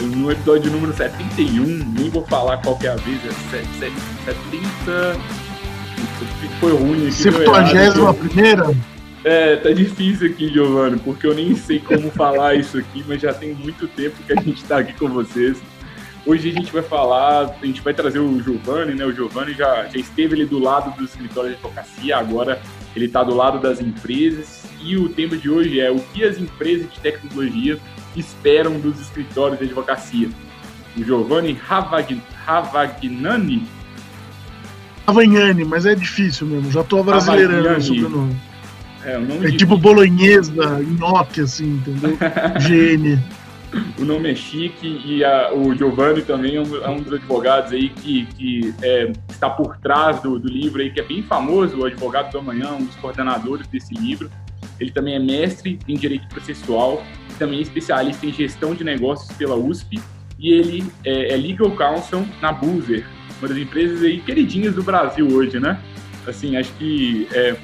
no 0.00 0.30
episódio 0.30 0.70
número 0.70 0.92
71, 0.94 1.64
nem 1.64 2.10
vou 2.10 2.26
falar 2.26 2.58
qual 2.58 2.76
que 2.76 2.86
é 2.86 2.90
a 2.90 2.96
vez, 2.96 3.18
é 3.24 3.62
70. 4.24 5.20
Foi 6.58 6.72
ruim 6.72 7.02
aqui. 7.02 7.12
71 7.12 8.14
primeira? 8.14 8.74
É, 9.22 9.56
tá 9.56 9.70
difícil 9.70 10.30
aqui, 10.30 10.48
Giovanni, 10.48 10.98
porque 10.98 11.26
eu 11.26 11.34
nem 11.34 11.54
sei 11.54 11.78
como 11.78 12.10
falar 12.12 12.54
isso 12.54 12.78
aqui, 12.78 13.04
mas 13.06 13.20
já 13.20 13.34
tem 13.34 13.54
muito 13.54 13.86
tempo 13.88 14.16
que 14.26 14.32
a 14.32 14.40
gente 14.40 14.64
tá 14.64 14.78
aqui 14.78 14.94
com 14.94 15.08
vocês. 15.08 15.60
Hoje 16.26 16.50
a 16.50 16.52
gente 16.52 16.72
vai 16.72 16.82
falar, 16.82 17.56
a 17.60 17.66
gente 17.66 17.80
vai 17.80 17.94
trazer 17.94 18.18
o 18.18 18.42
Giovanni, 18.42 18.94
né? 18.94 19.04
O 19.04 19.12
Giovanni 19.12 19.54
já, 19.54 19.86
já 19.86 19.98
esteve 19.98 20.34
ali 20.34 20.44
do 20.44 20.58
lado 20.58 20.96
do 20.96 21.04
escritório 21.04 21.50
de 21.50 21.56
advocacia, 21.56 22.16
agora 22.16 22.60
ele 22.94 23.06
está 23.06 23.22
do 23.22 23.34
lado 23.34 23.58
das 23.58 23.80
empresas. 23.80 24.64
E 24.82 24.96
o 24.96 25.08
tema 25.08 25.36
de 25.36 25.50
hoje 25.50 25.80
é 25.80 25.90
o 25.90 25.98
que 25.98 26.24
as 26.24 26.38
empresas 26.38 26.90
de 26.90 27.00
tecnologia 27.00 27.78
esperam 28.16 28.78
dos 28.78 29.00
escritórios 29.00 29.58
de 29.58 29.66
advocacia. 29.66 30.28
O 30.96 31.04
Giovanni 31.04 31.58
Havag, 31.68 32.20
Havagnani. 32.46 33.66
Havagnani, 35.06 35.64
mas 35.64 35.86
é 35.86 35.94
difícil 35.94 36.46
mesmo, 36.46 36.70
já 36.70 36.80
estou 36.80 37.02
brasileirando 37.02 37.78
o 37.78 37.82
sobrenome. 37.82 38.36
É, 39.04 39.16
o 39.16 39.22
nome 39.22 39.48
é 39.48 39.56
tipo 39.56 39.78
Bolognesa, 39.78 40.82
Inoki, 40.82 41.40
assim, 41.40 41.76
entendeu? 41.76 42.18
GN. 42.60 43.18
o 43.98 44.04
nome 44.04 44.30
é 44.30 44.34
chique 44.34 45.00
e 45.04 45.24
a, 45.24 45.54
o 45.54 45.74
Giovanni 45.74 46.22
também 46.22 46.56
é 46.56 46.60
um, 46.60 46.76
é 46.76 46.88
um, 46.90 47.00
dos 47.00 47.14
advogados 47.14 47.72
aí 47.72 47.88
que, 47.88 48.26
que 48.36 48.74
é, 48.82 49.10
está 49.30 49.48
por 49.48 49.78
trás 49.78 50.20
do, 50.20 50.38
do, 50.38 50.48
livro 50.48 50.82
aí, 50.82 50.90
que 50.90 51.00
é 51.00 51.02
bem 51.02 51.22
famoso, 51.22 51.78
o 51.78 51.86
Advogado 51.86 52.30
do 52.30 52.38
Amanhã, 52.38 52.72
um 52.72 52.84
dos 52.84 52.96
coordenadores 52.96 53.66
desse 53.68 53.94
livro. 53.94 54.30
Ele 54.80 54.90
também 54.90 55.14
é 55.14 55.18
mestre 55.18 55.78
em 55.86 55.96
Direito 55.96 56.26
Processual, 56.28 57.04
também 57.38 57.58
é 57.58 57.62
especialista 57.62 58.26
em 58.26 58.32
Gestão 58.32 58.74
de 58.74 58.82
Negócios 58.82 59.30
pela 59.36 59.54
USP 59.54 60.00
e 60.38 60.52
ele 60.52 60.84
é, 61.04 61.34
é 61.34 61.36
Legal 61.36 61.70
Counsel 61.72 62.26
na 62.40 62.52
Boozer, 62.52 63.06
uma 63.38 63.48
das 63.48 63.58
empresas 63.58 64.02
aí 64.02 64.20
queridinhas 64.20 64.74
do 64.74 64.82
Brasil 64.82 65.28
hoje, 65.28 65.60
né? 65.60 65.78
Assim, 66.26 66.56
acho 66.56 66.72
que 66.74 67.28
é, 67.32 67.56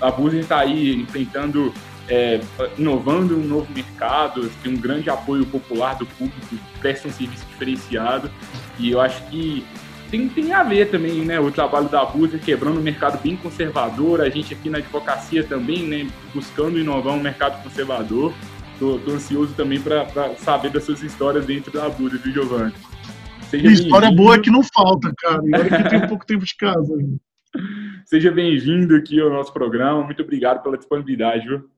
a 0.00 0.10
Boozer 0.10 0.40
está 0.40 0.60
aí 0.60 0.96
enfrentando 0.96 1.72
é, 2.08 2.40
inovando 2.76 3.36
um 3.36 3.44
novo 3.44 3.72
mercado, 3.72 4.50
tem 4.62 4.72
um 4.72 4.76
grande 4.76 5.10
apoio 5.10 5.44
popular 5.46 5.94
do 5.94 6.06
público, 6.06 6.56
presta 6.80 7.06
um 7.06 7.12
serviço 7.12 7.44
diferenciado. 7.46 8.30
E 8.78 8.90
eu 8.90 9.00
acho 9.00 9.22
que 9.26 9.64
tem, 10.10 10.28
tem 10.28 10.52
a 10.52 10.62
ver 10.62 10.90
também, 10.90 11.24
né? 11.24 11.38
O 11.38 11.50
trabalho 11.50 11.88
da 11.88 12.04
Buser 12.04 12.40
quebrando 12.40 12.78
um 12.78 12.82
mercado 12.82 13.20
bem 13.22 13.36
conservador, 13.36 14.20
a 14.20 14.28
gente 14.28 14.54
aqui 14.54 14.70
na 14.70 14.78
advocacia 14.78 15.44
também, 15.44 15.86
né? 15.86 16.10
Buscando 16.34 16.78
inovar 16.78 17.14
um 17.14 17.20
mercado 17.20 17.62
conservador. 17.62 18.32
Tô, 18.78 18.98
tô 18.98 19.12
ansioso 19.12 19.54
também 19.54 19.80
para 19.80 20.34
saber 20.36 20.70
das 20.70 20.84
suas 20.84 21.02
histórias 21.02 21.44
dentro 21.44 21.72
da 21.72 21.88
Buser, 21.88 22.20
viu, 22.20 22.32
Giovanni? 22.32 22.72
Seja 23.48 23.66
história 23.70 24.10
boa 24.10 24.36
é 24.36 24.38
que 24.38 24.50
não 24.50 24.62
falta, 24.62 25.12
cara. 25.16 25.38
Agora 25.38 25.82
que 25.82 25.88
tem 25.88 26.04
um 26.04 26.08
pouco 26.08 26.26
tempo 26.26 26.44
de 26.44 26.54
casa. 26.56 26.94
Seja 28.04 28.30
bem-vindo 28.30 28.94
aqui 28.94 29.20
ao 29.20 29.30
nosso 29.30 29.52
programa. 29.52 30.04
Muito 30.04 30.22
obrigado 30.22 30.62
pela 30.62 30.76
disponibilidade, 30.76 31.46
viu? 31.46 31.68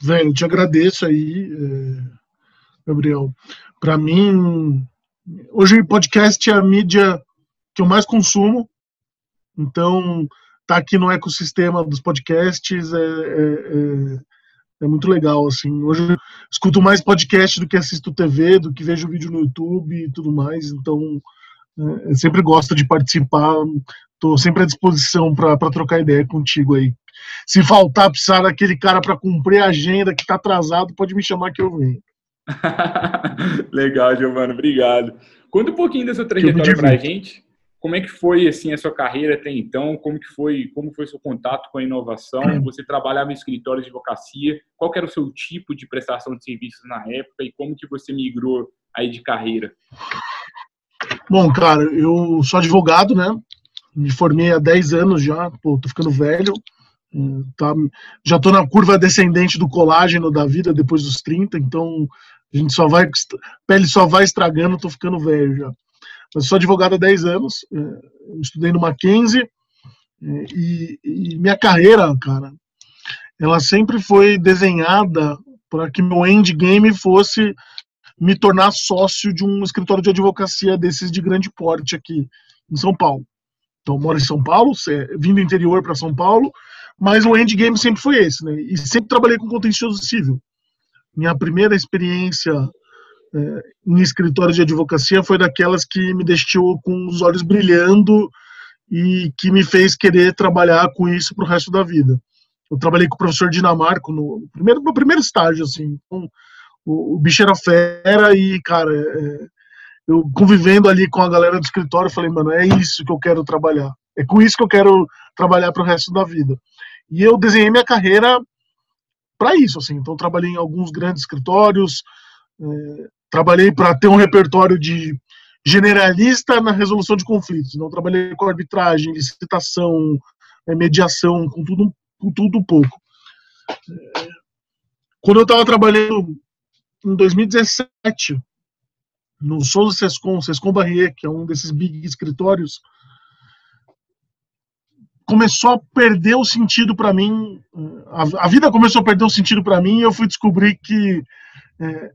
Velho, 0.00 0.32
te 0.32 0.44
agradeço 0.44 1.06
aí, 1.06 1.52
é, 1.52 2.02
Gabriel. 2.86 3.32
Para 3.80 3.96
mim, 3.96 4.84
hoje 5.50 5.82
podcast 5.84 6.50
é 6.50 6.52
a 6.52 6.62
mídia 6.62 7.20
que 7.74 7.82
eu 7.82 7.86
mais 7.86 8.04
consumo, 8.04 8.68
então 9.56 10.26
tá 10.66 10.76
aqui 10.76 10.98
no 10.98 11.10
ecossistema 11.10 11.84
dos 11.84 12.00
podcasts 12.00 12.92
é, 12.92 12.98
é, 12.98 13.02
é, 13.02 14.18
é 14.82 14.88
muito 14.88 15.08
legal, 15.08 15.46
assim. 15.46 15.82
Hoje 15.82 16.12
eu 16.12 16.16
escuto 16.50 16.82
mais 16.82 17.00
podcast 17.00 17.60
do 17.60 17.68
que 17.68 17.76
assisto 17.76 18.12
TV, 18.12 18.58
do 18.58 18.72
que 18.72 18.84
vejo 18.84 19.08
vídeo 19.08 19.30
no 19.30 19.40
YouTube 19.40 19.94
e 19.94 20.10
tudo 20.10 20.32
mais, 20.32 20.70
então 20.70 21.20
é, 22.08 22.14
sempre 22.14 22.42
gosto 22.42 22.74
de 22.74 22.86
participar, 22.86 23.54
estou 24.14 24.36
sempre 24.36 24.62
à 24.62 24.66
disposição 24.66 25.34
para 25.34 25.56
trocar 25.70 26.00
ideia 26.00 26.26
contigo 26.26 26.74
aí. 26.74 26.94
Se 27.46 27.62
faltar, 27.62 28.10
precisar 28.10 28.42
daquele 28.42 28.76
cara 28.76 29.00
para 29.00 29.16
cumprir 29.16 29.62
a 29.62 29.66
agenda 29.66 30.14
que 30.14 30.22
está 30.22 30.34
atrasado, 30.34 30.94
pode 30.94 31.14
me 31.14 31.22
chamar 31.22 31.52
que 31.52 31.62
eu 31.62 31.76
venho. 31.76 32.02
Legal, 33.72 34.16
Giovana, 34.16 34.52
obrigado. 34.52 35.14
Conta 35.50 35.70
um 35.70 35.74
pouquinho 35.74 36.06
da 36.06 36.14
sua 36.14 36.24
trajetória 36.24 36.74
para 36.74 36.90
a 36.90 36.96
gente. 36.96 37.44
Como 37.78 37.96
é 37.96 38.00
que 38.00 38.08
foi 38.08 38.46
assim 38.46 38.72
a 38.72 38.78
sua 38.78 38.94
carreira 38.94 39.34
até 39.34 39.50
então? 39.50 39.96
Como 39.96 40.18
que 40.18 40.28
foi, 40.28 40.70
como 40.72 40.94
foi 40.94 41.04
seu 41.06 41.18
contato 41.18 41.68
com 41.72 41.78
a 41.78 41.82
inovação? 41.82 42.62
Você 42.62 42.84
trabalhava 42.84 43.32
em 43.32 43.34
escritório 43.34 43.82
de 43.82 43.88
advocacia? 43.88 44.60
Qual 44.76 44.92
era 44.94 45.04
o 45.04 45.10
seu 45.10 45.32
tipo 45.32 45.74
de 45.74 45.88
prestação 45.88 46.36
de 46.36 46.44
serviços 46.44 46.88
na 46.88 47.02
época 47.08 47.42
e 47.42 47.52
como 47.52 47.74
que 47.74 47.88
você 47.88 48.12
migrou 48.12 48.68
aí 48.96 49.10
de 49.10 49.20
carreira? 49.20 49.72
Bom, 51.28 51.52
cara, 51.52 51.82
eu 51.82 52.40
sou 52.44 52.60
advogado, 52.60 53.16
né? 53.16 53.36
Me 53.96 54.10
formei 54.10 54.52
há 54.52 54.60
10 54.60 54.94
anos 54.94 55.22
já, 55.22 55.50
pô, 55.62 55.76
tô 55.76 55.88
ficando 55.88 56.10
velho. 56.10 56.52
Tá, 57.56 57.74
já 58.24 58.36
estou 58.36 58.52
na 58.52 58.66
curva 58.66 58.98
descendente 58.98 59.58
do 59.58 59.68
colágeno 59.68 60.30
da 60.30 60.46
vida 60.46 60.72
depois 60.72 61.02
dos 61.02 61.16
30, 61.16 61.58
então 61.58 62.06
a 62.54 62.56
gente 62.56 62.72
só 62.72 62.86
vai, 62.86 63.08
pele 63.66 63.86
só 63.86 64.06
vai 64.06 64.24
estragando, 64.24 64.76
estou 64.76 64.90
ficando 64.90 65.18
velho 65.18 65.56
já. 65.56 65.72
Mas 66.34 66.46
sou 66.46 66.56
advogado 66.56 66.94
há 66.94 66.98
10 66.98 67.24
anos, 67.24 67.66
é, 67.72 68.38
estudei 68.40 68.72
no 68.72 68.80
Mackenzie 68.80 69.42
é, 70.22 70.44
e, 70.54 70.98
e 71.04 71.38
minha 71.38 71.56
carreira, 71.58 72.14
cara, 72.20 72.52
ela 73.40 73.60
sempre 73.60 74.00
foi 74.00 74.38
desenhada 74.38 75.36
para 75.68 75.90
que 75.90 76.02
meu 76.02 76.26
endgame 76.26 76.94
fosse 76.94 77.54
me 78.20 78.38
tornar 78.38 78.70
sócio 78.72 79.32
de 79.34 79.44
um 79.44 79.62
escritório 79.64 80.02
de 80.02 80.10
advocacia 80.10 80.78
desses 80.78 81.10
de 81.10 81.20
grande 81.20 81.50
porte 81.50 81.96
aqui 81.96 82.28
em 82.70 82.76
São 82.76 82.94
Paulo. 82.94 83.26
Então, 83.80 83.98
moro 83.98 84.16
em 84.16 84.24
São 84.24 84.42
Paulo, 84.42 84.72
vindo 85.18 85.36
do 85.36 85.40
interior 85.40 85.82
para 85.82 85.94
São 85.94 86.14
Paulo, 86.14 86.52
mas 86.98 87.24
o 87.26 87.36
endgame 87.36 87.76
sempre 87.76 88.00
foi 88.00 88.18
esse, 88.18 88.44
né? 88.44 88.54
E 88.60 88.78
sempre 88.78 89.08
trabalhei 89.08 89.36
com 89.36 89.48
contencioso 89.48 89.98
civil. 90.04 90.40
Minha 91.16 91.36
primeira 91.36 91.74
experiência 91.74 92.52
é, 93.34 93.62
em 93.86 94.00
escritório 94.00 94.54
de 94.54 94.62
advocacia 94.62 95.22
foi 95.22 95.38
daquelas 95.38 95.84
que 95.84 96.14
me 96.14 96.24
deixou 96.24 96.80
com 96.82 97.06
os 97.06 97.22
olhos 97.22 97.42
brilhando 97.42 98.30
e 98.90 99.32
que 99.38 99.50
me 99.50 99.64
fez 99.64 99.96
querer 99.96 100.34
trabalhar 100.34 100.88
com 100.94 101.08
isso 101.08 101.34
para 101.34 101.44
o 101.44 101.48
resto 101.48 101.70
da 101.70 101.82
vida. 101.82 102.20
Eu 102.70 102.78
trabalhei 102.78 103.08
com 103.08 103.14
o 103.14 103.18
professor 103.18 103.48
Dinamarco 103.48 104.12
no 104.12 104.46
primeiro, 104.52 104.82
no 104.82 104.94
primeiro 104.94 105.20
estágio, 105.20 105.64
assim. 105.64 105.98
Então, 106.06 106.28
o, 106.84 107.16
o, 107.16 107.18
bicho 107.18 107.42
era 107.42 107.54
fera 107.54 108.36
e, 108.36 108.60
cara, 108.62 108.90
é, 108.94 109.46
eu 110.08 110.22
convivendo 110.34 110.88
ali 110.88 111.08
com 111.08 111.22
a 111.22 111.28
galera 111.28 111.58
do 111.58 111.64
escritório, 111.64 112.10
falei, 112.10 112.30
mano, 112.30 112.50
é 112.50 112.66
isso 112.66 113.04
que 113.04 113.12
eu 113.12 113.18
quero 113.18 113.44
trabalhar. 113.44 113.92
É 114.16 114.24
com 114.24 114.42
isso 114.42 114.56
que 114.56 114.62
eu 114.62 114.68
quero 114.68 115.06
trabalhar 115.36 115.72
para 115.72 115.82
o 115.82 115.86
resto 115.86 116.12
da 116.12 116.24
vida. 116.24 116.56
E 117.10 117.22
eu 117.22 117.38
desenhei 117.38 117.70
minha 117.70 117.84
carreira 117.84 118.38
para 119.42 119.56
isso, 119.56 119.80
assim. 119.80 119.96
Então, 119.96 120.14
trabalhei 120.14 120.52
em 120.52 120.56
alguns 120.56 120.92
grandes 120.92 121.22
escritórios, 121.22 122.04
é, 122.60 123.08
trabalhei 123.28 123.72
para 123.72 123.92
ter 123.92 124.06
um 124.06 124.14
repertório 124.14 124.78
de 124.78 125.18
generalista 125.66 126.60
na 126.60 126.70
resolução 126.70 127.16
de 127.16 127.24
conflitos. 127.24 127.74
Não 127.74 127.90
trabalhei 127.90 128.36
com 128.36 128.48
arbitragem, 128.48 129.12
licitação, 129.12 130.16
é, 130.68 130.76
mediação, 130.76 131.48
com 131.48 131.64
tudo, 131.64 131.92
com 132.20 132.32
tudo 132.32 132.58
um 132.58 132.62
pouco. 132.62 133.02
É, 133.68 134.28
quando 135.20 135.38
eu 135.38 135.42
estava 135.42 135.64
trabalhando 135.64 136.36
em 137.04 137.16
2017 137.16 138.40
no 139.40 139.64
Souza 139.64 139.96
Sescom, 139.96 140.40
Sescom 140.40 140.72
Barrier, 140.72 141.12
que 141.16 141.26
é 141.26 141.30
um 141.30 141.44
desses 141.44 141.72
big 141.72 142.06
escritórios, 142.06 142.80
começou 145.26 145.70
a 145.72 145.80
perder 145.94 146.34
o 146.34 146.44
sentido 146.44 146.94
para 146.94 147.12
mim. 147.12 147.60
A, 148.08 148.44
a, 148.44 148.48
vida 148.48 148.70
começou 148.70 149.00
a 149.00 149.04
perder 149.04 149.24
o 149.24 149.30
sentido 149.30 149.62
para 149.62 149.80
mim 149.80 149.98
e 149.98 150.02
eu 150.02 150.12
fui 150.12 150.26
descobrir 150.26 150.78
que 150.82 151.22
é, 151.80 152.10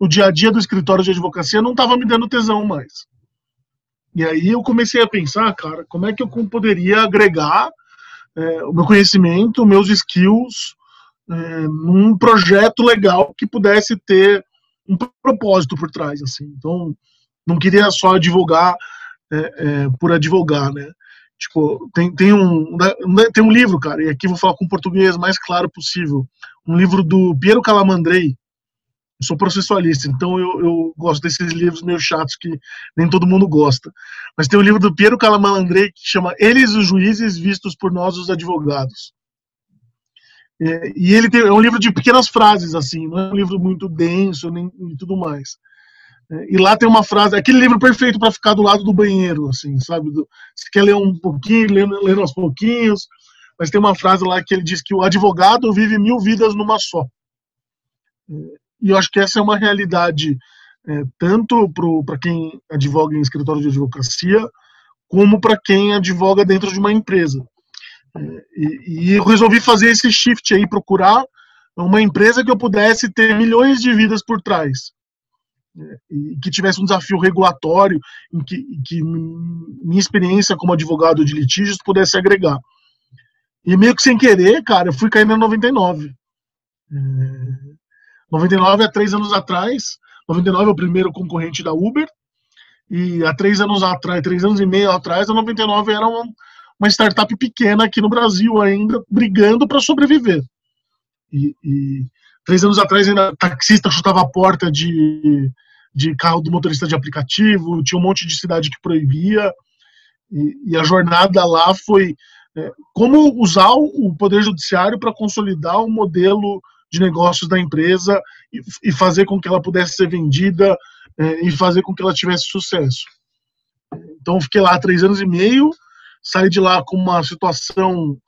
o 0.00 0.08
dia 0.08 0.26
a 0.26 0.30
dia 0.30 0.50
do 0.50 0.58
escritório 0.58 1.04
de 1.04 1.10
advocacia 1.10 1.62
não 1.62 1.72
estava 1.72 1.96
me 1.96 2.04
dando 2.04 2.28
tesão 2.28 2.64
mais. 2.64 3.06
E 4.14 4.24
aí 4.24 4.48
eu 4.48 4.62
comecei 4.62 5.00
a 5.00 5.08
pensar, 5.08 5.52
cara, 5.54 5.84
como 5.88 6.06
é 6.06 6.12
que 6.12 6.22
eu 6.22 6.28
poderia 6.28 7.02
agregar 7.02 7.70
é, 8.36 8.64
o 8.64 8.72
meu 8.72 8.84
conhecimento, 8.84 9.64
meus 9.64 9.88
skills, 9.88 10.74
é, 11.30 11.60
num 11.60 12.16
projeto 12.16 12.82
legal 12.82 13.34
que 13.36 13.46
pudesse 13.46 13.96
ter 13.96 14.44
um 14.88 14.96
propósito 15.22 15.76
por 15.76 15.90
trás, 15.90 16.22
assim. 16.22 16.44
Então, 16.58 16.94
não 17.46 17.58
queria 17.58 17.90
só 17.90 18.16
advogar 18.16 18.76
é, 19.32 19.36
é, 19.36 19.88
por 19.98 20.12
advogar, 20.12 20.72
né? 20.72 20.90
Tipo, 21.42 21.90
tem, 21.92 22.14
tem, 22.14 22.32
um, 22.32 22.76
tem 23.34 23.42
um 23.42 23.50
livro, 23.50 23.78
cara, 23.80 24.02
e 24.02 24.08
aqui 24.08 24.28
vou 24.28 24.36
falar 24.36 24.54
com 24.54 24.64
o 24.64 24.68
português 24.68 25.16
mais 25.16 25.36
claro 25.38 25.68
possível. 25.68 26.24
Um 26.66 26.76
livro 26.76 27.02
do 27.02 27.36
Piero 27.36 27.60
Calamandrei. 27.60 28.36
Eu 29.20 29.26
sou 29.26 29.36
processualista, 29.36 30.08
então 30.08 30.38
eu, 30.38 30.64
eu 30.64 30.94
gosto 30.96 31.20
desses 31.20 31.52
livros 31.52 31.82
meio 31.82 31.98
chatos 31.98 32.36
que 32.36 32.48
nem 32.96 33.10
todo 33.10 33.26
mundo 33.26 33.48
gosta. 33.48 33.92
Mas 34.38 34.46
tem 34.46 34.58
um 34.58 34.62
livro 34.62 34.78
do 34.78 34.94
Piero 34.94 35.18
Calamandrei 35.18 35.90
que 35.90 36.02
chama 36.04 36.32
Eles 36.38 36.74
os 36.74 36.86
Juízes 36.86 37.36
Vistos 37.36 37.74
por 37.74 37.92
Nós 37.92 38.16
os 38.16 38.30
Advogados. 38.30 39.12
É, 40.60 40.92
e 40.96 41.12
ele 41.12 41.28
tem, 41.28 41.40
é 41.40 41.52
um 41.52 41.60
livro 41.60 41.80
de 41.80 41.92
pequenas 41.92 42.28
frases, 42.28 42.76
assim, 42.76 43.08
não 43.08 43.18
é 43.18 43.32
um 43.32 43.36
livro 43.36 43.58
muito 43.58 43.88
denso 43.88 44.48
nem 44.48 44.70
e 44.90 44.96
tudo 44.96 45.16
mais. 45.16 45.56
É, 46.32 46.54
e 46.54 46.56
lá 46.56 46.76
tem 46.76 46.88
uma 46.88 47.02
frase, 47.02 47.36
aquele 47.36 47.60
livro 47.60 47.78
perfeito 47.78 48.18
para 48.18 48.32
ficar 48.32 48.54
do 48.54 48.62
lado 48.62 48.82
do 48.82 48.92
banheiro, 48.92 49.48
assim, 49.48 49.78
sabe? 49.80 50.10
Você 50.10 50.68
quer 50.72 50.82
ler 50.82 50.94
um 50.94 51.18
pouquinho, 51.18 51.70
lendo, 51.70 52.02
lendo 52.02 52.22
aos 52.22 52.32
pouquinhos, 52.32 53.06
mas 53.58 53.68
tem 53.68 53.78
uma 53.78 53.94
frase 53.94 54.24
lá 54.24 54.42
que 54.42 54.54
ele 54.54 54.62
diz 54.62 54.80
que 54.82 54.94
o 54.94 55.02
advogado 55.02 55.72
vive 55.72 55.98
mil 55.98 56.18
vidas 56.18 56.54
numa 56.54 56.78
só. 56.78 57.06
É, 58.30 58.34
e 58.80 58.90
eu 58.90 58.96
acho 58.96 59.10
que 59.12 59.20
essa 59.20 59.38
é 59.38 59.42
uma 59.42 59.58
realidade 59.58 60.38
é, 60.88 61.02
tanto 61.18 61.70
para 62.04 62.18
quem 62.18 62.60
advoga 62.70 63.16
em 63.16 63.20
escritório 63.20 63.60
de 63.60 63.68
advocacia, 63.68 64.40
como 65.08 65.40
para 65.40 65.58
quem 65.62 65.94
advoga 65.94 66.44
dentro 66.44 66.72
de 66.72 66.78
uma 66.78 66.92
empresa. 66.92 67.44
E, 68.56 69.10
e 69.10 69.12
eu 69.12 69.24
resolvi 69.24 69.60
fazer 69.60 69.90
esse 69.90 70.10
shift 70.10 70.54
aí, 70.54 70.66
procurar 70.68 71.24
uma 71.76 72.00
empresa 72.00 72.44
que 72.44 72.50
eu 72.50 72.56
pudesse 72.56 73.10
ter 73.12 73.36
milhões 73.36 73.80
de 73.80 73.92
vidas 73.94 74.22
por 74.24 74.40
trás. 74.42 74.92
E 76.10 76.38
que 76.42 76.50
tivesse 76.50 76.80
um 76.80 76.84
desafio 76.84 77.18
regulatório, 77.18 77.98
em 78.32 78.44
que, 78.44 78.62
que 78.86 79.02
minha 79.02 80.00
experiência 80.00 80.56
como 80.56 80.72
advogado 80.72 81.24
de 81.24 81.34
litígios 81.34 81.78
pudesse 81.84 82.16
agregar. 82.16 82.58
E 83.64 83.76
meio 83.76 83.94
que 83.94 84.02
sem 84.02 84.18
querer, 84.18 84.62
cara, 84.64 84.88
eu 84.88 84.92
fui 84.92 85.08
cair 85.08 85.26
na 85.26 85.36
99. 85.36 86.12
É, 86.92 86.96
99 88.30 88.84
há 88.84 88.90
três 88.90 89.14
anos 89.14 89.32
atrás. 89.32 89.98
99 90.28 90.64
é 90.64 90.72
o 90.72 90.76
primeiro 90.76 91.12
concorrente 91.12 91.62
da 91.62 91.72
Uber. 91.72 92.06
E 92.90 93.24
há 93.24 93.34
três 93.34 93.60
anos 93.60 93.82
atrás, 93.82 94.20
três 94.20 94.44
anos 94.44 94.60
e 94.60 94.66
meio 94.66 94.90
atrás, 94.90 95.30
a 95.30 95.34
99 95.34 95.92
era 95.92 96.06
uma, 96.06 96.24
uma 96.78 96.88
startup 96.90 97.34
pequena 97.36 97.84
aqui 97.84 98.00
no 98.00 98.08
Brasil 98.08 98.60
ainda, 98.60 99.02
brigando 99.08 99.66
para 99.66 99.80
sobreviver. 99.80 100.42
E, 101.32 101.56
três 102.44 102.64
anos 102.64 102.78
atrás 102.78 103.08
ainda 103.08 103.34
taxista 103.36 103.90
chutava 103.90 104.20
a 104.20 104.28
porta 104.28 104.70
de, 104.70 105.50
de 105.94 106.14
carro 106.16 106.40
do 106.40 106.50
motorista 106.50 106.86
de 106.86 106.94
aplicativo, 106.94 107.82
tinha 107.82 107.98
um 107.98 108.02
monte 108.02 108.26
de 108.26 108.36
cidade 108.36 108.70
que 108.70 108.80
proibia, 108.82 109.52
e, 110.30 110.72
e 110.72 110.76
a 110.76 110.84
jornada 110.84 111.44
lá 111.44 111.74
foi 111.74 112.14
é, 112.56 112.70
como 112.94 113.40
usar 113.40 113.70
o 113.70 114.14
poder 114.18 114.42
judiciário 114.42 114.98
para 114.98 115.14
consolidar 115.14 115.82
o 115.82 115.90
modelo 115.90 116.60
de 116.90 117.00
negócios 117.00 117.48
da 117.48 117.58
empresa 117.58 118.20
e, 118.52 118.60
e, 118.84 118.92
fazer 118.92 119.24
com 119.24 119.40
que 119.40 119.48
ela 119.48 119.62
pudesse 119.62 119.94
ser 119.94 120.08
vendida 120.08 120.76
é, 121.18 121.46
e 121.46 121.50
fazer 121.50 121.80
com 121.80 121.94
que 121.94 122.02
ela 122.02 122.12
tivesse 122.12 122.44
sucesso. 122.50 123.04
Então 124.20 124.40
fiquei 124.40 124.60
lá 124.60 124.78
três 124.78 125.02
anos 125.02 125.20
e 125.20 125.26
meio, 125.26 125.70
saí 126.22 126.50
de 126.50 126.60
lá 126.60 126.82
com 126.84 126.96
uma 126.96 127.22
situação, 127.22 128.18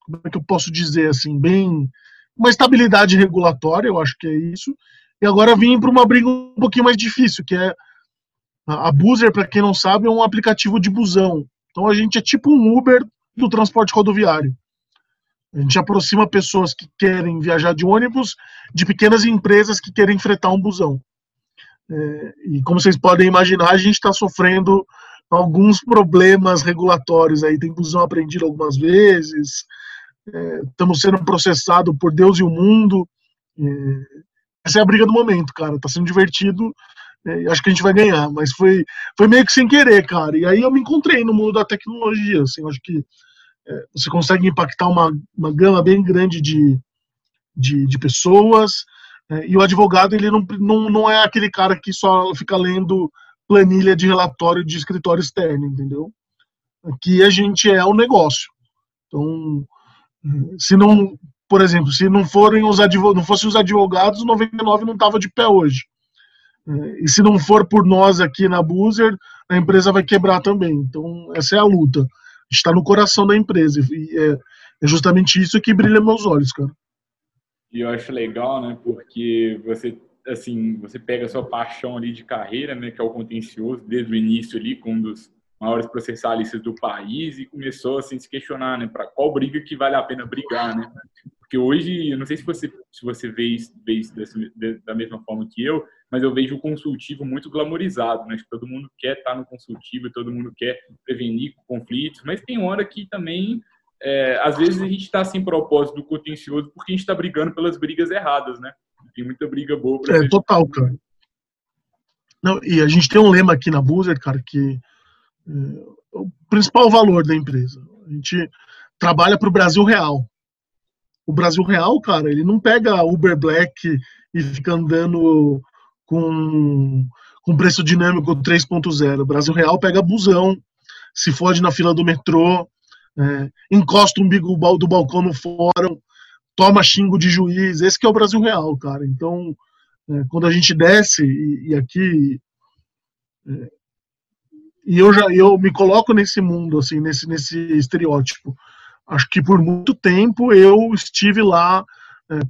como 0.00 0.20
é 0.24 0.30
que 0.30 0.36
eu 0.36 0.44
posso 0.44 0.70
dizer 0.72 1.10
assim, 1.10 1.38
bem. 1.38 1.88
Uma 2.38 2.50
estabilidade 2.50 3.16
regulatória, 3.16 3.88
eu 3.88 4.00
acho 4.00 4.16
que 4.18 4.26
é 4.26 4.36
isso. 4.52 4.74
E 5.20 5.26
agora 5.26 5.56
vim 5.56 5.78
para 5.80 5.90
uma 5.90 6.06
briga 6.06 6.28
um 6.28 6.54
pouquinho 6.54 6.84
mais 6.84 6.96
difícil, 6.96 7.44
que 7.44 7.54
é. 7.54 7.74
A 8.66 8.92
Boozer, 8.92 9.32
para 9.32 9.46
quem 9.46 9.62
não 9.62 9.72
sabe, 9.72 10.06
é 10.06 10.10
um 10.10 10.22
aplicativo 10.22 10.78
de 10.78 10.90
busão. 10.90 11.46
Então 11.70 11.86
a 11.86 11.94
gente 11.94 12.18
é 12.18 12.20
tipo 12.20 12.50
um 12.50 12.76
Uber 12.76 13.02
do 13.34 13.48
transporte 13.48 13.94
rodoviário. 13.94 14.54
A 15.54 15.60
gente 15.60 15.78
aproxima 15.78 16.28
pessoas 16.28 16.74
que 16.74 16.86
querem 16.98 17.40
viajar 17.40 17.74
de 17.74 17.86
ônibus 17.86 18.36
de 18.74 18.84
pequenas 18.84 19.24
empresas 19.24 19.80
que 19.80 19.90
querem 19.90 20.18
fretar 20.18 20.52
um 20.52 20.60
busão. 20.60 21.00
É, 21.90 22.34
e 22.44 22.62
como 22.62 22.78
vocês 22.78 22.98
podem 22.98 23.26
imaginar, 23.26 23.70
a 23.70 23.78
gente 23.78 23.94
está 23.94 24.12
sofrendo 24.12 24.86
alguns 25.30 25.80
problemas 25.80 26.60
regulatórios 26.60 27.42
aí. 27.42 27.58
Tem 27.58 27.72
busão 27.72 28.02
apreendido 28.02 28.44
algumas 28.44 28.76
vezes, 28.76 29.64
é, 30.32 30.60
estamos 30.60 31.00
sendo 31.00 31.24
processados 31.24 31.94
por 31.98 32.12
Deus 32.12 32.38
e 32.38 32.42
o 32.42 32.50
mundo. 32.50 33.08
É, 33.58 34.22
essa 34.64 34.78
é 34.78 34.82
a 34.82 34.86
briga 34.86 35.06
do 35.06 35.12
momento, 35.12 35.52
cara. 35.54 35.76
Está 35.76 35.88
sendo 35.88 36.06
divertido. 36.06 36.74
É, 37.26 37.50
acho 37.50 37.62
que 37.62 37.70
a 37.70 37.72
gente 37.72 37.82
vai 37.82 37.92
ganhar, 37.92 38.30
mas 38.30 38.52
foi, 38.52 38.84
foi 39.16 39.28
meio 39.28 39.44
que 39.44 39.52
sem 39.52 39.66
querer, 39.66 40.06
cara. 40.06 40.36
E 40.36 40.44
aí 40.44 40.60
eu 40.60 40.70
me 40.70 40.80
encontrei 40.80 41.24
no 41.24 41.34
mundo 41.34 41.52
da 41.52 41.64
tecnologia. 41.64 42.42
Assim, 42.42 42.66
acho 42.68 42.80
que 42.82 43.04
é, 43.66 43.84
você 43.94 44.10
consegue 44.10 44.48
impactar 44.48 44.88
uma, 44.88 45.10
uma 45.36 45.52
gama 45.52 45.82
bem 45.82 46.02
grande 46.02 46.40
de, 46.40 46.78
de, 47.56 47.86
de 47.86 47.98
pessoas. 47.98 48.84
É, 49.30 49.46
e 49.46 49.56
o 49.56 49.60
advogado 49.60 50.14
ele 50.14 50.30
não, 50.30 50.44
não, 50.58 50.90
não 50.90 51.10
é 51.10 51.22
aquele 51.22 51.50
cara 51.50 51.78
que 51.78 51.92
só 51.92 52.34
fica 52.34 52.56
lendo 52.56 53.10
planilha 53.46 53.96
de 53.96 54.06
relatório 54.06 54.64
de 54.64 54.76
escritório 54.76 55.22
externo, 55.22 55.66
entendeu? 55.66 56.12
Aqui 56.84 57.22
a 57.22 57.30
gente 57.30 57.70
é 57.70 57.84
o 57.84 57.94
negócio. 57.94 58.50
Então, 59.06 59.66
se 60.58 60.76
não, 60.76 61.18
por 61.48 61.60
exemplo, 61.60 61.90
se 61.92 62.08
não 62.08 62.24
forem 62.24 62.64
os 62.64 62.80
advogados, 62.80 63.16
não 63.16 63.24
fossem 63.24 63.48
os 63.48 63.56
advogados, 63.56 64.24
99 64.24 64.84
não 64.84 64.94
estava 64.94 65.18
de 65.18 65.30
pé 65.30 65.46
hoje. 65.46 65.84
É, 66.68 67.04
e 67.04 67.08
se 67.08 67.22
não 67.22 67.38
for 67.38 67.66
por 67.66 67.86
nós 67.86 68.20
aqui 68.20 68.48
na 68.48 68.62
Boozer, 68.62 69.16
a 69.48 69.56
empresa 69.56 69.92
vai 69.92 70.02
quebrar 70.02 70.40
também. 70.40 70.74
Então, 70.74 71.30
essa 71.34 71.56
é 71.56 71.58
a 71.58 71.64
luta. 71.64 72.06
Está 72.50 72.72
no 72.72 72.84
coração 72.84 73.26
da 73.26 73.36
empresa. 73.36 73.80
E 73.80 74.18
é, 74.18 74.38
é 74.82 74.86
justamente 74.86 75.40
isso 75.40 75.60
que 75.60 75.74
brilha 75.74 76.00
meus 76.00 76.26
olhos, 76.26 76.52
cara. 76.52 76.70
E 77.72 77.80
eu 77.80 77.88
acho 77.90 78.12
legal, 78.12 78.62
né? 78.62 78.78
Porque 78.82 79.60
você 79.64 79.96
assim, 80.26 80.76
você 80.76 80.98
pega 80.98 81.24
a 81.24 81.28
sua 81.28 81.42
paixão 81.42 81.96
ali 81.96 82.12
de 82.12 82.24
carreira, 82.24 82.74
né, 82.74 82.90
que 82.90 83.00
é 83.00 83.04
o 83.04 83.10
contencioso, 83.10 83.82
desde 83.86 84.12
o 84.12 84.16
início 84.16 84.58
ali, 84.58 84.76
com 84.76 84.92
um 84.92 85.00
dos 85.00 85.30
maiores 85.60 85.86
processalistas 85.86 86.62
do 86.62 86.74
país, 86.74 87.38
e 87.38 87.46
começou 87.46 87.98
assim, 87.98 88.16
a 88.16 88.20
se 88.20 88.28
questionar, 88.28 88.78
né, 88.78 88.86
para 88.86 89.06
qual 89.06 89.32
briga 89.32 89.60
que 89.60 89.76
vale 89.76 89.96
a 89.96 90.02
pena 90.02 90.24
brigar, 90.24 90.76
né? 90.76 90.90
Porque 91.40 91.58
hoje, 91.58 92.10
eu 92.10 92.18
não 92.18 92.26
sei 92.26 92.36
se 92.36 92.44
você, 92.44 92.68
se 92.92 93.04
você 93.04 93.30
vê 93.30 93.44
isso, 93.44 93.72
vê 93.84 93.94
isso 93.94 94.14
dessa, 94.14 94.38
da 94.84 94.94
mesma 94.94 95.22
forma 95.24 95.48
que 95.50 95.64
eu, 95.64 95.82
mas 96.10 96.22
eu 96.22 96.32
vejo 96.32 96.56
o 96.56 96.60
consultivo 96.60 97.24
muito 97.24 97.50
glamorizado, 97.50 98.26
né? 98.26 98.36
Todo 98.50 98.66
mundo 98.66 98.90
quer 98.98 99.18
estar 99.18 99.34
no 99.34 99.46
consultivo, 99.46 100.12
todo 100.12 100.30
mundo 100.30 100.52
quer 100.56 100.78
prevenir 101.06 101.54
conflitos, 101.66 102.22
mas 102.24 102.42
tem 102.42 102.62
hora 102.62 102.84
que 102.84 103.08
também 103.08 103.62
é, 104.02 104.38
às 104.42 104.56
vezes 104.56 104.80
a 104.80 104.86
gente 104.86 105.02
está 105.02 105.24
sem 105.24 105.44
propósito 105.44 105.96
do 105.96 106.04
contencioso 106.04 106.70
porque 106.74 106.92
a 106.92 106.94
gente 106.94 107.00
está 107.00 107.14
brigando 107.14 107.54
pelas 107.54 107.78
brigas 107.78 108.10
erradas, 108.10 108.60
né? 108.60 108.72
Tem 109.14 109.24
muita 109.24 109.46
briga 109.48 109.76
boa. 109.76 110.00
Pra 110.00 110.16
é, 110.16 110.28
total, 110.28 110.68
cara. 110.68 110.94
Não, 112.42 112.60
e 112.62 112.80
a 112.80 112.86
gente 112.86 113.08
tem 113.08 113.20
um 113.20 113.30
lema 113.30 113.54
aqui 113.54 113.70
na 113.70 113.82
Boozer, 113.82 114.18
cara, 114.20 114.40
que 114.46 114.78
é, 115.48 115.84
o 116.12 116.30
principal 116.48 116.90
valor 116.90 117.24
da 117.26 117.34
empresa. 117.34 117.80
A 118.06 118.10
gente 118.10 118.50
trabalha 118.98 119.38
para 119.38 119.48
o 119.48 119.52
Brasil 119.52 119.84
real. 119.84 120.28
O 121.26 121.32
Brasil 121.32 121.62
real, 121.62 122.00
cara, 122.00 122.30
ele 122.30 122.42
não 122.42 122.58
pega 122.58 123.04
Uber 123.04 123.36
Black 123.36 123.98
e 124.32 124.42
fica 124.42 124.72
andando 124.72 125.60
com, 126.06 127.06
com 127.42 127.56
preço 127.56 127.84
dinâmico 127.84 128.34
3.0. 128.34 129.20
O 129.20 129.26
Brasil 129.26 129.52
real 129.52 129.78
pega 129.78 130.02
busão, 130.02 130.56
se 131.14 131.30
fode 131.32 131.60
na 131.60 131.70
fila 131.70 131.92
do 131.92 132.04
metrô, 132.04 132.68
é, 133.18 133.50
encosta 133.70 134.20
o 134.20 134.24
umbigo 134.24 134.56
do 134.78 134.88
balcão 134.88 135.20
no 135.20 135.34
fórum, 135.34 136.00
toma 136.56 136.82
xingo 136.82 137.18
de 137.18 137.28
juiz. 137.28 137.80
Esse 137.80 137.98
que 137.98 138.06
é 138.06 138.08
o 138.08 138.12
Brasil 138.12 138.40
real, 138.40 138.76
cara. 138.78 139.04
Então, 139.04 139.54
é, 140.08 140.24
quando 140.28 140.46
a 140.46 140.50
gente 140.50 140.74
desce 140.74 141.24
e, 141.24 141.68
e 141.68 141.74
aqui 141.74 142.40
é, 143.46 143.77
e 144.88 145.00
eu 145.00 145.12
já 145.12 145.26
eu 145.30 145.58
me 145.58 145.70
coloco 145.70 146.14
nesse 146.14 146.40
mundo 146.40 146.78
assim, 146.78 146.98
nesse 146.98 147.28
nesse 147.28 147.58
estereótipo. 147.76 148.56
Acho 149.06 149.28
que 149.30 149.42
por 149.42 149.60
muito 149.60 149.94
tempo 149.94 150.50
eu 150.50 150.94
estive 150.94 151.42
lá 151.42 151.84
é, 152.30 152.40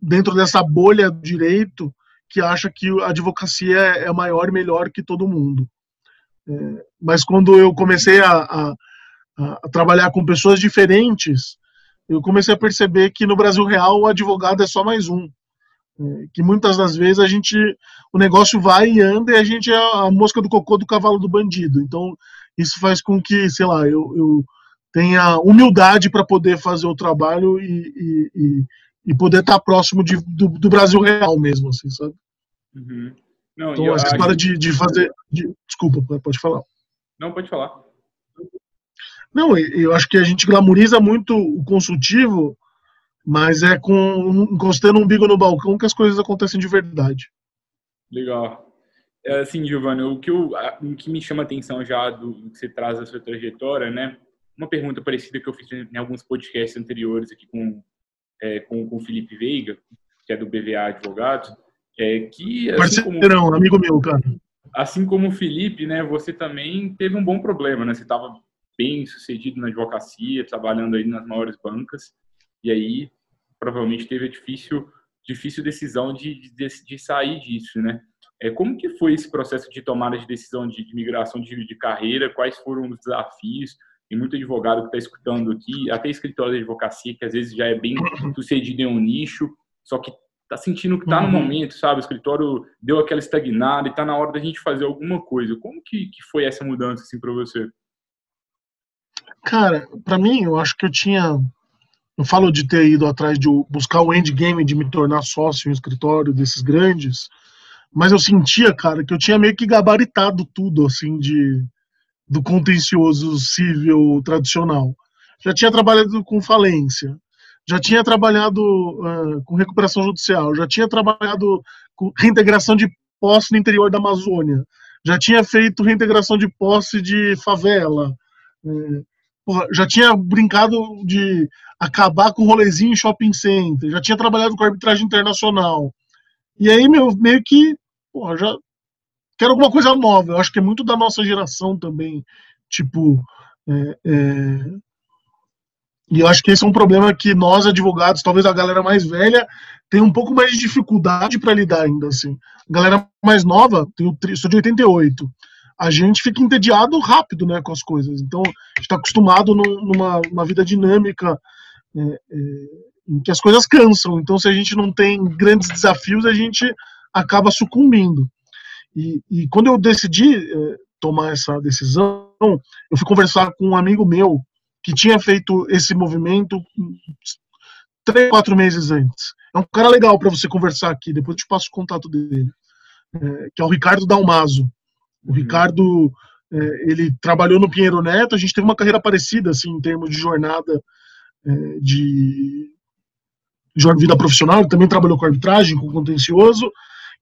dentro 0.00 0.34
dessa 0.34 0.62
bolha 0.62 1.10
do 1.10 1.18
direito 1.18 1.94
que 2.28 2.42
acha 2.42 2.70
que 2.70 2.88
a 3.00 3.08
advocacia 3.08 3.78
é 3.78 4.12
maior 4.12 4.50
e 4.50 4.52
melhor 4.52 4.90
que 4.90 5.02
todo 5.02 5.26
mundo. 5.26 5.66
É, 6.46 6.84
mas 7.00 7.24
quando 7.24 7.58
eu 7.58 7.72
comecei 7.72 8.20
a, 8.20 8.32
a, 8.32 8.74
a, 9.38 9.68
trabalhar 9.70 10.10
com 10.10 10.26
pessoas 10.26 10.60
diferentes, 10.60 11.56
eu 12.06 12.20
comecei 12.20 12.52
a 12.52 12.58
perceber 12.58 13.12
que 13.12 13.26
no 13.26 13.36
Brasil 13.36 13.64
real 13.64 13.98
o 13.98 14.06
advogado 14.06 14.62
é 14.62 14.66
só 14.66 14.84
mais 14.84 15.08
um. 15.08 15.26
É, 15.98 16.26
que 16.32 16.42
muitas 16.42 16.76
das 16.76 16.94
vezes 16.94 17.18
a 17.18 17.26
gente, 17.26 17.56
o 18.12 18.18
negócio 18.18 18.60
vai 18.60 18.90
e 18.90 19.00
anda 19.00 19.32
e 19.32 19.36
a 19.36 19.44
gente 19.44 19.72
é 19.72 19.76
a 19.76 20.10
mosca 20.10 20.42
do 20.42 20.48
cocô 20.48 20.76
do 20.76 20.86
cavalo 20.86 21.18
do 21.18 21.28
bandido. 21.28 21.80
Então, 21.80 22.16
isso 22.56 22.78
faz 22.78 23.00
com 23.00 23.20
que, 23.20 23.48
sei 23.48 23.64
lá, 23.64 23.86
eu, 23.88 24.12
eu 24.16 24.44
tenha 24.92 25.38
humildade 25.38 26.10
para 26.10 26.24
poder 26.24 26.58
fazer 26.58 26.86
o 26.86 26.94
trabalho 26.94 27.58
e, 27.60 28.30
e, 28.34 28.64
e 29.06 29.14
poder 29.14 29.40
estar 29.40 29.58
próximo 29.60 30.04
de, 30.04 30.16
do, 30.26 30.48
do, 30.48 30.68
Brasil 30.68 31.00
real 31.00 31.38
mesmo, 31.38 31.68
assim, 31.68 31.88
sabe? 31.88 32.14
Uhum. 32.74 33.14
Não, 33.56 33.72
então, 33.72 33.94
essa 33.94 34.08
história 34.08 34.36
de, 34.36 34.58
de 34.58 34.72
fazer. 34.72 35.10
De, 35.30 35.50
desculpa, 35.66 36.02
pode 36.20 36.38
falar. 36.38 36.62
Não, 37.18 37.32
pode 37.32 37.48
falar. 37.48 37.72
Não, 39.32 39.56
eu 39.56 39.94
acho 39.94 40.08
que 40.08 40.18
a 40.18 40.24
gente 40.24 40.46
glamoriza 40.46 41.00
muito 41.00 41.36
o 41.36 41.64
consultivo, 41.64 42.56
mas 43.26 43.64
é 43.64 43.76
com 43.76 44.46
encostando 44.52 45.00
um 45.00 45.02
umbigo 45.02 45.26
no 45.26 45.36
balcão 45.36 45.76
que 45.76 45.84
as 45.84 45.92
coisas 45.92 46.16
acontecem 46.16 46.60
de 46.60 46.68
verdade. 46.68 47.28
Legal. 48.10 48.72
É, 49.24 49.40
assim, 49.40 49.66
Giovanni, 49.66 50.02
o 50.02 50.20
que, 50.20 50.30
eu, 50.30 50.52
o 50.80 50.94
que 50.94 51.10
me 51.10 51.20
chama 51.20 51.42
a 51.42 51.44
atenção 51.44 51.84
já 51.84 52.08
do, 52.10 52.30
do 52.30 52.50
que 52.50 52.58
você 52.58 52.68
traz 52.68 53.00
da 53.00 53.04
sua 53.04 53.18
trajetória, 53.18 53.90
né? 53.90 54.16
Uma 54.56 54.68
pergunta 54.68 55.02
parecida 55.02 55.40
que 55.40 55.48
eu 55.48 55.52
fiz 55.52 55.66
em 55.72 55.96
alguns 55.96 56.22
podcasts 56.22 56.80
anteriores 56.80 57.32
aqui 57.32 57.48
com, 57.48 57.82
é, 58.40 58.60
com, 58.60 58.88
com 58.88 58.96
o 58.96 59.00
Felipe 59.00 59.36
Veiga, 59.36 59.76
que 60.24 60.32
é 60.32 60.36
do 60.36 60.46
BVA 60.46 60.86
Advogados, 60.86 61.52
é 61.98 62.20
que... 62.20 62.70
Assim 62.70 63.02
Parceirão, 63.02 63.44
como, 63.46 63.56
amigo 63.56 63.78
meu, 63.80 64.00
cara. 64.00 64.22
Assim 64.72 65.04
como 65.04 65.28
o 65.28 65.32
Felipe, 65.32 65.84
né, 65.84 66.04
você 66.04 66.32
também 66.32 66.94
teve 66.94 67.16
um 67.16 67.24
bom 67.24 67.40
problema, 67.40 67.84
né? 67.84 67.92
Você 67.92 68.02
estava 68.02 68.32
bem 68.78 69.04
sucedido 69.04 69.60
na 69.60 69.66
advocacia, 69.66 70.46
trabalhando 70.46 70.94
aí 70.94 71.04
nas 71.04 71.26
maiores 71.26 71.56
bancas, 71.56 72.14
e 72.62 72.70
aí 72.70 73.10
provavelmente 73.58 74.06
teve 74.06 74.26
a 74.26 74.28
difícil, 74.28 74.88
difícil 75.24 75.64
decisão 75.64 76.12
de, 76.12 76.34
de, 76.34 76.84
de 76.84 76.98
sair 76.98 77.40
disso, 77.40 77.80
né? 77.80 78.00
É, 78.42 78.50
como 78.50 78.76
que 78.76 78.90
foi 78.98 79.14
esse 79.14 79.30
processo 79.30 79.70
de 79.70 79.80
tomada 79.80 80.18
de 80.18 80.26
decisão 80.26 80.66
de, 80.66 80.84
de 80.84 80.94
migração 80.94 81.40
de, 81.40 81.66
de, 81.66 81.74
carreira? 81.74 82.32
Quais 82.32 82.58
foram 82.58 82.88
os 82.90 82.98
desafios? 82.98 83.76
Tem 84.08 84.18
muito 84.18 84.36
advogado 84.36 84.82
que 84.82 84.86
está 84.86 84.98
escutando 84.98 85.52
aqui, 85.52 85.90
até 85.90 86.10
escritório 86.10 86.52
de 86.52 86.58
advocacia, 86.58 87.16
que 87.16 87.24
às 87.24 87.32
vezes 87.32 87.56
já 87.56 87.66
é 87.66 87.74
bem 87.74 87.94
sucedido 88.34 88.82
em 88.82 88.86
um 88.86 89.00
nicho, 89.00 89.48
só 89.82 89.98
que 89.98 90.12
está 90.42 90.56
sentindo 90.56 90.98
que 90.98 91.04
está 91.04 91.20
no 91.20 91.26
uhum. 91.26 91.42
momento, 91.42 91.74
sabe? 91.74 91.98
O 91.98 92.00
escritório 92.00 92.64
deu 92.80 92.98
aquela 92.98 93.18
estagnada 93.18 93.88
e 93.88 93.90
está 93.90 94.04
na 94.04 94.16
hora 94.16 94.32
da 94.32 94.38
gente 94.38 94.60
fazer 94.60 94.84
alguma 94.84 95.20
coisa. 95.20 95.56
Como 95.56 95.82
que, 95.82 96.06
que 96.10 96.22
foi 96.30 96.44
essa 96.44 96.64
mudança 96.64 97.02
assim 97.02 97.18
para 97.18 97.32
você? 97.32 97.68
Cara, 99.44 99.88
para 100.04 100.18
mim, 100.18 100.42
eu 100.42 100.56
acho 100.56 100.76
que 100.76 100.86
eu 100.86 100.90
tinha. 100.90 101.38
Eu 102.16 102.24
falo 102.24 102.50
de 102.50 102.66
ter 102.66 102.88
ido 102.88 103.06
atrás 103.06 103.38
de 103.38 103.46
buscar 103.68 104.00
o 104.00 104.14
endgame 104.14 104.64
de 104.64 104.74
me 104.74 104.90
tornar 104.90 105.22
sócio 105.22 105.68
em 105.68 105.70
um 105.70 105.72
escritório 105.72 106.32
desses 106.32 106.62
grandes, 106.62 107.28
mas 107.92 108.10
eu 108.10 108.18
sentia, 108.18 108.74
cara, 108.74 109.04
que 109.04 109.12
eu 109.12 109.18
tinha 109.18 109.38
meio 109.38 109.54
que 109.54 109.66
gabaritado 109.66 110.44
tudo, 110.44 110.86
assim, 110.86 111.18
de 111.18 111.64
do 112.28 112.42
contencioso 112.42 113.38
civil 113.38 114.20
tradicional. 114.24 114.96
Já 115.44 115.54
tinha 115.54 115.70
trabalhado 115.70 116.24
com 116.24 116.40
falência, 116.40 117.16
já 117.68 117.78
tinha 117.78 118.02
trabalhado 118.02 118.60
uh, 118.60 119.42
com 119.44 119.54
recuperação 119.54 120.02
judicial, 120.02 120.54
já 120.54 120.66
tinha 120.66 120.88
trabalhado 120.88 121.62
com 121.94 122.12
reintegração 122.18 122.74
de 122.74 122.88
posse 123.20 123.52
no 123.52 123.58
interior 123.58 123.90
da 123.90 123.98
Amazônia, 123.98 124.64
já 125.04 125.18
tinha 125.18 125.44
feito 125.44 125.82
reintegração 125.82 126.36
de 126.36 126.48
posse 126.48 127.00
de 127.00 127.36
favela, 127.36 128.12
uh, 128.64 129.06
porra, 129.46 129.68
já 129.72 129.86
tinha 129.86 130.14
brincado 130.16 130.76
de 131.06 131.48
acabar 131.78 132.32
com 132.32 132.42
o 132.42 132.46
rolezinho 132.46 132.92
em 132.92 132.96
shopping 132.96 133.32
center, 133.32 133.90
já 133.90 134.00
tinha 134.00 134.16
trabalhado 134.16 134.56
com 134.56 134.64
arbitragem 134.64 135.06
internacional. 135.06 135.94
E 136.58 136.68
aí, 136.68 136.88
meu, 136.88 137.14
meio 137.16 137.40
que, 137.44 137.76
porra, 138.12 138.36
já 138.36 138.56
quero 139.38 139.52
alguma 139.52 139.70
coisa 139.70 139.94
nova. 139.94 140.32
Eu 140.32 140.38
acho 140.38 140.50
que 140.52 140.58
é 140.58 140.62
muito 140.62 140.82
da 140.82 140.96
nossa 140.96 141.24
geração 141.24 141.78
também. 141.78 142.24
Tipo, 142.68 143.22
é, 143.68 143.98
é... 144.04 144.64
e 146.10 146.20
eu 146.20 146.26
acho 146.26 146.42
que 146.42 146.50
esse 146.50 146.64
é 146.64 146.66
um 146.66 146.72
problema 146.72 147.14
que 147.14 147.32
nós, 147.34 147.66
advogados, 147.66 148.22
talvez 148.22 148.46
a 148.46 148.52
galera 148.52 148.82
mais 148.82 149.06
velha, 149.06 149.46
tem 149.88 150.00
um 150.00 150.12
pouco 150.12 150.34
mais 150.34 150.50
de 150.50 150.58
dificuldade 150.58 151.38
para 151.38 151.54
lidar 151.54 151.82
ainda, 151.82 152.08
assim. 152.08 152.36
A 152.68 152.72
galera 152.72 153.08
mais 153.24 153.44
nova, 153.44 153.86
tenho, 153.96 154.16
sou 154.34 154.50
de 154.50 154.56
88, 154.56 155.30
a 155.78 155.90
gente 155.90 156.22
fica 156.22 156.42
entediado 156.42 156.98
rápido, 156.98 157.46
né, 157.46 157.60
com 157.62 157.72
as 157.72 157.82
coisas. 157.82 158.20
Então, 158.20 158.40
a 158.40 158.48
gente 158.48 158.82
está 158.82 158.96
acostumado 158.96 159.54
numa, 159.54 160.44
vida 160.44 160.64
dinâmica, 160.64 161.38
é, 161.96 162.00
é, 162.00 162.38
em 163.08 163.20
que 163.22 163.30
as 163.30 163.40
coisas 163.40 163.66
cansam. 163.66 164.18
Então, 164.18 164.38
se 164.38 164.48
a 164.48 164.52
gente 164.52 164.74
não 164.74 164.92
tem 164.92 165.22
grandes 165.36 165.68
desafios, 165.68 166.24
a 166.24 166.32
gente 166.32 166.72
acaba 167.12 167.50
sucumbindo. 167.50 168.28
E, 168.94 169.20
e 169.30 169.48
quando 169.48 169.66
eu 169.66 169.78
decidi 169.78 170.36
é, 170.36 170.76
tomar 170.98 171.32
essa 171.32 171.60
decisão, 171.60 172.30
eu 172.40 172.96
fui 172.96 173.06
conversar 173.06 173.52
com 173.52 173.68
um 173.68 173.76
amigo 173.76 174.06
meu 174.06 174.40
que 174.82 174.94
tinha 174.94 175.18
feito 175.18 175.66
esse 175.68 175.94
movimento 175.94 176.62
três, 178.04 178.30
quatro 178.30 178.56
meses 178.56 178.90
antes. 178.90 179.34
É 179.54 179.58
um 179.58 179.64
cara 179.72 179.88
legal 179.88 180.18
para 180.18 180.30
você 180.30 180.48
conversar 180.48 180.90
aqui, 180.90 181.12
depois 181.12 181.34
eu 181.34 181.38
te 181.38 181.46
passo 181.48 181.66
o 181.68 181.72
contato 181.72 182.08
dele, 182.08 182.48
é, 183.14 183.48
que 183.54 183.60
é 183.60 183.64
o 183.64 183.68
Ricardo 183.68 184.06
Dalmaso. 184.06 184.70
O 185.26 185.30
uhum. 185.30 185.34
Ricardo, 185.34 186.12
é, 186.52 186.90
ele 186.90 187.12
trabalhou 187.20 187.58
no 187.58 187.70
Pinheiro 187.70 188.02
Neto, 188.02 188.34
a 188.34 188.38
gente 188.38 188.52
teve 188.52 188.64
uma 188.64 188.76
carreira 188.76 189.00
parecida, 189.00 189.50
assim, 189.50 189.70
em 189.70 189.80
termos 189.80 190.10
de 190.10 190.16
jornada 190.16 190.80
é, 191.44 191.78
de, 191.80 192.70
de 193.74 193.94
vida 193.96 194.16
profissional, 194.16 194.60
ele 194.60 194.68
também 194.68 194.88
trabalhou 194.88 195.18
com 195.18 195.26
arbitragem, 195.26 195.76
com 195.76 195.90
contencioso, 195.90 196.70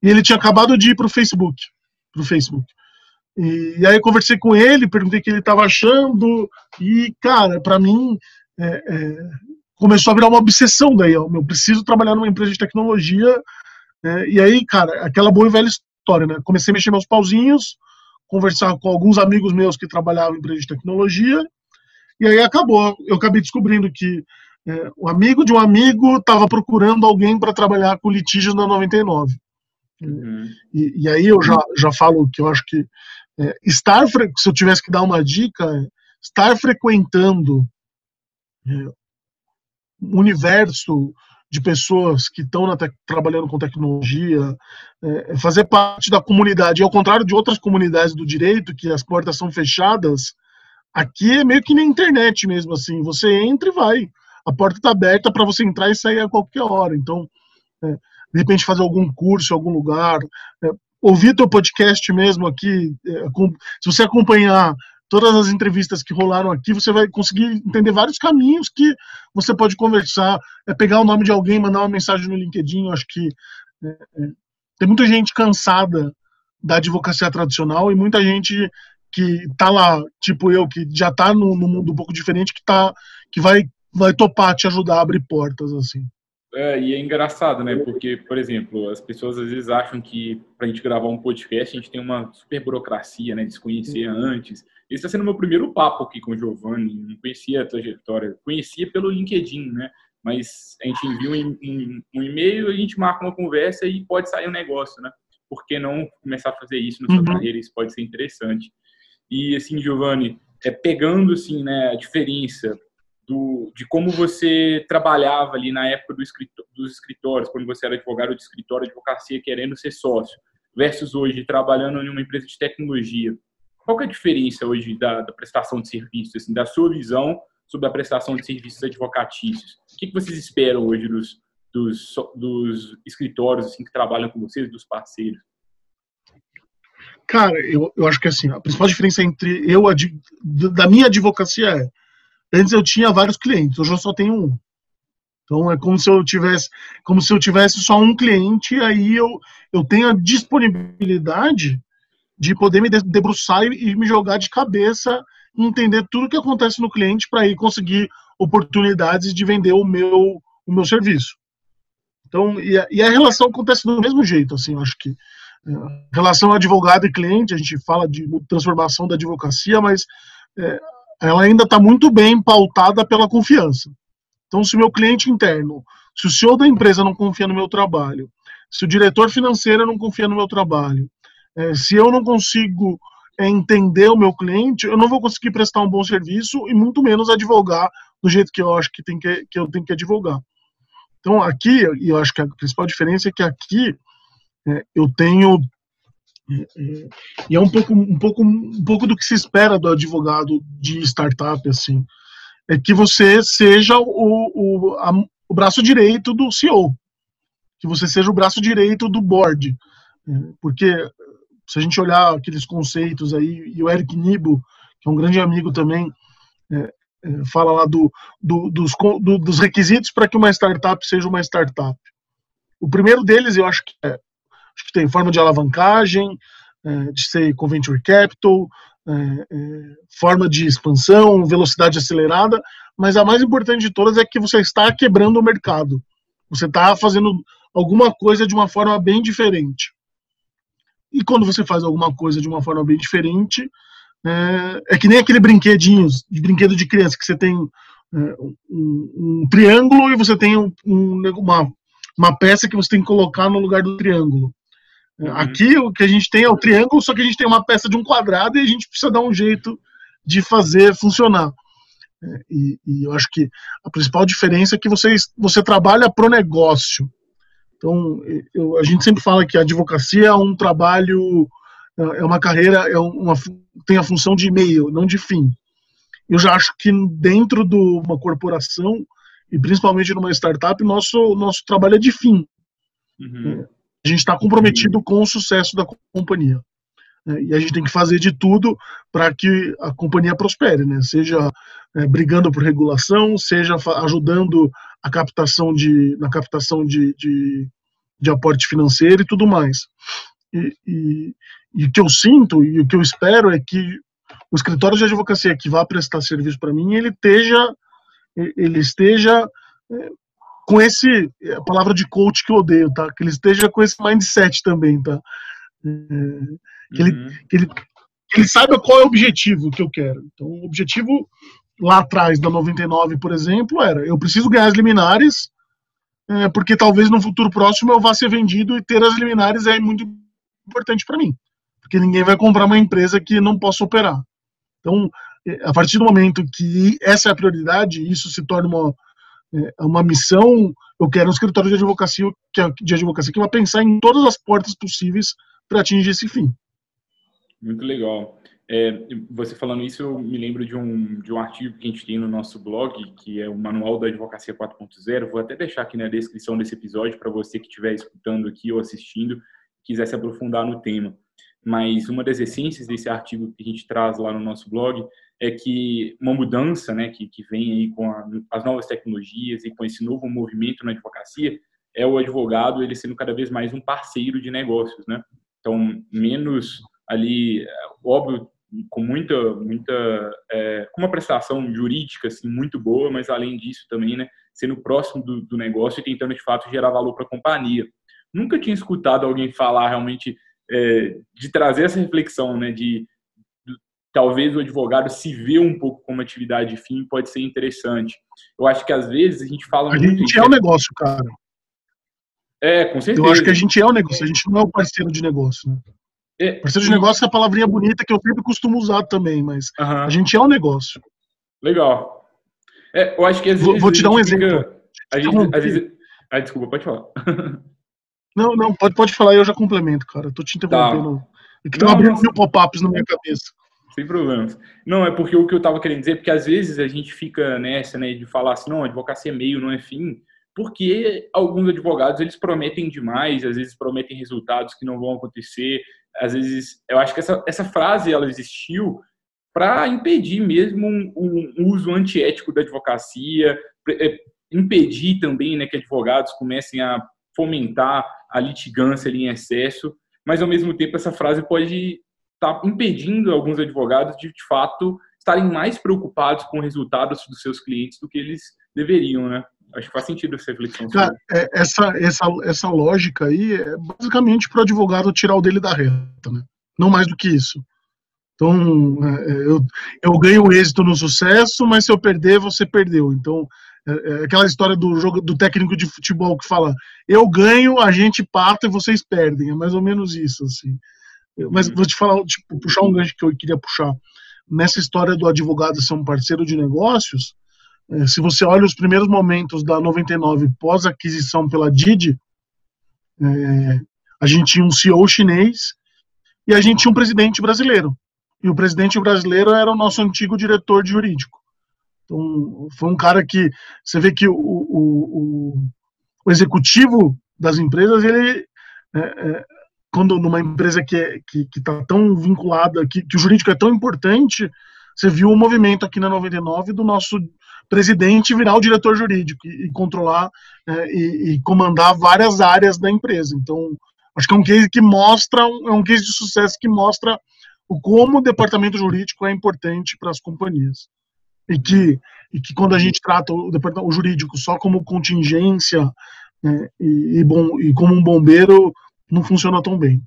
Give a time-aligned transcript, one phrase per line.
[0.01, 1.61] e ele tinha acabado de ir para o Facebook,
[2.13, 2.65] pro Facebook.
[3.37, 7.59] E, e, aí eu conversei com ele, perguntei o que ele estava achando, e, cara,
[7.59, 8.17] para mim,
[8.57, 9.29] é, é,
[9.75, 13.41] começou a virar uma obsessão daí, ó, eu preciso trabalhar numa empresa de tecnologia,
[14.03, 17.77] é, e aí, cara, aquela boa e velha história, né, comecei a mexer meus pauzinhos,
[18.27, 21.43] conversar com alguns amigos meus que trabalhavam em empresa de tecnologia,
[22.19, 24.23] e aí acabou, eu acabei descobrindo que
[24.67, 29.35] é, o amigo de um amigo estava procurando alguém para trabalhar com litígios na 99.
[30.01, 30.49] Uhum.
[30.73, 32.85] E, e, aí eu já, já falo que eu acho que
[33.39, 35.65] é, estar, se eu tivesse que dar uma dica,
[36.21, 37.65] estar frequentando
[38.67, 38.71] é,
[40.01, 41.13] universo
[41.55, 42.65] de pessoas que estão
[43.07, 44.55] trabalhando com tecnologia,
[45.01, 49.01] é, é, fazer parte da comunidade, ao contrário de outras comunidades do direito, que as
[49.01, 50.33] portas são fechadas,
[50.93, 54.09] aqui é meio que na internet mesmo, assim, você entra e vai,
[54.45, 57.25] a porta está aberta para você entrar e sair a qualquer hora, então,
[57.81, 60.19] é, de repente fazer algum curso em algum lugar,
[60.61, 60.67] é,
[61.01, 63.23] ouvir teu podcast mesmo aqui, é,
[63.81, 64.75] se você acompanhar
[65.09, 68.93] todas as entrevistas que rolaram aqui, você vai conseguir entender vários caminhos que
[69.33, 72.93] você pode conversar, é pegar o nome de alguém, mandar uma mensagem no LinkedIn, eu
[72.93, 73.29] acho que
[73.83, 74.27] é, é,
[74.79, 76.11] tem muita gente cansada
[76.61, 78.69] da advocacia tradicional e muita gente
[79.11, 82.93] que tá lá, tipo eu, que já tá no mundo um pouco diferente, que tá,
[83.31, 86.05] que vai, vai topar te ajudar a abrir portas, assim.
[86.53, 87.75] É, e é engraçado, né?
[87.75, 91.75] Porque, por exemplo, as pessoas às vezes acham que para a gente gravar um podcast
[91.75, 93.43] a gente tem uma super burocracia, né?
[93.43, 94.65] De se conhecer antes.
[94.89, 96.93] Esse está sendo meu primeiro papo aqui com o Giovanni.
[96.93, 99.89] Não conhecia a trajetória, conhecia pelo LinkedIn, né?
[100.23, 104.29] Mas a gente envia um, um, um e-mail, a gente marca uma conversa e pode
[104.29, 105.11] sair um negócio, né?
[105.49, 107.25] Por que não começar a fazer isso na sua uhum.
[107.25, 107.57] carreira?
[107.57, 108.71] Isso pode ser interessante.
[109.29, 112.77] E assim, Giovanni, é, pegando assim, né, a diferença
[113.27, 117.95] do, de como você trabalhava ali na época do escritor, dos escritórios, quando você era
[117.95, 120.37] advogado de escritório, advocacia, querendo ser sócio,
[120.75, 123.35] versus hoje trabalhando em uma empresa de tecnologia.
[123.85, 127.87] Qual é a diferença hoje da, da prestação de serviços, assim, da sua visão sobre
[127.87, 129.73] a prestação de serviços advocatícios?
[129.93, 131.39] O que, que vocês esperam hoje dos,
[131.71, 135.39] dos, dos escritórios assim, que trabalham com vocês, dos parceiros?
[137.27, 139.83] Cara, eu, eu acho que assim, a principal diferença entre eu,
[140.43, 141.89] da minha advocacia é,
[142.53, 144.59] antes eu tinha vários clientes, hoje eu só tenho um.
[145.43, 146.69] Então é como se eu tivesse,
[147.03, 149.27] como se eu tivesse só um cliente, aí eu,
[149.71, 151.79] eu tenho a disponibilidade
[152.37, 155.23] de poder me debruçar e, me jogar de cabeça
[155.57, 160.41] entender tudo o que acontece no cliente para aí conseguir oportunidades de vender o meu
[160.67, 161.35] o meu serviço.
[162.27, 165.71] Então, e a, e a relação acontece do mesmo jeito, assim, acho que é,
[166.13, 170.05] relação advogado e cliente, a gente fala de transformação da advocacia, mas
[170.57, 170.79] é,
[171.21, 173.91] ela ainda está muito bem pautada pela confiança.
[174.47, 175.83] Então, se o meu cliente interno,
[176.15, 178.29] se o CEO da empresa não confia no meu trabalho,
[178.69, 181.09] se o diretor financeiro não confia no meu trabalho,
[181.57, 182.99] é, se eu não consigo
[183.39, 187.29] entender o meu cliente, eu não vou conseguir prestar um bom serviço e muito menos
[187.29, 187.89] advogar
[188.23, 190.39] do jeito que eu acho que, tem que, que eu tenho que advogar.
[191.19, 193.95] Então, aqui, e eu acho que a principal diferença é que aqui
[194.67, 195.59] é, eu tenho
[196.49, 197.09] é, é,
[197.49, 200.99] e é um pouco, um pouco, um pouco do que se espera do advogado de
[200.99, 202.05] startup, assim
[202.69, 205.11] é que você seja o, o, a,
[205.47, 206.95] o braço direito do CEO,
[207.79, 209.75] que você seja o braço direito do board,
[210.27, 210.31] é,
[210.61, 210.91] porque
[211.67, 214.61] se a gente olhar aqueles conceitos aí, e o Eric Nibo,
[215.01, 216.11] que é um grande amigo também,
[216.71, 216.93] é,
[217.23, 221.41] é, fala lá do, do, dos, do, dos requisitos para que uma startup seja uma
[221.41, 221.97] startup.
[222.79, 226.37] O primeiro deles, eu acho que, é, acho que tem forma de alavancagem,
[226.83, 228.67] é, de ser com venture capital,
[229.07, 232.61] é, é, forma de expansão, velocidade acelerada,
[232.97, 236.01] mas a mais importante de todas é que você está quebrando o mercado.
[236.49, 237.43] Você está fazendo
[237.73, 239.94] alguma coisa de uma forma bem diferente.
[241.11, 243.69] E quando você faz alguma coisa de uma forma bem diferente,
[244.25, 248.17] é, é que nem aquele brinquedinho, de brinquedo de criança, que você tem é,
[248.69, 251.71] um, um, triângulo e você tem um, uma,
[252.17, 254.53] uma peça que você tem que colocar no lugar do triângulo.
[255.19, 255.31] Uhum.
[255.35, 257.63] Aqui o que a gente tem é o triângulo, só que a gente tem uma
[257.63, 259.79] peça de um quadrado e a gente precisa dar um jeito
[260.25, 261.51] de fazer funcionar.
[262.23, 263.49] É, e, e eu acho que
[263.83, 267.09] a principal diferença é que você, você trabalha pro negócio.
[267.77, 268.21] Então,
[268.53, 271.47] eu, a gente sempre fala que a advocacia é um trabalho,
[271.97, 273.33] é uma carreira, é uma,
[273.85, 275.51] tem a função de meio, não de fim.
[276.27, 279.05] Eu já acho que dentro de uma corporação,
[279.51, 282.45] e principalmente numa startup, nosso, nosso trabalho é de fim.
[283.19, 283.61] Uhum.
[283.61, 283.67] É,
[284.05, 286.59] a gente está comprometido com o sucesso da companhia.
[287.25, 287.43] Né?
[287.43, 288.77] E a gente tem que fazer de tudo
[289.11, 291.01] para que a companhia prospere, né?
[291.01, 291.51] seja
[291.95, 294.71] é, brigando por regulação, seja ajudando
[295.05, 297.69] a captação de, na captação de, de,
[298.19, 299.81] de aporte financeiro e tudo mais.
[300.51, 301.35] E, e,
[301.75, 303.99] e, o que eu sinto e o que eu espero é que
[304.51, 307.75] o escritório de advocacia que vá prestar serviço para mim, ele esteja,
[308.35, 309.47] ele esteja
[309.91, 310.09] é,
[310.65, 313.07] com esse, a palavra de coach que eu odeio, tá?
[313.15, 315.21] Que ele esteja com esse mindset também, tá?
[315.85, 317.29] É, que, ele, uhum.
[317.47, 320.23] que, ele, que ele saiba qual é o objetivo que eu quero.
[320.33, 321.29] Então, o objetivo
[321.79, 325.49] lá atrás, da 99, por exemplo, era eu preciso ganhar as liminares,
[326.29, 329.79] é, porque talvez no futuro próximo eu vá ser vendido e ter as liminares é
[329.79, 330.05] muito
[330.67, 331.35] importante para mim.
[331.81, 334.19] Porque ninguém vai comprar uma empresa que não possa operar.
[334.79, 335.09] Então,
[335.47, 338.95] é, a partir do momento que essa é a prioridade, isso se torna uma,
[339.53, 343.49] é, uma missão, eu quero um escritório de advocacia que, é, de advocacia que vai
[343.49, 345.35] pensar em todas as portas possíveis
[345.67, 346.51] para atingir esse fim.
[347.61, 348.39] Muito legal.
[348.67, 348.91] É,
[349.29, 352.17] você falando isso, eu me lembro de um, de um artigo que a gente tem
[352.17, 355.29] no nosso blog, que é o Manual da Advocacia 4.0.
[355.29, 358.79] Vou até deixar aqui na descrição desse episódio para você que estiver escutando aqui ou
[358.79, 359.39] assistindo,
[359.83, 361.15] quiser se aprofundar no tema.
[361.63, 365.07] Mas uma das essências desse artigo que a gente traz lá no nosso blog
[365.39, 369.71] é que uma mudança, né, que, que vem aí com a, as novas tecnologias e
[369.71, 371.59] com esse novo movimento na advocacia,
[371.95, 375.23] é o advogado ele sendo cada vez mais um parceiro de negócios, né?
[375.59, 377.65] Então, menos ali,
[378.03, 378.49] óbvio,
[378.89, 384.17] com muita, muita, é, com uma prestação jurídica assim muito boa, mas além disso também,
[384.17, 387.85] né, sendo próximo do, do negócio e tentando de fato gerar valor para a companhia.
[388.33, 390.35] Nunca tinha escutado alguém falar realmente
[390.69, 393.05] é, de trazer essa reflexão, né, de
[394.13, 398.15] talvez o advogado se vê um pouco como atividade fim pode ser interessante.
[398.57, 400.05] Eu acho que às vezes a gente fala a muito.
[400.05, 401.25] A gente é o um negócio, cara.
[402.61, 403.27] É, com certeza.
[403.27, 405.11] Eu acho que a gente é o um negócio, a gente não é o parceiro
[405.11, 405.77] de negócio, né?
[406.39, 409.67] É, parceiro de negócio é a palavrinha bonita que eu sempre costumo usar também, mas
[409.79, 410.05] uh -huh.
[410.05, 411.01] a gente é um negócio.
[411.63, 412.29] Legal.
[412.93, 413.65] É, eu acho que às vezes.
[413.65, 414.47] Vou, vou te dar um exemplo.
[414.47, 414.81] Fica,
[415.13, 415.91] a gente, às vezes.
[416.31, 417.05] Ah, desculpa, pode falar.
[418.35, 420.27] não, não, pode, pode falar, eu já complemento, cara.
[420.27, 421.17] Eu tô te interrompendo.
[421.17, 421.27] Tá.
[421.65, 423.51] É que estão abrindo mil pop-ups na minha cabeça.
[423.95, 424.59] Sem problemas.
[424.85, 427.57] Não, é porque o que eu estava querendo dizer, porque às vezes a gente fica
[427.57, 430.21] nessa, né, de falar assim, não, advocacia é meio, não é fim,
[430.53, 435.81] porque alguns advogados, eles prometem demais, às vezes prometem resultados que não vão acontecer,
[436.19, 439.01] às vezes, eu acho que essa, essa frase ela existiu
[439.53, 443.57] para impedir mesmo um, um, uso antiético da advocacia,
[443.89, 444.17] é,
[444.51, 447.01] impedir também né, que advogados comecem a
[447.35, 452.01] fomentar a litigância ali em excesso, mas ao mesmo tempo essa frase pode
[452.33, 457.59] estar tá impedindo alguns advogados de, de fato, estarem mais preocupados com resultados dos seus
[457.59, 458.41] clientes do que eles
[458.75, 459.43] deveriam, né?
[459.73, 460.89] Acho que faz sentido essa reflexão.
[460.89, 465.59] Cara, é, essa, essa, essa lógica aí é basicamente para o advogado tirar o dele
[465.59, 466.43] da reta, né?
[466.77, 467.63] Não mais do que isso.
[468.35, 469.65] Então, é, é, eu,
[470.03, 473.13] eu ganho êxito no sucesso, mas se eu perder, você perdeu.
[473.13, 473.47] Então,
[473.87, 476.73] é, é aquela história do jogo do técnico de futebol que fala:
[477.07, 479.51] eu ganho, a gente pata e vocês perdem.
[479.51, 480.77] É mais ou menos isso, assim.
[481.51, 483.93] Mas vou te falar, tipo, puxar um gancho que eu queria puxar.
[484.49, 487.35] Nessa história do advogado ser um parceiro de negócios,
[488.07, 492.17] se você olha os primeiros momentos da 99 pós-aquisição pela Didi,
[493.21, 493.81] é,
[494.19, 495.73] a gente tinha um CEO chinês
[496.47, 497.95] e a gente tinha um presidente brasileiro.
[498.43, 501.39] E o presidente brasileiro era o nosso antigo diretor de jurídico.
[502.05, 503.49] Então, foi um cara que
[503.83, 505.67] você vê que o, o, o,
[506.25, 508.45] o executivo das empresas, ele
[508.95, 509.45] é, é,
[509.91, 513.51] quando numa empresa que está é, que, que tá tão vinculada, que, que, o jurídico
[513.51, 514.49] é tão importante,
[514.95, 517.17] você viu o movimento aqui na 99 do nosso
[517.67, 520.29] presidente virar o diretor jurídico e, e controlar
[520.67, 523.35] é, e, e, comandar várias áreas da empresa.
[523.35, 523.75] Então,
[524.15, 527.19] acho que é um case que mostra, é um case de sucesso que mostra
[527.67, 530.87] o como o departamento jurídico é importante para as companhias.
[531.49, 531.99] E que,
[532.33, 533.51] e que quando a gente trata o,
[533.83, 535.91] o jurídico só como contingência
[536.41, 538.71] né, e, e, bom, e como um bombeiro,
[539.11, 540.01] não funciona tão bem.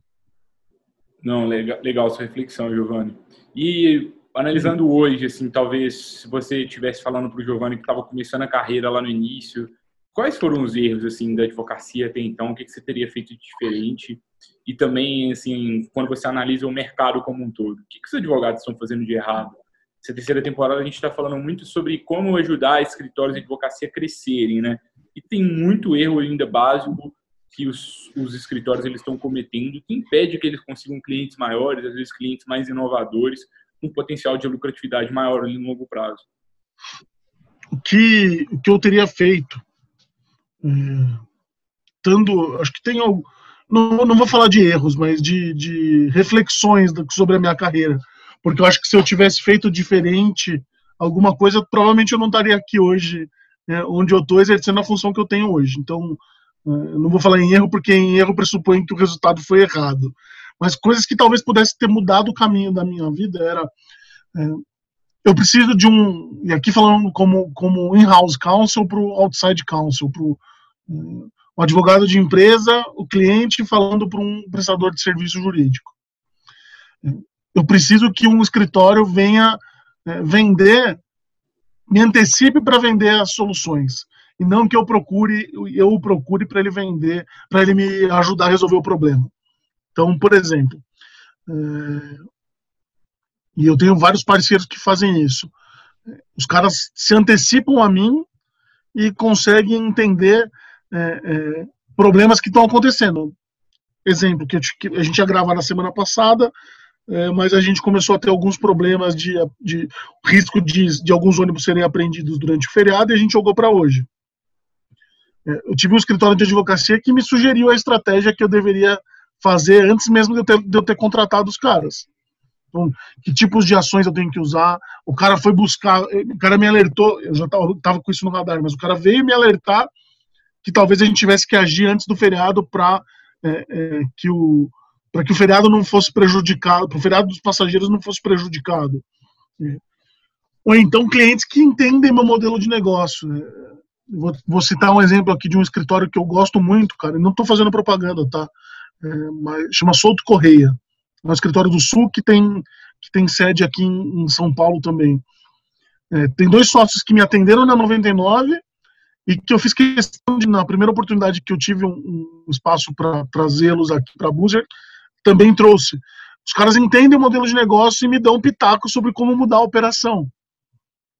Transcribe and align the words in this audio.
Não, 1.22 1.46
legal, 1.46 1.78
legal 1.82 2.10
sua 2.10 2.24
reflexão, 2.24 2.72
Giovanni. 2.72 3.16
E 3.54 4.12
analisando 4.34 4.90
hoje, 4.90 5.26
assim, 5.26 5.50
talvez 5.50 6.20
se 6.20 6.28
você 6.28 6.64
estivesse 6.64 7.02
falando 7.02 7.30
para 7.30 7.40
o 7.40 7.44
Giovanni 7.44 7.76
que 7.76 7.82
estava 7.82 8.02
começando 8.02 8.42
a 8.42 8.48
carreira 8.48 8.90
lá 8.90 9.02
no 9.02 9.08
início, 9.08 9.68
quais 10.12 10.36
foram 10.36 10.62
os 10.62 10.74
erros 10.74 11.04
assim 11.04 11.34
da 11.34 11.44
advocacia 11.44 12.06
até 12.06 12.20
então? 12.20 12.50
O 12.50 12.54
que, 12.54 12.68
você 12.68 12.80
teria 12.80 13.10
feito 13.10 13.28
de 13.28 13.38
diferente? 13.38 14.20
E 14.66 14.74
também, 14.74 15.32
assim, 15.32 15.88
quando 15.92 16.08
você 16.08 16.26
analisa 16.26 16.66
o 16.66 16.72
mercado 16.72 17.22
como 17.22 17.44
um 17.44 17.50
todo, 17.50 17.78
o 17.78 17.86
que, 17.88 18.00
que 18.00 18.08
os 18.08 18.14
advogados 18.14 18.60
estão 18.60 18.76
fazendo 18.76 19.04
de 19.04 19.14
errado? 19.14 19.54
Essa 20.02 20.14
terceira 20.14 20.42
temporada 20.42 20.80
a 20.80 20.84
gente 20.84 20.94
está 20.94 21.10
falando 21.10 21.36
muito 21.42 21.64
sobre 21.64 21.98
como 21.98 22.36
ajudar 22.36 22.82
escritórios 22.82 23.34
de 23.34 23.40
advocacia 23.40 23.88
a 23.88 23.90
crescerem, 23.90 24.60
né? 24.60 24.78
E 25.14 25.20
tem 25.20 25.42
muito 25.42 25.96
erro 25.96 26.20
ainda 26.20 26.46
básico 26.46 27.14
que 27.50 27.66
os, 27.66 28.12
os 28.16 28.34
escritórios 28.34 28.84
eles 28.84 29.00
estão 29.00 29.18
cometendo 29.18 29.82
que 29.82 29.94
impede 29.94 30.38
que 30.38 30.46
eles 30.46 30.60
consigam 30.60 31.00
clientes 31.00 31.36
maiores, 31.36 31.84
às 31.84 31.94
vezes 31.94 32.12
clientes 32.12 32.46
mais 32.46 32.68
inovadores, 32.68 33.40
com 33.80 33.92
potencial 33.92 34.36
de 34.36 34.48
lucratividade 34.48 35.12
maior 35.12 35.44
ali 35.44 35.58
no 35.58 35.68
longo 35.68 35.86
prazo. 35.86 36.22
O 37.70 37.80
que, 37.80 38.46
o 38.50 38.60
que 38.60 38.70
eu 38.70 38.78
teria 38.78 39.06
feito, 39.06 39.60
é, 40.64 40.68
acho 42.60 42.72
que 42.72 42.82
tem 42.82 43.00
algo, 43.00 43.22
não, 43.70 44.04
não 44.04 44.16
vou 44.16 44.26
falar 44.26 44.48
de 44.48 44.60
erros, 44.60 44.96
mas 44.96 45.20
de, 45.20 45.52
de 45.52 46.08
reflexões 46.08 46.90
sobre 47.10 47.36
a 47.36 47.40
minha 47.40 47.54
carreira, 47.54 47.98
porque 48.42 48.62
eu 48.62 48.66
acho 48.66 48.80
que 48.80 48.88
se 48.88 48.96
eu 48.96 49.02
tivesse 49.02 49.42
feito 49.42 49.70
diferente 49.70 50.62
alguma 50.98 51.36
coisa, 51.36 51.64
provavelmente 51.70 52.12
eu 52.12 52.18
não 52.18 52.26
estaria 52.26 52.56
aqui 52.56 52.80
hoje, 52.80 53.28
né, 53.66 53.84
onde 53.84 54.14
eu 54.14 54.20
estou 54.20 54.40
exercendo 54.40 54.80
a 54.80 54.84
função 54.84 55.12
que 55.12 55.20
eu 55.20 55.26
tenho 55.26 55.52
hoje. 55.52 55.76
Então, 55.78 56.16
é, 56.66 56.70
não 56.70 57.08
vou 57.08 57.20
falar 57.20 57.38
em 57.38 57.52
erro, 57.52 57.68
porque 57.68 57.92
em 57.92 58.18
erro 58.18 58.34
pressupõe 58.34 58.84
que 58.84 58.94
o 58.94 58.96
resultado 58.96 59.42
foi 59.42 59.62
errado. 59.62 60.12
Mas 60.60 60.74
coisas 60.74 61.06
que 61.06 61.16
talvez 61.16 61.42
pudesse 61.42 61.76
ter 61.76 61.88
mudado 61.88 62.30
o 62.30 62.34
caminho 62.34 62.72
da 62.72 62.84
minha 62.84 63.10
vida 63.12 63.42
era. 63.42 63.62
É, 64.36 64.48
eu 65.24 65.34
preciso 65.34 65.76
de 65.76 65.86
um. 65.86 66.40
E 66.44 66.52
aqui 66.52 66.72
falando 66.72 67.12
como, 67.12 67.50
como 67.52 67.96
in-house 67.96 68.36
counsel 68.36 68.86
para 68.86 68.98
o 68.98 69.12
outside 69.20 69.64
counsel, 69.64 70.10
para 70.10 70.22
o 70.22 70.38
um 70.88 71.62
advogado 71.62 72.06
de 72.06 72.18
empresa, 72.18 72.84
o 72.96 73.06
cliente 73.06 73.64
falando 73.64 74.08
para 74.08 74.20
um 74.20 74.42
prestador 74.50 74.92
de 74.94 75.02
serviço 75.02 75.40
jurídico. 75.42 75.92
Eu 77.54 77.64
preciso 77.64 78.12
que 78.12 78.28
um 78.28 78.40
escritório 78.40 79.04
venha 79.04 79.58
é, 80.06 80.22
vender, 80.22 80.98
me 81.90 82.00
antecipe 82.00 82.60
para 82.62 82.78
vender 82.78 83.20
as 83.20 83.32
soluções 83.32 84.06
e 84.38 84.44
não 84.44 84.68
que 84.68 84.76
eu 84.76 84.86
procure, 84.86 85.50
eu 85.74 85.88
o 85.88 86.00
procure 86.00 86.46
para 86.46 86.60
ele 86.60 86.70
vender, 86.70 87.26
para 87.50 87.62
ele 87.62 87.74
me 87.74 88.10
ajudar 88.10 88.46
a 88.46 88.50
resolver 88.50 88.76
o 88.76 88.82
problema. 88.82 89.28
Então, 89.98 90.16
por 90.16 90.32
exemplo, 90.32 90.80
é, 91.50 92.18
e 93.56 93.66
eu 93.66 93.76
tenho 93.76 93.98
vários 93.98 94.22
parceiros 94.22 94.64
que 94.64 94.78
fazem 94.78 95.20
isso. 95.24 95.50
Os 96.36 96.46
caras 96.46 96.92
se 96.94 97.16
antecipam 97.16 97.82
a 97.82 97.90
mim 97.90 98.24
e 98.94 99.10
conseguem 99.10 99.88
entender 99.88 100.48
é, 100.94 100.98
é, 100.98 101.66
problemas 101.96 102.40
que 102.40 102.48
estão 102.48 102.64
acontecendo. 102.64 103.34
Exemplo, 104.06 104.46
que, 104.46 104.60
que, 104.78 104.86
a 104.96 105.02
gente 105.02 105.18
ia 105.18 105.26
gravar 105.26 105.56
na 105.56 105.62
semana 105.62 105.92
passada, 105.92 106.52
é, 107.10 107.30
mas 107.32 107.52
a 107.52 107.60
gente 107.60 107.82
começou 107.82 108.14
a 108.14 108.20
ter 108.20 108.30
alguns 108.30 108.56
problemas 108.56 109.16
de, 109.16 109.34
de 109.60 109.88
risco 110.24 110.60
de, 110.60 111.02
de 111.02 111.12
alguns 111.12 111.40
ônibus 111.40 111.64
serem 111.64 111.82
apreendidos 111.82 112.38
durante 112.38 112.68
o 112.68 112.70
feriado 112.70 113.10
e 113.10 113.14
a 113.14 113.18
gente 113.18 113.32
jogou 113.32 113.52
para 113.52 113.68
hoje. 113.68 114.06
É, 115.44 115.50
eu 115.64 115.74
tive 115.74 115.94
um 115.94 115.98
escritório 115.98 116.36
de 116.36 116.44
advocacia 116.44 117.00
que 117.02 117.12
me 117.12 117.20
sugeriu 117.20 117.68
a 117.68 117.74
estratégia 117.74 118.32
que 118.32 118.44
eu 118.44 118.48
deveria 118.48 118.96
fazer 119.42 119.90
antes 119.90 120.08
mesmo 120.08 120.34
de 120.34 120.40
eu 120.40 120.44
ter, 120.44 120.58
de 120.62 120.78
eu 120.78 120.82
ter 120.82 120.96
contratado 120.96 121.48
os 121.48 121.56
caras. 121.56 122.06
Então, 122.68 122.90
que 123.22 123.32
tipos 123.32 123.64
de 123.64 123.74
ações 123.74 124.06
eu 124.06 124.12
tenho 124.12 124.30
que 124.30 124.40
usar? 124.40 124.78
O 125.06 125.14
cara 125.14 125.36
foi 125.36 125.52
buscar, 125.52 126.02
o 126.02 126.38
cara 126.38 126.58
me 126.58 126.66
alertou, 126.66 127.20
eu 127.22 127.34
já 127.34 127.46
estava 127.46 128.00
com 128.00 128.10
isso 128.10 128.24
no 128.24 128.30
radar, 128.30 128.62
mas 128.62 128.74
o 128.74 128.76
cara 128.76 128.94
veio 128.94 129.24
me 129.24 129.32
alertar 129.32 129.88
que 130.62 130.72
talvez 130.72 131.00
a 131.00 131.04
gente 131.04 131.16
tivesse 131.16 131.46
que 131.46 131.56
agir 131.56 131.86
antes 131.86 132.06
do 132.06 132.16
feriado 132.16 132.62
para 132.62 133.02
é, 133.42 133.64
é, 133.70 134.00
que 134.16 134.28
o 134.28 134.68
para 135.10 135.24
que 135.24 135.32
o 135.32 135.34
feriado 135.34 135.70
não 135.70 135.82
fosse 135.82 136.12
prejudicado, 136.12 136.86
para 136.86 136.98
o 136.98 137.00
feriado 137.00 137.28
dos 137.28 137.40
passageiros 137.40 137.88
não 137.88 138.00
fosse 138.00 138.20
prejudicado. 138.20 139.02
É. 139.62 139.78
Ou 140.64 140.76
então 140.76 141.08
clientes 141.08 141.46
que 141.46 141.60
entendem 141.60 142.12
meu 142.12 142.24
modelo 142.24 142.58
de 142.58 142.68
negócio. 142.68 143.26
Né? 143.26 143.40
Vou, 144.06 144.32
vou, 144.46 144.60
citar 144.60 144.94
um 144.94 145.00
exemplo 145.00 145.32
aqui 145.32 145.48
de 145.48 145.56
um 145.56 145.62
escritório 145.62 146.10
que 146.10 146.18
eu 146.18 146.24
gosto 146.24 146.60
muito, 146.60 146.94
cara. 146.98 147.18
Não 147.18 147.30
estou 147.30 147.46
fazendo 147.46 147.70
propaganda, 147.70 148.28
tá? 148.28 148.46
É, 149.04 149.30
mas 149.42 149.68
chama 149.72 149.94
Souto 149.94 150.22
Correia. 150.24 150.72
É 151.24 151.28
um 151.28 151.32
escritório 151.32 151.70
do 151.70 151.80
Sul 151.80 152.10
que 152.10 152.22
tem 152.22 152.62
que 153.00 153.10
tem 153.12 153.28
sede 153.28 153.62
aqui 153.62 153.82
em, 153.82 154.24
em 154.24 154.28
São 154.28 154.52
Paulo 154.52 154.80
também. 154.80 155.22
É, 156.10 156.26
tem 156.28 156.48
dois 156.48 156.70
sócios 156.70 157.02
que 157.02 157.14
me 157.14 157.20
atenderam 157.20 157.64
na 157.64 157.76
99 157.76 158.58
e 159.26 159.36
que 159.36 159.52
eu 159.52 159.58
fiz 159.58 159.74
questão 159.74 160.38
de, 160.38 160.48
na 160.48 160.64
primeira 160.64 160.90
oportunidade 160.90 161.42
que 161.42 161.52
eu 161.52 161.58
tive 161.58 161.84
um, 161.84 161.90
um 161.90 162.50
espaço 162.50 162.92
para 162.94 163.26
trazê-los 163.26 163.90
aqui 163.90 164.12
para 164.16 164.28
a 164.28 164.32
também 165.22 165.54
trouxe. 165.54 165.98
Os 166.46 166.52
caras 166.52 166.76
entendem 166.76 167.18
o 167.18 167.20
modelo 167.20 167.46
de 167.46 167.54
negócio 167.54 168.06
e 168.06 168.08
me 168.08 168.18
dão 168.18 168.36
um 168.36 168.40
pitaco 168.40 168.88
sobre 168.88 169.12
como 169.12 169.36
mudar 169.36 169.56
a 169.56 169.62
operação. 169.62 170.26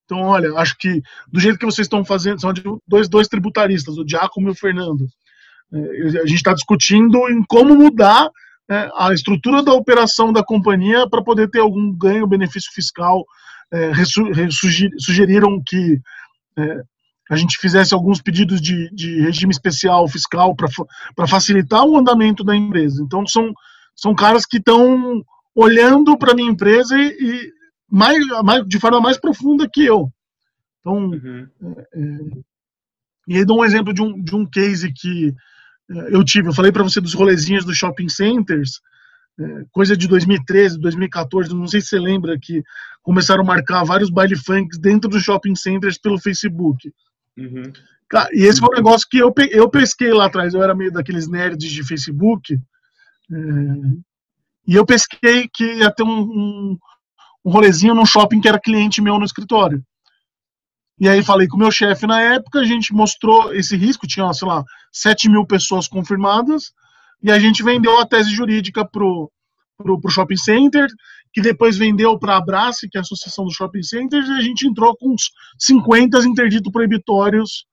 Então, 0.06 0.22
olha, 0.22 0.54
acho 0.54 0.74
que 0.78 1.02
do 1.30 1.38
jeito 1.38 1.58
que 1.58 1.66
vocês 1.66 1.84
estão 1.84 2.02
fazendo, 2.02 2.40
são 2.40 2.50
dois, 2.86 3.10
dois 3.10 3.28
tributaristas, 3.28 3.98
o 3.98 4.08
Giacomo 4.08 4.48
e 4.48 4.52
o 4.52 4.54
Fernando. 4.54 5.06
É, 5.72 6.20
a 6.20 6.26
gente 6.26 6.37
está 6.37 6.52
discutindo 6.52 7.28
em 7.28 7.42
como 7.44 7.74
mudar 7.74 8.31
é, 8.70 8.90
a 8.96 9.12
estrutura 9.12 9.62
da 9.62 9.72
operação 9.72 10.33
da 10.33 10.44
companhia 10.44 11.09
para 11.09 11.22
poder 11.22 11.48
ter 11.50 11.61
algum 11.61 11.92
ganho, 11.92 12.26
benefício 12.26 12.72
fiscal. 12.72 13.24
É, 13.70 13.92
sugeriram 14.98 15.62
que 15.66 16.00
é, 16.59 16.83
a 17.31 17.37
gente 17.37 17.59
fizesse 17.59 17.92
alguns 17.92 18.22
pedidos 18.22 18.61
de, 18.61 18.90
de 18.94 19.20
regime 19.20 19.52
especial 19.52 20.09
fiscal 20.09 20.57
para 20.57 21.26
facilitar 21.26 21.85
o 21.85 21.96
andamento 21.96 22.42
da 22.42 22.57
empresa. 22.57 23.02
Então, 23.02 23.26
são, 23.26 23.52
são 23.94 24.14
caras 24.14 24.46
que 24.46 24.57
estão 24.57 25.22
olhando 25.54 26.16
para 26.16 26.35
minha 26.35 26.50
empresa 26.50 26.96
e, 26.96 27.09
e 27.09 27.52
mais, 27.90 28.26
mais, 28.42 28.66
de 28.66 28.78
forma 28.78 29.00
mais 29.00 29.18
profunda 29.18 29.68
que 29.70 29.85
eu. 29.85 30.11
Então, 30.81 31.11
uhum. 31.11 31.48
é, 31.94 32.48
e 33.28 33.37
aí 33.37 33.44
dou 33.44 33.61
um 33.61 33.64
exemplo 33.64 33.92
de 33.92 34.00
um, 34.00 34.22
de 34.22 34.35
um 34.35 34.46
case 34.46 34.90
que 34.90 35.35
eu 35.88 36.24
tive. 36.24 36.48
Eu 36.48 36.55
falei 36.55 36.70
para 36.70 36.83
você 36.83 37.01
dos 37.01 37.14
rolezinhos 37.14 37.64
dos 37.64 37.77
shopping 37.77 38.09
centers, 38.09 38.81
é, 39.40 39.64
coisa 39.72 39.96
de 39.96 40.09
2013, 40.09 40.79
2014, 40.79 41.55
não 41.55 41.66
sei 41.66 41.81
se 41.81 41.88
você 41.88 41.98
lembra 41.98 42.38
que 42.40 42.62
começaram 43.03 43.42
a 43.42 43.46
marcar 43.46 43.85
vários 43.85 44.11
baile 44.11 44.37
funks 44.37 44.79
dentro 44.79 45.09
dos 45.09 45.22
shopping 45.22 45.55
centers 45.55 45.98
pelo 45.98 46.20
Facebook. 46.20 46.92
Uhum. 47.37 47.72
E 48.33 48.44
esse 48.44 48.59
foi 48.59 48.70
um 48.70 48.77
negócio 48.77 49.07
que 49.09 49.18
eu, 49.18 49.33
eu 49.51 49.68
pesquei 49.68 50.12
lá 50.12 50.27
atrás. 50.27 50.55
Eu 50.55 50.62
era 50.62 50.74
meio 50.74 50.90
daqueles 50.90 51.29
nerds 51.29 51.70
de 51.70 51.87
Facebook. 51.87 52.55
É, 52.55 53.37
e 54.66 54.74
eu 54.74 54.85
pesquei 54.85 55.48
que 55.53 55.64
ia 55.64 55.90
ter 55.90 56.03
um, 56.03 56.20
um, 56.20 56.79
um 57.44 57.51
rolezinho 57.51 57.94
num 57.94 58.07
shopping 58.07 58.40
que 58.40 58.48
era 58.48 58.61
cliente 58.61 59.01
meu 59.01 59.18
no 59.18 59.24
escritório. 59.24 59.83
E 61.00 61.08
aí 61.08 61.22
falei 61.22 61.46
com 61.46 61.56
o 61.56 61.61
meu 61.61 61.70
chefe 61.70 62.06
na 62.06 62.20
época, 62.20 62.61
a 62.61 62.64
gente 62.64 62.92
mostrou 62.92 63.54
esse 63.54 63.76
risco, 63.76 64.06
tinha, 64.06 64.32
sei 64.32 64.48
lá, 64.48 64.64
7 64.92 65.28
mil 65.28 65.46
pessoas 65.46 65.87
confirmadas, 65.87 66.72
e 67.22 67.30
a 67.30 67.38
gente 67.38 67.62
vendeu 67.62 67.98
a 67.98 68.06
tese 68.06 68.30
jurídica 68.30 68.84
pro, 68.84 69.30
pro, 69.76 70.00
pro 70.00 70.11
shopping 70.11 70.37
center, 70.37 70.88
que 71.32 71.40
depois 71.40 71.76
vendeu 71.76 72.18
para 72.18 72.34
a 72.34 72.38
Abrace, 72.38 72.88
que 72.88 72.96
é 72.96 73.00
a 73.00 73.02
Associação 73.02 73.44
dos 73.44 73.54
Shopping 73.54 73.82
Centers, 73.82 74.28
e 74.28 74.32
a 74.32 74.40
gente 74.40 74.66
entrou 74.66 74.96
com 74.96 75.12
uns 75.12 75.30
50 75.58 76.18
interditos 76.20 76.72
proibitórios 76.72 77.64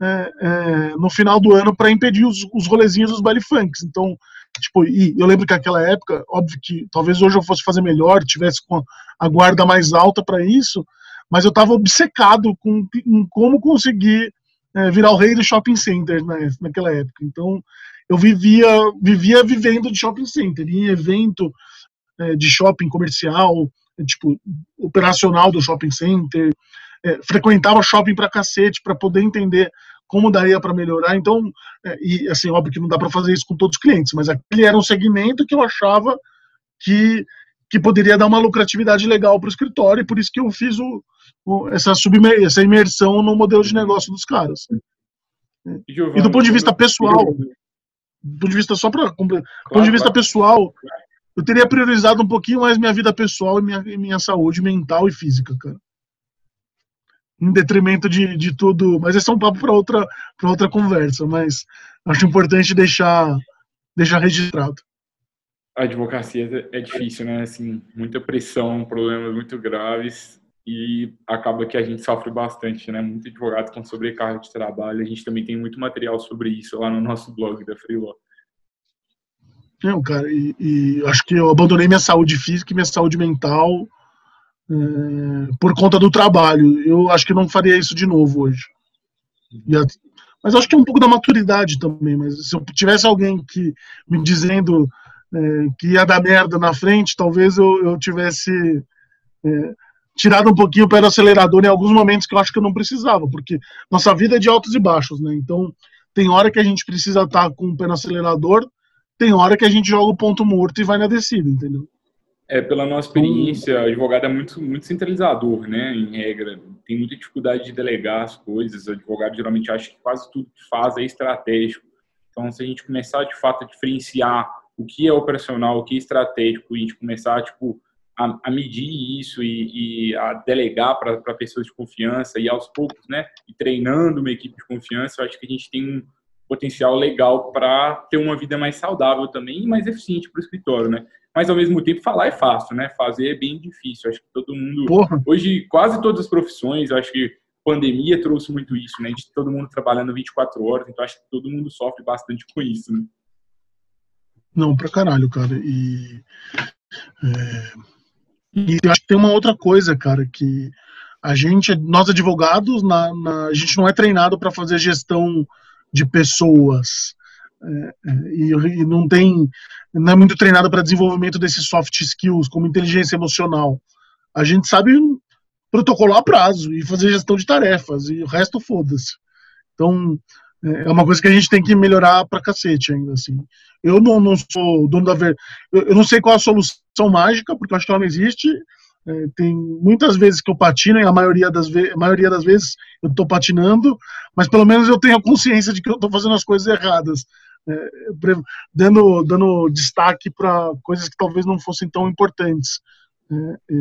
é, 0.00 0.32
é, 0.40 0.96
no 0.96 1.10
final 1.10 1.40
do 1.40 1.52
ano 1.52 1.74
para 1.74 1.90
impedir 1.90 2.24
os, 2.24 2.46
os 2.54 2.66
rolezinhos 2.66 3.10
dos 3.10 3.20
baile 3.20 3.40
funks. 3.42 3.82
Então, 3.82 4.16
tipo, 4.60 4.84
e 4.84 5.14
eu 5.18 5.26
lembro 5.26 5.46
que 5.46 5.54
naquela 5.54 5.82
época, 5.82 6.22
óbvio 6.28 6.58
que 6.62 6.86
talvez 6.92 7.20
hoje 7.20 7.36
eu 7.36 7.42
fosse 7.42 7.62
fazer 7.62 7.82
melhor, 7.82 8.22
tivesse 8.24 8.64
com 8.66 8.82
a 9.18 9.28
guarda 9.28 9.66
mais 9.66 9.92
alta 9.92 10.22
para 10.24 10.44
isso, 10.44 10.84
mas 11.30 11.44
eu 11.44 11.50
estava 11.50 11.72
obcecado 11.72 12.56
com, 12.56 12.86
com, 12.86 13.26
como 13.30 13.60
conseguir 13.60 14.32
é, 14.74 14.90
virar 14.90 15.10
o 15.10 15.16
rei 15.16 15.34
do 15.34 15.42
shopping 15.42 15.76
center 15.76 16.24
né, 16.24 16.48
naquela 16.60 16.92
época. 16.92 17.24
Então, 17.24 17.62
eu 18.08 18.16
vivia, 18.16 18.66
vivia 19.02 19.44
vivendo 19.44 19.90
de 19.90 19.98
shopping 19.98 20.26
center, 20.26 20.66
em 20.68 20.86
evento 20.86 21.52
é, 22.18 22.34
de 22.34 22.48
shopping 22.48 22.88
comercial, 22.88 23.70
é, 23.98 24.04
tipo, 24.04 24.40
operacional 24.78 25.52
do 25.52 25.60
shopping 25.60 25.90
center, 25.90 26.52
é, 27.04 27.18
frequentava 27.22 27.82
shopping 27.82 28.14
pra 28.14 28.30
cacete 28.30 28.80
para 28.82 28.94
poder 28.94 29.22
entender 29.22 29.70
como 30.06 30.30
daria 30.30 30.58
para 30.58 30.74
melhorar. 30.74 31.16
Então, 31.16 31.52
é, 31.84 31.96
e 32.00 32.28
assim, 32.28 32.50
óbvio 32.50 32.72
que 32.72 32.80
não 32.80 32.88
dá 32.88 32.98
para 32.98 33.10
fazer 33.10 33.32
isso 33.32 33.44
com 33.46 33.56
todos 33.56 33.76
os 33.76 33.80
clientes, 33.80 34.12
mas 34.14 34.28
aquele 34.28 34.64
era 34.64 34.76
um 34.76 34.82
segmento 34.82 35.44
que 35.46 35.54
eu 35.54 35.62
achava 35.62 36.18
que, 36.80 37.24
que 37.70 37.78
poderia 37.80 38.16
dar 38.16 38.26
uma 38.26 38.38
lucratividade 38.38 39.06
legal 39.06 39.38
para 39.38 39.46
o 39.46 39.50
escritório, 39.50 40.02
e 40.02 40.06
por 40.06 40.18
isso 40.18 40.30
que 40.32 40.40
eu 40.40 40.50
fiz 40.50 40.78
o, 40.78 41.02
o, 41.44 41.68
essa, 41.68 41.94
submer 41.94 42.42
essa 42.42 42.62
imersão 42.62 43.22
no 43.22 43.36
modelo 43.36 43.62
de 43.62 43.74
negócio 43.74 44.12
dos 44.12 44.24
caras. 44.24 44.66
Giovani, 45.88 46.18
e 46.18 46.22
do 46.22 46.30
ponto 46.30 46.44
de 46.44 46.52
vista 46.52 46.72
pessoal, 46.72 47.34
do 48.22 48.38
ponto 48.40 48.50
de 48.50 48.56
vista 48.56 48.74
só 48.74 48.90
para 48.90 49.12
claro, 49.12 49.16
ponto 49.16 49.84
de 49.84 49.90
vista 49.90 50.06
claro. 50.06 50.20
pessoal, 50.20 50.74
eu 51.36 51.44
teria 51.44 51.68
priorizado 51.68 52.22
um 52.22 52.28
pouquinho 52.28 52.60
mais 52.60 52.78
minha 52.78 52.92
vida 52.92 53.12
pessoal 53.12 53.58
e 53.58 53.62
minha, 53.62 53.82
minha 53.82 54.18
saúde 54.18 54.62
mental 54.62 55.06
e 55.06 55.12
física, 55.12 55.54
cara 55.58 55.76
em 57.40 57.52
detrimento 57.52 58.08
de, 58.08 58.36
de 58.36 58.54
tudo. 58.54 58.98
Mas 59.00 59.16
esse 59.16 59.30
é 59.30 59.32
um 59.32 59.38
papo 59.38 59.60
para 59.60 59.72
outra, 59.72 60.06
outra 60.42 60.68
conversa, 60.68 61.26
mas 61.26 61.64
acho 62.06 62.26
importante 62.26 62.74
deixar, 62.74 63.36
deixar 63.96 64.18
registrado. 64.18 64.74
A 65.78 65.84
advocacia 65.84 66.68
é 66.72 66.80
difícil, 66.80 67.24
né? 67.24 67.42
Assim, 67.42 67.80
muita 67.94 68.20
pressão, 68.20 68.84
problemas 68.84 69.32
muito 69.32 69.56
graves 69.56 70.40
e 70.66 71.14
acaba 71.24 71.64
que 71.66 71.76
a 71.76 71.82
gente 71.82 72.02
sofre 72.02 72.32
bastante, 72.32 72.90
né? 72.90 73.00
Muito 73.00 73.28
advogado 73.28 73.72
com 73.72 73.84
sobrecarga 73.84 74.40
de 74.40 74.52
trabalho. 74.52 75.00
A 75.00 75.04
gente 75.04 75.24
também 75.24 75.44
tem 75.44 75.56
muito 75.56 75.78
material 75.78 76.18
sobre 76.18 76.50
isso 76.50 76.80
lá 76.80 76.90
no 76.90 77.00
nosso 77.00 77.32
blog 77.32 77.64
da 77.64 77.76
Freelaw. 77.76 78.16
Não, 79.84 80.02
cara, 80.02 80.28
e, 80.32 80.52
e 80.58 81.02
acho 81.06 81.24
que 81.24 81.36
eu 81.36 81.48
abandonei 81.48 81.86
minha 81.86 82.00
saúde 82.00 82.36
física 82.36 82.72
e 82.72 82.74
minha 82.74 82.84
saúde 82.84 83.16
mental 83.16 83.86
é, 84.68 84.74
por 85.60 85.74
conta 85.74 85.96
do 85.96 86.10
trabalho. 86.10 86.80
Eu 86.80 87.08
acho 87.08 87.24
que 87.24 87.32
não 87.32 87.48
faria 87.48 87.78
isso 87.78 87.94
de 87.94 88.04
novo 88.04 88.40
hoje. 88.40 88.64
A, 89.76 89.86
mas 90.42 90.56
acho 90.56 90.68
que 90.68 90.74
é 90.74 90.78
um 90.78 90.84
pouco 90.84 90.98
da 90.98 91.06
maturidade 91.06 91.78
também. 91.78 92.16
Mas 92.16 92.48
se 92.48 92.56
eu 92.56 92.64
tivesse 92.74 93.06
alguém 93.06 93.42
que 93.44 93.72
me 94.08 94.20
dizendo 94.24 94.86
é, 94.86 94.88
que 95.78 95.88
ia 95.88 96.04
dar 96.04 96.22
merda 96.22 96.58
na 96.58 96.72
frente, 96.72 97.16
talvez 97.16 97.58
eu, 97.58 97.84
eu 97.84 97.98
tivesse 97.98 98.50
é, 99.44 99.74
tirado 100.16 100.50
um 100.50 100.54
pouquinho 100.54 100.86
o 100.86 100.88
pé 100.88 101.00
do 101.00 101.06
acelerador 101.06 101.64
em 101.64 101.68
alguns 101.68 101.92
momentos 101.92 102.26
que 102.26 102.34
eu 102.34 102.38
acho 102.38 102.52
que 102.52 102.58
eu 102.58 102.62
não 102.62 102.72
precisava, 102.72 103.28
porque 103.30 103.58
nossa 103.90 104.14
vida 104.14 104.36
é 104.36 104.38
de 104.38 104.48
altos 104.48 104.74
e 104.74 104.78
baixos, 104.78 105.20
né? 105.20 105.34
Então 105.34 105.72
tem 106.14 106.28
hora 106.28 106.50
que 106.50 106.58
a 106.58 106.64
gente 106.64 106.84
precisa 106.84 107.22
estar 107.22 107.50
com 107.50 107.68
o 107.68 107.76
pé 107.76 107.86
no 107.86 107.92
acelerador, 107.92 108.68
tem 109.16 109.32
hora 109.32 109.56
que 109.56 109.64
a 109.64 109.68
gente 109.68 109.88
joga 109.88 110.12
o 110.12 110.16
ponto 110.16 110.44
morto 110.44 110.80
e 110.80 110.84
vai 110.84 110.98
na 110.98 111.06
descida, 111.06 111.48
entendeu? 111.48 111.88
É, 112.48 112.62
pela 112.62 112.86
nossa 112.86 113.08
experiência, 113.08 113.82
advogado 113.82 114.24
é 114.24 114.28
muito, 114.28 114.60
muito 114.60 114.86
centralizador, 114.86 115.68
né, 115.68 115.94
em 115.94 116.16
regra. 116.16 116.58
Tem 116.86 116.98
muita 116.98 117.14
dificuldade 117.14 117.64
de 117.64 117.72
delegar 117.72 118.22
as 118.22 118.36
coisas. 118.36 118.86
O 118.86 118.92
advogado 118.92 119.36
geralmente 119.36 119.70
acha 119.70 119.90
que 119.90 119.98
quase 120.02 120.30
tudo 120.32 120.46
que 120.46 120.66
faz 120.70 120.96
é 120.96 121.04
estratégico. 121.04 121.86
Então, 122.30 122.50
se 122.50 122.62
a 122.62 122.66
gente 122.66 122.86
começar, 122.86 123.22
de 123.24 123.38
fato, 123.38 123.64
a 123.64 123.66
diferenciar 123.66 124.50
o 124.78 124.86
que 124.86 125.06
é 125.06 125.12
operacional, 125.12 125.78
o 125.78 125.84
que 125.84 125.94
é 125.94 125.98
estratégico, 125.98 126.74
e 126.74 126.78
a 126.78 126.80
gente 126.80 126.96
começar, 126.96 127.42
tipo, 127.42 127.80
a, 128.18 128.38
a 128.44 128.50
medir 128.50 129.20
isso 129.20 129.42
e, 129.42 130.10
e 130.10 130.16
a 130.16 130.34
delegar 130.34 130.98
para 130.98 131.34
pessoas 131.34 131.66
de 131.66 131.74
confiança 131.74 132.40
e, 132.40 132.48
aos 132.48 132.68
poucos, 132.68 133.06
né, 133.08 133.26
e 133.48 133.52
treinando 133.52 134.20
uma 134.20 134.30
equipe 134.30 134.56
de 134.56 134.66
confiança, 134.66 135.20
eu 135.20 135.26
acho 135.26 135.38
que 135.38 135.46
a 135.46 135.50
gente 135.50 135.70
tem 135.70 135.84
um 135.84 136.02
potencial 136.48 136.96
legal 136.96 137.52
para 137.52 137.96
ter 138.10 138.16
uma 138.16 138.36
vida 138.36 138.56
mais 138.56 138.76
saudável 138.76 139.28
também 139.28 139.64
e 139.64 139.66
mais 139.66 139.86
eficiente 139.86 140.30
para 140.30 140.40
o 140.40 140.42
escritório, 140.42 140.88
né? 140.88 141.06
mas 141.38 141.48
ao 141.48 141.54
mesmo 141.54 141.80
tempo 141.82 142.02
falar 142.02 142.26
é 142.26 142.32
fácil, 142.32 142.74
né? 142.74 142.88
Fazer 142.96 143.28
é 143.28 143.34
bem 143.34 143.60
difícil. 143.60 144.10
Acho 144.10 144.18
que 144.18 144.26
todo 144.34 144.56
mundo. 144.56 144.86
Porra. 144.86 145.22
Hoje, 145.24 145.68
quase 145.68 146.02
todas 146.02 146.22
as 146.22 146.26
profissões, 146.26 146.90
acho 146.90 147.12
que 147.12 147.30
pandemia 147.64 148.20
trouxe 148.20 148.50
muito 148.50 148.74
isso, 148.74 149.00
né? 149.00 149.10
De 149.10 149.32
todo 149.32 149.50
mundo 149.50 149.68
trabalhando 149.68 150.12
24 150.12 150.64
horas, 150.64 150.88
então 150.88 151.04
acho 151.04 151.14
que 151.14 151.30
todo 151.30 151.48
mundo 151.48 151.70
sofre 151.70 152.04
bastante 152.04 152.44
com 152.52 152.60
isso, 152.60 152.92
né? 152.92 153.04
Não, 154.58 154.74
pra 154.74 154.90
caralho, 154.90 155.30
cara. 155.30 155.54
E, 155.54 156.20
é, 157.22 157.72
e 158.52 158.78
acho 158.88 159.02
que 159.02 159.06
tem 159.06 159.16
uma 159.16 159.30
outra 159.30 159.56
coisa, 159.56 159.96
cara, 159.96 160.26
que 160.26 160.68
a 161.22 161.32
gente, 161.36 161.76
nós 161.76 162.08
advogados, 162.08 162.82
na, 162.82 163.14
na 163.14 163.46
a 163.46 163.54
gente 163.54 163.76
não 163.76 163.86
é 163.86 163.92
treinado 163.92 164.36
para 164.36 164.50
fazer 164.50 164.76
gestão 164.78 165.46
de 165.92 166.04
pessoas. 166.04 167.14
É, 167.62 167.94
é, 168.04 168.12
e, 168.34 168.50
e, 168.50 168.84
não 168.84 169.06
tem 169.06 169.48
não 169.94 170.12
é 170.12 170.16
muito 170.16 170.36
treinado 170.36 170.68
para 170.68 170.82
desenvolvimento 170.82 171.38
desses 171.38 171.68
soft 171.68 172.00
skills, 172.00 172.48
como 172.48 172.66
inteligência 172.66 173.14
emocional. 173.14 173.80
A 174.34 174.42
gente 174.42 174.66
sabe 174.66 174.92
protocolar 175.70 176.24
prazo 176.24 176.72
e 176.72 176.84
fazer 176.84 177.12
gestão 177.12 177.36
de 177.36 177.46
tarefas, 177.46 178.08
e 178.08 178.24
o 178.24 178.26
resto 178.26 178.58
foda-se. 178.58 179.14
Então, 179.74 180.18
é, 180.64 180.90
uma 180.90 181.04
coisa 181.04 181.20
que 181.20 181.28
a 181.28 181.32
gente 181.32 181.48
tem 181.48 181.62
que 181.62 181.74
melhorar 181.74 182.26
pra 182.26 182.42
cacete 182.42 182.92
ainda, 182.92 183.12
assim. 183.12 183.36
Eu 183.82 184.00
não, 184.00 184.20
não 184.20 184.34
sou 184.36 184.88
dono 184.88 185.06
da 185.06 185.14
ver... 185.14 185.36
Eu, 185.72 185.94
não 185.94 186.04
sei 186.04 186.20
qual 186.20 186.36
a 186.36 186.38
solução 186.38 187.10
mágica, 187.10 187.56
porque 187.56 187.72
eu 187.72 187.76
acho 187.76 187.86
que 187.86 187.92
ela 187.92 188.00
não 188.00 188.06
existe. 188.06 188.48
É, 189.06 189.26
tem 189.36 189.54
muitas 189.54 190.16
vezes 190.16 190.40
que 190.40 190.50
eu 190.50 190.56
patino, 190.56 190.98
e 190.98 191.04
a 191.04 191.12
maioria 191.12 191.50
das, 191.50 191.68
ve... 191.68 191.94
maioria 191.96 192.28
das 192.28 192.44
vezes 192.44 192.74
eu 193.02 193.08
estou 193.08 193.26
patinando, 193.26 193.96
mas 194.36 194.48
pelo 194.48 194.64
menos 194.64 194.88
eu 194.88 194.98
tenho 194.98 195.16
a 195.16 195.22
consciência 195.22 195.72
de 195.72 195.80
que 195.80 195.88
eu 195.88 195.94
estou 195.94 196.10
fazendo 196.10 196.34
as 196.34 196.44
coisas 196.44 196.66
erradas 196.66 197.24
é, 197.68 197.90
dando, 198.74 199.22
dando 199.24 199.68
destaque 199.70 200.30
para 200.30 200.72
coisas 200.82 201.08
que 201.08 201.16
talvez 201.16 201.44
não 201.44 201.58
fossem 201.58 201.88
tão 201.88 202.08
importantes, 202.08 202.80
é, 203.30 203.34
é, 203.34 203.74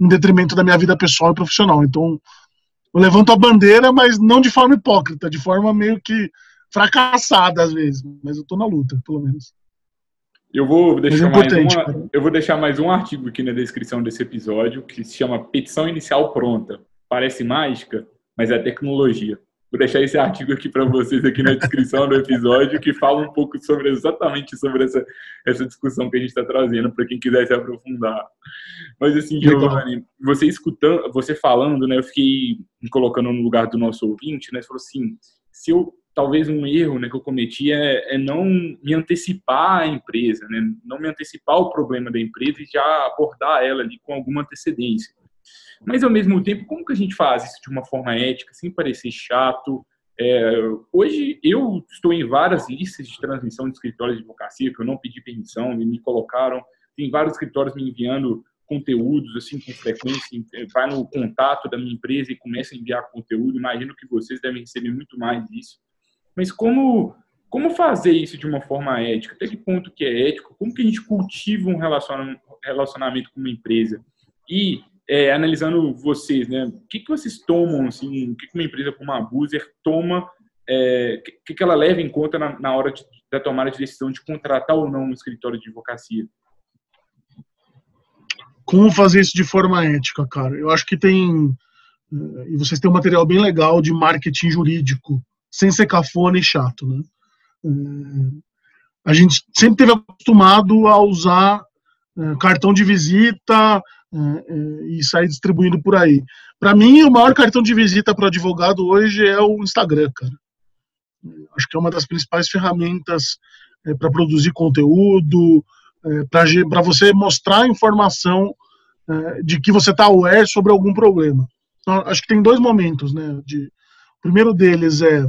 em 0.00 0.08
detrimento 0.08 0.54
da 0.54 0.64
minha 0.64 0.78
vida 0.78 0.96
pessoal 0.96 1.32
e 1.32 1.34
profissional. 1.34 1.84
Então, 1.84 2.20
eu 2.94 3.00
levanto 3.00 3.32
a 3.32 3.36
bandeira, 3.36 3.92
mas 3.92 4.18
não 4.18 4.40
de 4.40 4.50
forma 4.50 4.74
hipócrita, 4.74 5.28
de 5.28 5.38
forma 5.38 5.72
meio 5.74 6.00
que 6.00 6.30
fracassada 6.72 7.62
às 7.62 7.72
vezes, 7.72 8.02
mas 8.22 8.36
eu 8.36 8.42
estou 8.42 8.58
na 8.58 8.66
luta, 8.66 9.00
pelo 9.04 9.20
menos. 9.20 9.52
Eu 10.52 10.66
vou, 10.66 10.98
deixar 11.00 11.26
é 11.26 11.30
mais 11.30 11.52
uma, 11.52 12.08
eu 12.10 12.22
vou 12.22 12.30
deixar 12.30 12.56
mais 12.56 12.78
um 12.78 12.90
artigo 12.90 13.28
aqui 13.28 13.42
na 13.42 13.52
descrição 13.52 14.02
desse 14.02 14.22
episódio 14.22 14.82
que 14.82 15.04
se 15.04 15.16
chama 15.16 15.44
Petição 15.44 15.86
Inicial 15.86 16.32
Pronta. 16.32 16.80
Parece 17.06 17.44
mágica, 17.44 18.06
mas 18.36 18.50
é 18.50 18.58
tecnologia. 18.58 19.38
Vou 19.70 19.78
deixar 19.78 20.00
esse 20.00 20.16
artigo 20.16 20.52
aqui 20.52 20.68
para 20.68 20.84
vocês 20.86 21.22
aqui 21.24 21.42
na 21.42 21.54
descrição 21.54 22.08
do 22.08 22.14
episódio 22.14 22.80
que 22.80 22.94
fala 22.94 23.20
um 23.20 23.32
pouco 23.32 23.62
sobre 23.62 23.90
exatamente 23.90 24.56
sobre 24.56 24.84
essa, 24.84 25.04
essa 25.46 25.66
discussão 25.66 26.08
que 26.08 26.16
a 26.16 26.20
gente 26.20 26.30
está 26.30 26.42
trazendo 26.42 26.90
para 26.90 27.04
quem 27.04 27.20
quiser 27.20 27.46
se 27.46 27.52
aprofundar. 27.52 28.26
Mas 28.98 29.14
assim, 29.14 29.40
Giovanni, 29.40 30.04
você 30.18 30.46
escutando, 30.46 31.12
você 31.12 31.34
falando, 31.34 31.86
né, 31.86 31.98
eu 31.98 32.02
fiquei 32.02 32.58
me 32.80 32.88
colocando 32.88 33.30
no 33.30 33.42
lugar 33.42 33.66
do 33.66 33.76
nosso 33.76 34.08
ouvinte, 34.08 34.52
né, 34.54 34.62
você 34.62 34.68
falou 34.68 34.80
assim, 34.80 35.18
se 35.52 35.70
eu 35.70 35.92
talvez 36.18 36.48
um 36.48 36.66
erro 36.66 36.98
né, 36.98 37.08
que 37.08 37.14
eu 37.14 37.20
cometi 37.20 37.70
é, 37.70 38.14
é, 38.14 38.18
não 38.18 38.44
me 38.44 38.92
antecipar 38.92 39.82
à 39.82 39.86
empresa, 39.86 40.48
né? 40.48 40.60
não 40.84 40.98
me 40.98 41.08
antecipar 41.08 41.54
ao 41.54 41.70
problema 41.70 42.10
da 42.10 42.18
empresa 42.18 42.60
e 42.60 42.66
já 42.66 43.06
abordar 43.06 43.62
ela 43.62 43.84
ali 43.84 44.00
com 44.02 44.14
alguma 44.14 44.40
antecedência. 44.40 45.14
Mas, 45.84 46.02
ao 46.02 46.10
mesmo 46.10 46.42
tempo, 46.42 46.66
como 46.66 46.84
que 46.84 46.92
a 46.92 46.96
gente 46.96 47.14
faz 47.14 47.44
isso 47.44 47.60
de 47.62 47.70
uma 47.70 47.84
forma 47.84 48.14
ética, 48.14 48.52
sem 48.54 48.70
parecer 48.70 49.10
chato? 49.10 49.86
É, 50.20 50.52
hoje, 50.92 51.38
eu 51.42 51.84
estou 51.90 52.12
em 52.12 52.26
várias 52.26 52.68
listas 52.68 53.06
de 53.06 53.18
transmissão 53.20 53.66
de 53.66 53.76
escritórios 53.76 54.16
de 54.16 54.22
advocacia, 54.22 54.72
que 54.72 54.80
eu 54.80 54.86
não 54.86 54.98
pedi 54.98 55.22
permissão, 55.22 55.74
me 55.76 56.00
colocaram. 56.00 56.62
Tem 56.96 57.10
vários 57.10 57.34
escritórios 57.34 57.74
me 57.74 57.88
enviando 57.88 58.44
conteúdos 58.66 59.34
assim 59.34 59.58
com 59.58 59.72
frequência, 59.72 60.44
vai 60.74 60.86
no 60.90 61.08
contato 61.08 61.70
da 61.70 61.78
minha 61.78 61.94
empresa 61.94 62.30
e 62.30 62.36
começa 62.36 62.74
a 62.74 62.78
enviar 62.78 63.10
conteúdo. 63.10 63.56
Imagino 63.58 63.94
que 63.96 64.06
vocês 64.06 64.40
devem 64.40 64.60
receber 64.60 64.92
muito 64.92 65.18
mais 65.18 65.46
disso. 65.46 65.78
Mas 66.36 66.52
como 66.52 67.16
como 67.50 67.70
fazer 67.70 68.12
isso 68.12 68.36
de 68.36 68.46
uma 68.46 68.60
forma 68.60 69.00
ética? 69.00 69.34
Até 69.34 69.48
que 69.48 69.56
ponto 69.56 69.90
que 69.90 70.04
é 70.04 70.28
ético? 70.28 70.54
Como 70.58 70.72
que 70.72 70.82
a 70.82 70.84
gente 70.84 71.00
cultiva 71.00 71.70
um 71.70 71.78
relacionamento 71.78 73.30
com 73.32 73.40
uma 73.40 73.48
empresa? 73.48 74.04
E 74.48 74.82
é, 75.08 75.32
analisando 75.32 75.94
vocês, 75.94 76.46
né? 76.48 76.66
O 76.66 76.86
que, 76.88 77.00
que 77.00 77.08
vocês 77.08 77.38
tomam, 77.38 77.88
assim, 77.88 78.30
o 78.30 78.36
que, 78.36 78.46
que 78.46 78.54
uma 78.54 78.64
empresa 78.64 78.92
como 78.92 79.10
a 79.10 79.16
Abuser 79.16 79.66
toma, 79.82 80.28
é, 80.68 81.20
o 81.20 81.44
que, 81.44 81.54
que 81.54 81.62
ela 81.62 81.74
leva 81.74 82.02
em 82.02 82.10
conta 82.10 82.38
na, 82.38 82.60
na 82.60 82.76
hora 82.76 82.92
de, 82.92 83.02
da 83.32 83.40
tomada 83.40 83.70
de 83.70 83.78
decisão 83.78 84.10
de 84.10 84.22
contratar 84.22 84.76
ou 84.76 84.90
não 84.90 85.04
um 85.04 85.12
escritório 85.12 85.58
de 85.58 85.68
advocacia? 85.68 86.26
Como 88.66 88.92
fazer 88.92 89.20
isso 89.20 89.32
de 89.34 89.44
forma 89.44 89.82
ética, 89.86 90.26
cara? 90.30 90.54
Eu 90.54 90.68
acho 90.68 90.84
que 90.84 90.96
tem. 90.96 91.56
Eh, 92.12 92.48
e 92.50 92.56
vocês 92.58 92.78
têm 92.78 92.90
um 92.90 92.94
material 92.94 93.24
bem 93.24 93.40
legal 93.40 93.80
de 93.80 93.90
marketing 93.90 94.50
jurídico, 94.50 95.22
sem 95.50 95.70
ser 95.70 95.86
cafona 95.86 96.38
e 96.38 96.42
chato, 96.42 96.86
né? 96.86 97.02
Eh, 97.64 98.40
a 99.06 99.14
gente 99.14 99.42
sempre 99.56 99.86
teve 99.86 99.92
acostumado 99.92 100.86
a 100.86 101.00
usar 101.00 101.64
cartão 102.40 102.72
de 102.72 102.84
visita, 102.84 103.82
e 104.88 105.02
sair 105.04 105.28
distribuindo 105.28 105.80
por 105.82 105.94
aí. 105.94 106.24
Para 106.58 106.74
mim, 106.74 107.02
o 107.02 107.10
maior 107.10 107.34
cartão 107.34 107.62
de 107.62 107.74
visita 107.74 108.14
para 108.14 108.28
advogado 108.28 108.86
hoje 108.86 109.26
é 109.26 109.38
o 109.38 109.62
Instagram, 109.62 110.10
cara. 110.14 110.32
Acho 111.56 111.68
que 111.68 111.76
é 111.76 111.80
uma 111.80 111.90
das 111.90 112.06
principais 112.06 112.48
ferramentas 112.48 113.38
é, 113.86 113.94
para 113.94 114.10
produzir 114.10 114.52
conteúdo, 114.52 115.64
é, 116.04 116.24
para 116.68 116.80
você 116.80 117.12
mostrar 117.12 117.66
informação 117.66 118.54
é, 119.08 119.42
de 119.42 119.60
que 119.60 119.72
você 119.72 119.90
está 119.90 120.04
aware 120.04 120.48
sobre 120.48 120.72
algum 120.72 120.94
problema. 120.94 121.46
Então, 121.80 122.02
acho 122.06 122.22
que 122.22 122.28
tem 122.28 122.42
dois 122.42 122.58
momentos, 122.58 123.12
né? 123.12 123.40
De, 123.44 123.66
o 123.66 124.22
primeiro 124.22 124.54
deles 124.54 125.02
é 125.02 125.28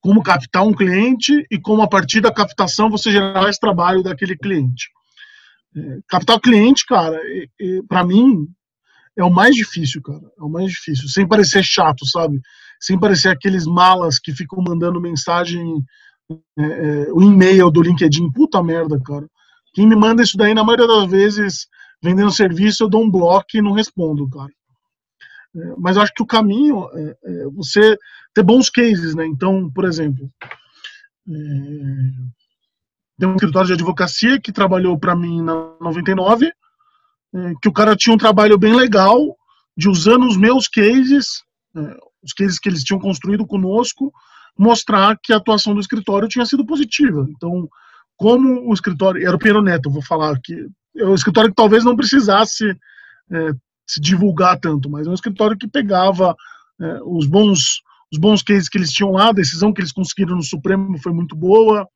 como 0.00 0.22
captar 0.22 0.62
um 0.62 0.74
cliente 0.74 1.46
e 1.50 1.58
como 1.58 1.82
a 1.82 1.88
partir 1.88 2.20
da 2.20 2.32
captação 2.32 2.90
você 2.90 3.10
gerar 3.10 3.48
esse 3.48 3.60
trabalho 3.60 4.02
daquele 4.02 4.36
cliente. 4.36 4.90
É, 5.76 5.98
captar 6.08 6.40
cliente, 6.40 6.86
cara, 6.86 7.20
para 7.88 8.04
mim 8.04 8.46
é 9.16 9.24
o 9.24 9.30
mais 9.30 9.54
difícil, 9.54 10.02
cara. 10.02 10.22
É 10.38 10.42
o 10.42 10.48
mais 10.48 10.70
difícil. 10.70 11.08
Sem 11.08 11.26
parecer 11.26 11.62
chato, 11.62 12.06
sabe? 12.06 12.40
Sem 12.80 12.98
parecer 12.98 13.28
aqueles 13.28 13.66
malas 13.66 14.18
que 14.18 14.32
ficam 14.32 14.62
mandando 14.62 15.00
mensagem, 15.00 15.84
é, 16.58 16.62
é, 16.62 17.12
o 17.12 17.22
e-mail 17.22 17.70
do 17.70 17.82
LinkedIn. 17.82 18.30
Puta 18.32 18.62
merda, 18.62 19.00
cara. 19.00 19.28
Quem 19.72 19.86
me 19.86 19.96
manda 19.96 20.22
isso 20.22 20.36
daí, 20.36 20.54
na 20.54 20.64
maioria 20.64 20.86
das 20.86 21.10
vezes, 21.10 21.66
vendendo 22.02 22.30
serviço, 22.30 22.84
eu 22.84 22.88
dou 22.88 23.02
um 23.02 23.10
bloco 23.10 23.46
e 23.54 23.62
não 23.62 23.72
respondo, 23.72 24.28
cara. 24.28 24.52
É, 25.56 25.74
mas 25.78 25.96
eu 25.96 26.02
acho 26.02 26.12
que 26.14 26.22
o 26.22 26.26
caminho 26.26 26.88
é, 26.92 27.16
é, 27.24 27.44
você 27.52 27.96
ter 28.34 28.42
bons 28.42 28.68
cases, 28.68 29.14
né? 29.14 29.24
Então, 29.26 29.70
por 29.72 29.84
exemplo, 29.84 30.28
é, 31.28 31.32
tem 33.18 33.28
um 33.28 33.34
escritório 33.34 33.68
de 33.68 33.74
advocacia 33.74 34.40
que 34.40 34.52
trabalhou 34.52 34.98
para 34.98 35.14
mim 35.14 35.42
na 35.42 35.54
99, 35.80 36.46
é, 36.46 37.52
que 37.60 37.68
o 37.68 37.72
cara 37.72 37.96
tinha 37.96 38.14
um 38.14 38.18
trabalho 38.18 38.58
bem 38.58 38.74
legal 38.74 39.18
de 39.76 39.88
usando 39.88 40.26
os 40.26 40.36
meus 40.36 40.68
cases, 40.68 41.42
é, 41.76 41.96
os 42.22 42.32
cases 42.32 42.58
que 42.58 42.68
eles 42.68 42.82
tinham 42.82 43.00
construído 43.00 43.46
conosco, 43.46 44.12
mostrar 44.58 45.18
que 45.22 45.32
a 45.32 45.36
atuação 45.36 45.74
do 45.74 45.80
escritório 45.80 46.28
tinha 46.28 46.46
sido 46.46 46.64
positiva. 46.64 47.26
Então, 47.30 47.68
como 48.16 48.68
o 48.68 48.72
escritório, 48.72 49.26
era 49.26 49.34
o 49.34 49.38
Piero 49.38 49.62
Neto, 49.62 49.90
vou 49.90 50.02
falar 50.02 50.38
que 50.42 50.68
é 50.96 51.04
um 51.04 51.14
escritório 51.14 51.50
que 51.50 51.56
talvez 51.56 51.84
não 51.84 51.96
precisasse 51.96 52.70
é, 53.30 53.50
se 53.86 54.00
divulgar 54.00 54.58
tanto, 54.58 54.88
mas 54.88 55.06
é 55.06 55.10
um 55.10 55.14
escritório 55.14 55.58
que 55.58 55.68
pegava 55.68 56.34
é, 56.80 57.00
os 57.04 57.26
bons 57.26 57.82
os 58.12 58.18
bons 58.18 58.44
cases 58.44 58.68
que 58.68 58.78
eles 58.78 58.92
tinham 58.92 59.10
lá, 59.10 59.30
a 59.30 59.32
decisão 59.32 59.72
que 59.72 59.80
eles 59.80 59.90
conseguiram 59.90 60.36
no 60.36 60.42
Supremo 60.42 60.96
foi 60.98 61.12
muito 61.12 61.34
boa, 61.34 61.88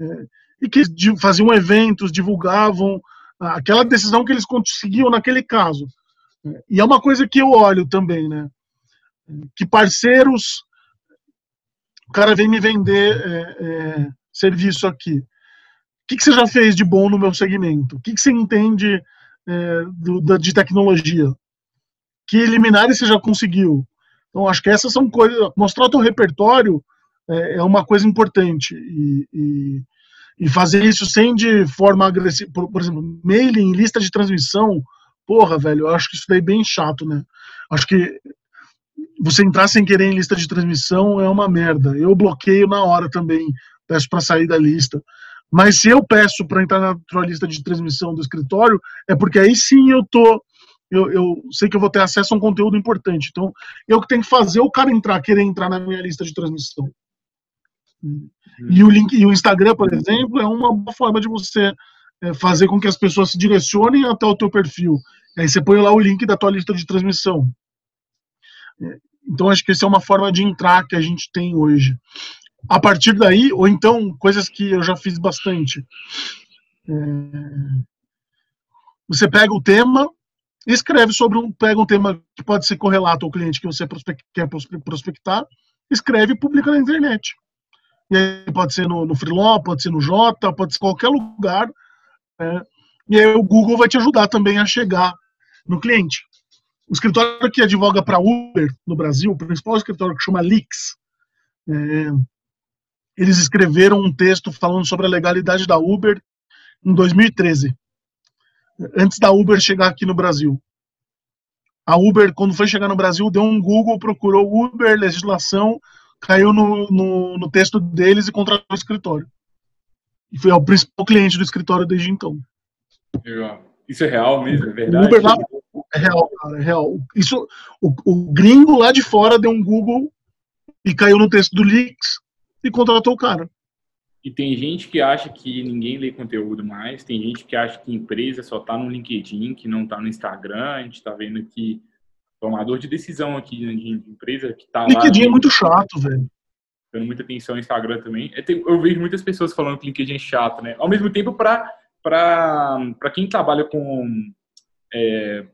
é, 0.00 0.26
e 0.60 0.68
que 0.68 0.82
faziam 1.18 1.52
eventos, 1.52 2.12
divulgavam 2.12 3.00
aquela 3.38 3.84
decisão 3.84 4.24
que 4.24 4.32
eles 4.32 4.44
conseguiam 4.44 5.10
naquele 5.10 5.42
caso. 5.42 5.86
E 6.68 6.80
é 6.80 6.84
uma 6.84 7.00
coisa 7.00 7.26
que 7.26 7.40
eu 7.40 7.50
olho 7.50 7.86
também, 7.86 8.28
né? 8.28 8.48
Que 9.56 9.66
parceiros, 9.66 10.62
o 12.08 12.12
cara 12.12 12.34
vem 12.34 12.48
me 12.48 12.60
vender 12.60 13.20
é, 13.24 13.64
é, 13.64 14.08
serviço 14.32 14.86
aqui. 14.86 15.18
O 15.18 15.24
que, 16.08 16.16
que, 16.16 16.24
você 16.24 16.32
já 16.32 16.46
fez 16.46 16.74
de 16.74 16.84
bom 16.84 17.08
no 17.08 17.18
meu 17.18 17.32
segmento? 17.32 17.96
O 17.96 18.00
que, 18.00 18.12
que 18.14 18.20
você 18.20 18.32
entende 18.32 19.00
é, 19.48 19.84
do, 19.92 20.20
da, 20.20 20.36
de 20.36 20.52
tecnologia? 20.52 21.32
Que 22.26 22.38
eliminares 22.38 22.98
você 22.98 23.06
já 23.06 23.20
conseguiu? 23.20 23.86
Então, 24.28 24.48
acho 24.48 24.62
que 24.62 24.70
essas 24.70 24.92
são 24.92 25.08
coisas. 25.08 25.50
Mostrar 25.56 25.84
o 25.86 25.90
teu 25.90 26.00
repertório 26.00 26.82
é, 27.28 27.56
é 27.56 27.62
uma 27.62 27.84
coisa 27.84 28.08
importante. 28.08 28.74
E, 28.74 29.28
e, 29.32 29.82
e 30.40 30.48
fazer 30.48 30.82
isso 30.82 31.04
sem 31.04 31.34
de 31.34 31.66
forma 31.66 32.06
agressiva, 32.06 32.50
por, 32.52 32.72
por, 32.72 32.80
exemplo, 32.80 33.20
mailing, 33.22 33.72
lista 33.72 34.00
de 34.00 34.10
transmissão, 34.10 34.82
porra, 35.26 35.58
velho, 35.58 35.80
eu 35.80 35.94
acho 35.94 36.08
que 36.08 36.16
isso 36.16 36.24
daí 36.26 36.38
é 36.38 36.42
bem 36.42 36.64
chato, 36.64 37.04
né? 37.04 37.22
Acho 37.70 37.86
que 37.86 38.18
você 39.22 39.44
entrar 39.44 39.68
sem 39.68 39.84
querer 39.84 40.06
em 40.06 40.14
lista 40.14 40.34
de 40.34 40.48
transmissão 40.48 41.20
é 41.20 41.28
uma 41.28 41.46
merda. 41.46 41.94
Eu 41.96 42.16
bloqueio 42.16 42.66
na 42.66 42.82
hora 42.82 43.08
também, 43.10 43.46
peço 43.86 44.08
para 44.08 44.22
sair 44.22 44.46
da 44.46 44.56
lista. 44.56 45.02
Mas 45.52 45.80
se 45.80 45.90
eu 45.90 46.02
peço 46.02 46.46
para 46.46 46.62
entrar 46.62 46.80
na 46.80 46.96
tua 47.06 47.26
lista 47.26 47.46
de 47.46 47.62
transmissão 47.62 48.14
do 48.14 48.22
escritório, 48.22 48.80
é 49.08 49.14
porque 49.14 49.38
aí 49.38 49.54
sim 49.54 49.90
eu 49.90 50.02
tô 50.10 50.42
eu, 50.90 51.08
eu, 51.12 51.36
sei 51.52 51.68
que 51.68 51.76
eu 51.76 51.80
vou 51.80 51.90
ter 51.90 52.00
acesso 52.00 52.34
a 52.34 52.36
um 52.36 52.40
conteúdo 52.40 52.76
importante. 52.76 53.28
Então, 53.30 53.52
eu 53.86 54.00
que 54.00 54.08
tenho 54.08 54.22
que 54.22 54.28
fazer 54.28 54.58
o 54.58 54.70
cara 54.70 54.90
entrar, 54.90 55.22
querer 55.22 55.42
entrar 55.42 55.68
na 55.68 55.78
minha 55.78 56.02
lista 56.02 56.24
de 56.24 56.34
transmissão. 56.34 56.90
E 58.68 58.84
o 58.84 58.90
link 58.90 59.12
e 59.12 59.24
o 59.24 59.32
Instagram, 59.32 59.74
por 59.74 59.92
exemplo, 59.92 60.40
é 60.40 60.46
uma 60.46 60.74
boa 60.74 60.94
forma 60.94 61.20
de 61.20 61.28
você 61.28 61.72
é, 62.22 62.34
fazer 62.34 62.66
com 62.66 62.78
que 62.78 62.88
as 62.88 62.96
pessoas 62.96 63.30
se 63.30 63.38
direcionem 63.38 64.04
até 64.04 64.26
o 64.26 64.36
teu 64.36 64.50
perfil. 64.50 64.98
Aí 65.38 65.48
você 65.48 65.62
põe 65.62 65.80
lá 65.80 65.92
o 65.92 65.98
link 65.98 66.26
da 66.26 66.36
tua 66.36 66.50
lista 66.50 66.74
de 66.74 66.84
transmissão. 66.84 67.50
É, 68.82 68.98
então 69.28 69.48
acho 69.48 69.64
que 69.64 69.72
essa 69.72 69.84
é 69.84 69.88
uma 69.88 70.00
forma 70.00 70.30
de 70.30 70.42
entrar 70.42 70.86
que 70.86 70.96
a 70.96 71.00
gente 71.00 71.30
tem 71.32 71.54
hoje. 71.54 71.96
A 72.68 72.78
partir 72.78 73.14
daí, 73.14 73.52
ou 73.52 73.66
então 73.66 74.14
coisas 74.18 74.48
que 74.48 74.70
eu 74.70 74.82
já 74.82 74.96
fiz 74.96 75.18
bastante. 75.18 75.84
É, 76.88 76.92
você 79.08 79.28
pega 79.28 79.52
o 79.52 79.62
tema, 79.62 80.08
escreve 80.66 81.12
sobre 81.12 81.38
um, 81.38 81.50
pega 81.50 81.80
um 81.80 81.86
tema 81.86 82.22
que 82.36 82.44
pode 82.44 82.66
ser 82.66 82.76
correlato 82.76 83.24
ao 83.24 83.32
cliente 83.32 83.60
que 83.60 83.66
você 83.66 83.86
quer 84.34 84.48
prospectar, 84.84 85.44
escreve 85.90 86.34
e 86.34 86.38
publica 86.38 86.70
na 86.70 86.78
internet. 86.78 87.34
E 88.10 88.16
aí 88.16 88.52
pode 88.52 88.74
ser 88.74 88.88
no, 88.88 89.06
no 89.06 89.14
Freeló, 89.14 89.60
pode 89.60 89.82
ser 89.82 89.90
no 89.90 90.00
Jota, 90.00 90.52
pode 90.52 90.72
ser 90.72 90.80
qualquer 90.80 91.08
lugar. 91.08 91.70
Né? 92.38 92.62
E 93.08 93.18
aí 93.18 93.34
o 93.34 93.42
Google 93.42 93.76
vai 93.76 93.88
te 93.88 93.96
ajudar 93.96 94.26
também 94.26 94.58
a 94.58 94.66
chegar 94.66 95.14
no 95.66 95.80
cliente. 95.80 96.24
O 96.88 96.92
escritório 96.92 97.50
que 97.52 97.62
advoga 97.62 98.02
para 98.02 98.18
Uber 98.18 98.68
no 98.84 98.96
Brasil, 98.96 99.30
o 99.30 99.36
principal 99.36 99.76
escritório 99.76 100.16
que 100.16 100.24
chama 100.24 100.40
Leaks, 100.40 100.96
é, 101.68 102.10
eles 103.16 103.38
escreveram 103.38 104.00
um 104.00 104.12
texto 104.12 104.50
falando 104.50 104.86
sobre 104.86 105.06
a 105.06 105.08
legalidade 105.08 105.66
da 105.66 105.78
Uber 105.78 106.20
em 106.84 106.94
2013, 106.94 107.76
antes 108.96 109.18
da 109.18 109.30
Uber 109.30 109.60
chegar 109.60 109.88
aqui 109.88 110.04
no 110.04 110.14
Brasil. 110.14 110.60
A 111.86 111.96
Uber, 111.96 112.32
quando 112.34 112.54
foi 112.54 112.66
chegar 112.66 112.88
no 112.88 112.96
Brasil, 112.96 113.30
deu 113.30 113.42
um 113.42 113.60
Google, 113.60 113.98
procurou 113.98 114.64
Uber, 114.64 114.98
legislação, 114.98 115.80
caiu 116.20 116.52
no, 116.52 116.86
no, 116.90 117.38
no 117.38 117.50
texto 117.50 117.80
deles 117.80 118.28
e 118.28 118.32
contratou 118.32 118.66
o 118.70 118.74
escritório. 118.74 119.26
E 120.32 120.38
foi 120.38 120.52
o 120.52 120.64
principal 120.64 121.04
cliente 121.04 121.36
do 121.36 121.42
escritório 121.42 121.86
desde 121.86 122.10
então. 122.10 122.38
Isso 123.88 124.04
é 124.04 124.08
real 124.08 124.42
mesmo, 124.44 124.70
é 124.70 124.72
verdade? 124.72 125.04
O 125.04 125.08
Uber 125.08 125.22
lá, 125.22 125.36
é 125.94 125.98
real, 125.98 126.30
cara, 126.40 126.58
é 126.58 126.62
real. 126.62 126.98
Isso, 127.16 127.48
o, 127.80 127.94
o 128.04 128.32
gringo 128.32 128.78
lá 128.78 128.92
de 128.92 129.02
fora 129.02 129.38
deu 129.38 129.50
um 129.50 129.62
Google 129.62 130.12
e 130.84 130.94
caiu 130.94 131.18
no 131.18 131.28
texto 131.28 131.52
do 131.52 131.64
Leaks 131.64 132.20
e 132.62 132.70
contratou 132.70 133.14
o 133.14 133.16
cara. 133.16 133.50
E 134.22 134.30
tem 134.30 134.54
gente 134.54 134.88
que 134.88 135.00
acha 135.00 135.30
que 135.30 135.62
ninguém 135.62 135.96
lê 135.96 136.12
conteúdo 136.12 136.62
mais, 136.62 137.02
tem 137.02 137.20
gente 137.22 137.44
que 137.44 137.56
acha 137.56 137.78
que 137.78 137.92
empresa 137.92 138.42
só 138.42 138.58
está 138.58 138.76
no 138.76 138.88
LinkedIn, 138.88 139.54
que 139.54 139.66
não 139.66 139.84
está 139.84 139.98
no 139.98 140.06
Instagram. 140.06 140.72
A 140.72 140.82
gente 140.82 140.96
está 140.96 141.14
vendo 141.14 141.42
que 141.42 141.82
tomador 142.40 142.78
de 142.78 142.88
decisão 142.88 143.36
aqui 143.36 143.58
de 143.58 143.90
empresa 143.90 144.52
que 144.52 144.66
tá 144.66 144.86
LinkedIn 144.86 145.20
lá. 145.20 145.26
é 145.26 145.30
muito 145.30 145.50
chato, 145.50 146.00
velho. 146.00 146.26
dando 146.92 147.06
muita 147.06 147.22
atenção 147.22 147.54
no 147.54 147.60
Instagram 147.60 148.00
também. 148.00 148.32
É, 148.34 148.44
eu 148.48 148.80
vejo 148.80 148.98
muitas 148.98 149.22
pessoas 149.22 149.52
falando 149.52 149.78
que 149.78 149.86
LinkedIn 149.86 150.14
é 150.14 150.18
chato, 150.18 150.62
né? 150.62 150.74
Ao 150.78 150.88
mesmo 150.88 151.10
tempo, 151.10 151.34
para 151.34 151.70
quem 153.14 153.28
trabalha 153.28 153.64
com 153.64 154.32
é, 154.92 155.44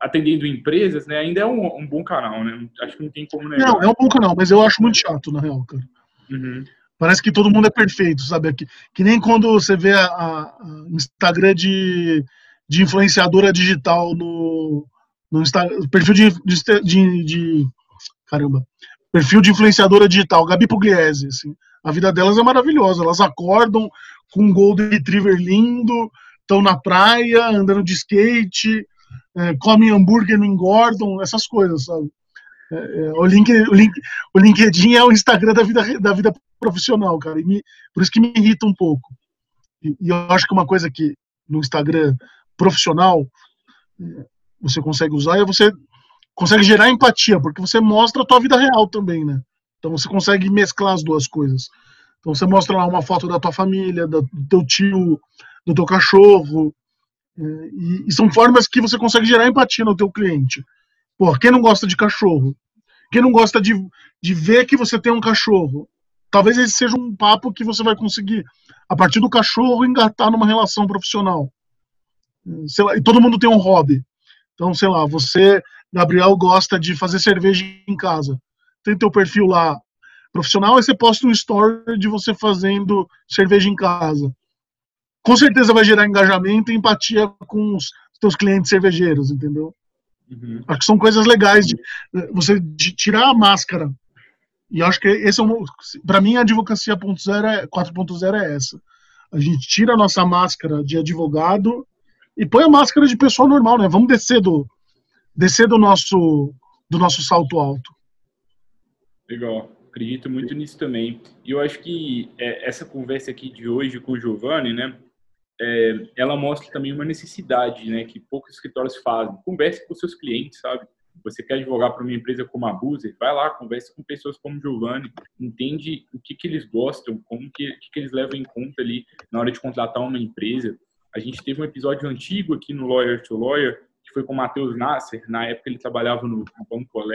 atendendo 0.00 0.46
empresas, 0.46 1.06
né, 1.06 1.18
ainda 1.18 1.42
é 1.42 1.46
um, 1.46 1.76
um, 1.76 1.86
bom 1.86 2.02
canal, 2.02 2.42
né? 2.42 2.68
Acho 2.82 2.96
que 2.96 3.02
não 3.02 3.10
tem 3.10 3.26
como 3.26 3.48
negar. 3.48 3.68
Não, 3.68 3.82
é 3.82 3.88
um 3.88 3.94
bom 3.98 4.08
canal, 4.08 4.34
mas 4.34 4.50
eu 4.50 4.62
acho 4.62 4.80
muito 4.80 4.96
chato, 4.96 5.30
na 5.30 5.40
real, 5.40 5.62
cara. 5.66 5.82
Uhum. 6.30 6.64
Parece 6.98 7.22
que 7.22 7.32
todo 7.32 7.50
mundo 7.50 7.66
é 7.66 7.70
perfeito, 7.70 8.22
sabe? 8.22 8.52
Que, 8.54 8.66
que 8.94 9.04
nem 9.04 9.20
quando 9.20 9.52
você 9.52 9.76
vê 9.76 9.92
a, 9.92 10.06
a 10.06 10.58
Instagram 10.90 11.54
de, 11.54 12.24
de 12.68 12.82
influenciadora 12.82 13.52
digital 13.52 14.14
no, 14.14 14.86
no 15.30 15.42
Instagram, 15.42 15.88
perfil 15.88 16.14
de, 16.14 16.30
de, 16.44 16.82
de, 16.82 17.24
de, 17.24 17.68
caramba, 18.26 18.66
perfil 19.12 19.40
de 19.40 19.50
influenciadora 19.50 20.08
digital, 20.08 20.44
Gabi 20.44 20.66
Pugliese, 20.66 21.28
assim. 21.28 21.54
A 21.82 21.90
vida 21.92 22.12
delas 22.12 22.36
é 22.36 22.42
maravilhosa, 22.42 23.02
elas 23.02 23.20
acordam 23.20 23.88
com 24.32 24.44
um 24.44 24.52
golden 24.52 24.90
retriever 24.90 25.36
lindo, 25.36 26.10
estão 26.40 26.60
na 26.60 26.76
praia, 26.76 27.48
andando 27.48 27.82
de 27.82 27.94
skate, 27.94 28.86
é, 29.36 29.56
comem 29.58 29.90
hambúrguer, 29.90 30.38
não 30.38 30.44
engordam, 30.44 31.22
essas 31.22 31.46
coisas, 31.46 31.84
sabe? 31.84 32.10
É, 32.72 32.76
é, 32.76 33.12
o, 33.12 33.24
link, 33.24 33.50
o, 33.50 33.74
link, 33.74 33.92
o 34.34 34.38
LinkedIn 34.38 34.94
é 34.94 35.04
o 35.04 35.12
Instagram 35.12 35.54
da 35.54 35.62
vida, 35.62 36.00
da 36.00 36.12
vida 36.12 36.32
profissional, 36.58 37.18
cara. 37.18 37.36
Me, 37.36 37.62
por 37.94 38.02
isso 38.02 38.12
que 38.12 38.20
me 38.20 38.32
irrita 38.36 38.66
um 38.66 38.74
pouco. 38.74 39.08
E, 39.82 39.96
e, 40.00 40.08
eu 40.08 40.16
acho 40.30 40.46
que 40.46 40.54
uma 40.54 40.66
coisa 40.66 40.90
que 40.90 41.14
no 41.48 41.58
Instagram 41.58 42.14
profissional 42.56 43.26
você 44.60 44.80
consegue 44.80 45.14
usar 45.14 45.38
é 45.38 45.44
você 45.44 45.72
consegue 46.34 46.62
gerar 46.62 46.90
empatia, 46.90 47.40
porque 47.40 47.60
você 47.60 47.80
mostra 47.80 48.22
a 48.22 48.26
tua 48.26 48.40
vida 48.40 48.56
real 48.56 48.86
também, 48.88 49.24
né? 49.24 49.40
Então 49.78 49.90
você 49.90 50.08
consegue 50.08 50.50
mesclar 50.50 50.94
as 50.94 51.02
duas 51.02 51.26
coisas. 51.26 51.68
Então 52.20 52.34
você 52.34 52.46
mostra 52.46 52.76
lá 52.76 52.86
uma 52.86 53.02
foto 53.02 53.26
da 53.26 53.40
tua 53.40 53.52
família, 53.52 54.06
do 54.06 54.26
teu 54.48 54.64
tio, 54.64 55.18
do 55.66 55.74
teu 55.74 55.84
cachorro, 55.84 56.74
é, 57.38 57.42
e, 57.42 58.04
e, 58.08 58.12
são 58.12 58.30
formas 58.30 58.66
que 58.66 58.80
você 58.80 58.98
consegue 58.98 59.26
gerar 59.26 59.46
empatia 59.46 59.84
no 59.84 59.96
teu 59.96 60.10
cliente. 60.10 60.62
Pô, 61.16 61.32
quem 61.38 61.50
não 61.50 61.60
gosta 61.60 61.86
de 61.86 61.96
cachorro? 61.96 62.54
Quem 63.10 63.22
não 63.22 63.32
gosta 63.32 63.60
de, 63.60 63.72
de 64.22 64.34
ver 64.34 64.66
que 64.66 64.76
você 64.76 64.98
tem 64.98 65.12
um 65.12 65.20
cachorro? 65.20 65.88
Talvez 66.30 66.58
esse 66.58 66.74
seja 66.74 66.96
um 66.96 67.14
papo 67.14 67.52
que 67.52 67.64
você 67.64 67.82
vai 67.82 67.96
conseguir, 67.96 68.44
a 68.88 68.94
partir 68.94 69.20
do 69.20 69.28
cachorro, 69.28 69.84
engatar 69.84 70.30
numa 70.30 70.46
relação 70.46 70.86
profissional. 70.86 71.52
Lá, 72.78 72.96
e 72.96 73.02
todo 73.02 73.20
mundo 73.20 73.38
tem 73.38 73.50
um 73.50 73.56
hobby. 73.56 74.02
Então, 74.60 74.74
sei 74.74 74.90
lá, 74.90 75.06
você, 75.06 75.62
Gabriel, 75.90 76.36
gosta 76.36 76.78
de 76.78 76.94
fazer 76.94 77.18
cerveja 77.18 77.64
em 77.88 77.96
casa. 77.96 78.38
Tem 78.84 78.96
teu 78.96 79.10
perfil 79.10 79.46
lá 79.46 79.80
profissional, 80.30 80.76
aí 80.76 80.82
você 80.82 80.94
posta 80.94 81.26
um 81.26 81.30
story 81.30 81.98
de 81.98 82.06
você 82.06 82.34
fazendo 82.34 83.08
cerveja 83.26 83.70
em 83.70 83.74
casa. 83.74 84.30
Com 85.22 85.34
certeza 85.34 85.72
vai 85.72 85.82
gerar 85.82 86.06
engajamento 86.06 86.70
e 86.70 86.74
empatia 86.74 87.26
com 87.46 87.74
os 87.74 87.90
teus 88.20 88.36
clientes 88.36 88.68
cervejeiros, 88.68 89.30
entendeu? 89.30 89.74
Uhum. 90.30 90.62
Acho 90.68 90.78
que 90.80 90.84
são 90.84 90.98
coisas 90.98 91.24
legais 91.24 91.66
de 91.66 91.76
você 92.30 92.60
de 92.60 92.92
tirar 92.92 93.30
a 93.30 93.34
máscara. 93.34 93.90
E 94.70 94.82
acho 94.82 95.00
que 95.00 95.08
esse 95.08 95.40
é 95.40 95.42
um, 95.42 95.64
para 96.06 96.20
mim 96.20 96.36
a 96.36 96.42
advocacia 96.42 96.94
4.0 96.98 98.34
é, 98.34 98.44
é 98.44 98.56
essa. 98.56 98.78
A 99.32 99.40
gente 99.40 99.66
tira 99.66 99.94
a 99.94 99.96
nossa 99.96 100.22
máscara 100.26 100.84
de 100.84 100.98
advogado 100.98 101.86
e 102.40 102.46
põe 102.46 102.64
a 102.64 102.68
máscara 102.68 103.06
de 103.06 103.16
pessoa 103.16 103.48
normal, 103.48 103.78
né? 103.78 103.88
Vamos 103.88 104.08
descer 104.08 104.40
do 104.40 104.66
descer 105.36 105.68
do 105.68 105.78
nosso 105.78 106.52
do 106.90 106.98
nosso 106.98 107.22
salto 107.22 107.60
alto. 107.60 107.94
Legal. 109.28 109.70
Acredito 109.88 110.30
muito 110.30 110.54
nisso 110.54 110.78
também. 110.78 111.20
E 111.44 111.50
eu 111.50 111.60
acho 111.60 111.78
que 111.80 112.30
é, 112.38 112.68
essa 112.68 112.84
conversa 112.84 113.30
aqui 113.30 113.50
de 113.50 113.68
hoje 113.68 114.00
com 114.00 114.12
o 114.12 114.20
Giovanni, 114.20 114.72
né? 114.72 114.96
é, 115.60 116.06
ela 116.16 116.36
mostra 116.36 116.72
também 116.72 116.92
uma 116.92 117.04
necessidade, 117.04 117.88
né, 117.88 118.04
que 118.04 118.18
poucos 118.18 118.54
escritórios 118.54 118.96
fazem. 118.96 119.36
Converse 119.44 119.86
com 119.86 119.94
seus 119.94 120.14
clientes, 120.14 120.58
sabe? 120.58 120.86
Você 121.22 121.42
quer 121.42 121.54
advogar 121.54 121.92
para 121.92 122.02
uma 122.02 122.14
empresa 122.14 122.46
como 122.46 122.66
a 122.66 122.72
Buzer, 122.72 123.14
vai 123.20 123.34
lá, 123.34 123.50
converse 123.50 123.94
com 123.94 124.02
pessoas 124.02 124.38
como 124.38 124.60
Giovanni, 124.60 125.12
entende 125.38 126.06
o 126.14 126.18
que, 126.18 126.34
que 126.34 126.48
eles 126.48 126.64
gostam, 126.64 127.20
como 127.24 127.50
que, 127.52 127.70
que, 127.72 127.90
que 127.92 128.00
eles 128.00 128.12
levam 128.12 128.38
em 128.38 128.44
conta 128.44 128.80
ali 128.80 129.04
na 129.30 129.40
hora 129.40 129.52
de 129.52 129.60
contratar 129.60 130.02
uma 130.02 130.18
empresa. 130.18 130.78
A 131.14 131.18
gente 131.18 131.42
teve 131.42 131.60
um 131.60 131.64
episódio 131.64 132.08
antigo 132.08 132.54
aqui 132.54 132.72
no 132.72 132.86
Lawyer 132.86 133.22
to 133.22 133.36
Lawyer, 133.36 133.82
que 134.04 134.12
foi 134.12 134.22
com 134.22 134.32
o 134.32 134.36
Matheus 134.36 134.76
Nasser, 134.76 135.22
na 135.28 135.46
época 135.46 135.68
ele 135.68 135.78
trabalhava 135.78 136.26
no, 136.26 136.38
no 136.38 136.66
Banco 136.68 137.12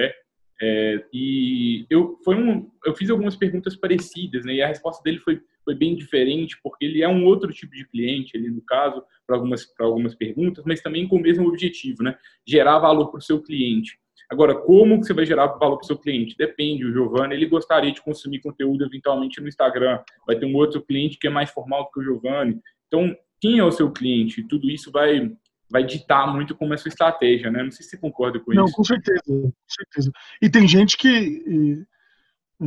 é, 0.61 1.05
e 1.11 1.85
eu, 1.89 2.17
foi 2.23 2.35
um, 2.35 2.71
eu 2.85 2.95
fiz 2.95 3.09
algumas 3.09 3.35
perguntas 3.35 3.75
parecidas, 3.75 4.45
né, 4.45 4.53
e 4.53 4.61
a 4.61 4.67
resposta 4.67 5.03
dele 5.03 5.19
foi 5.19 5.41
foi 5.65 5.73
bem 5.73 5.95
diferente, 5.95 6.57
porque 6.63 6.85
ele 6.85 7.01
é 7.01 7.09
um 7.09 7.25
outro 7.25 7.51
tipo 7.51 7.73
de 7.73 7.85
cliente, 7.87 8.37
ali 8.37 8.49
no 8.49 8.61
caso, 8.61 9.03
para 9.25 9.35
algumas, 9.35 9.67
algumas 9.79 10.13
perguntas, 10.13 10.63
mas 10.65 10.79
também 10.79 11.07
com 11.07 11.15
o 11.15 11.21
mesmo 11.21 11.47
objetivo, 11.47 12.03
né? 12.03 12.15
Gerar 12.47 12.77
valor 12.77 13.09
para 13.09 13.17
o 13.17 13.21
seu 13.21 13.41
cliente. 13.41 13.97
Agora, 14.29 14.55
como 14.55 14.97
você 14.97 15.13
vai 15.13 15.25
gerar 15.25 15.47
valor 15.47 15.77
para 15.77 15.83
o 15.83 15.87
seu 15.87 15.97
cliente? 15.97 16.37
Depende. 16.37 16.85
O 16.85 16.93
Giovanni, 16.93 17.33
ele 17.33 17.47
gostaria 17.47 17.91
de 17.91 18.01
consumir 18.01 18.41
conteúdo 18.41 18.85
eventualmente 18.85 19.41
no 19.41 19.47
Instagram. 19.47 19.99
Vai 20.25 20.37
ter 20.37 20.45
um 20.45 20.55
outro 20.55 20.81
cliente 20.81 21.17
que 21.17 21.27
é 21.27 21.29
mais 21.29 21.49
formal 21.49 21.83
do 21.83 21.91
que 21.91 21.99
o 21.99 22.03
Giovanni. 22.03 22.59
Então, 22.87 23.15
quem 23.39 23.59
é 23.59 23.63
o 23.63 23.71
seu 23.71 23.91
cliente? 23.91 24.43
Tudo 24.43 24.69
isso 24.69 24.91
vai 24.91 25.31
vai 25.69 25.83
ditar 25.83 26.31
muito 26.31 26.55
como 26.55 26.73
é 26.73 26.75
a 26.75 26.77
sua 26.77 26.89
estratégia, 26.89 27.49
né? 27.49 27.63
Não 27.63 27.71
sei 27.71 27.83
se 27.83 27.89
você 27.89 27.97
concorda 27.97 28.39
com 28.39 28.53
Não, 28.53 28.65
isso. 28.65 28.71
Não, 28.71 28.77
com 28.77 28.83
certeza, 28.83 29.21
com 29.25 29.51
certeza. 29.67 30.11
E 30.41 30.49
tem 30.49 30.67
gente 30.67 30.95
que 30.95 31.83
é, 32.61 32.65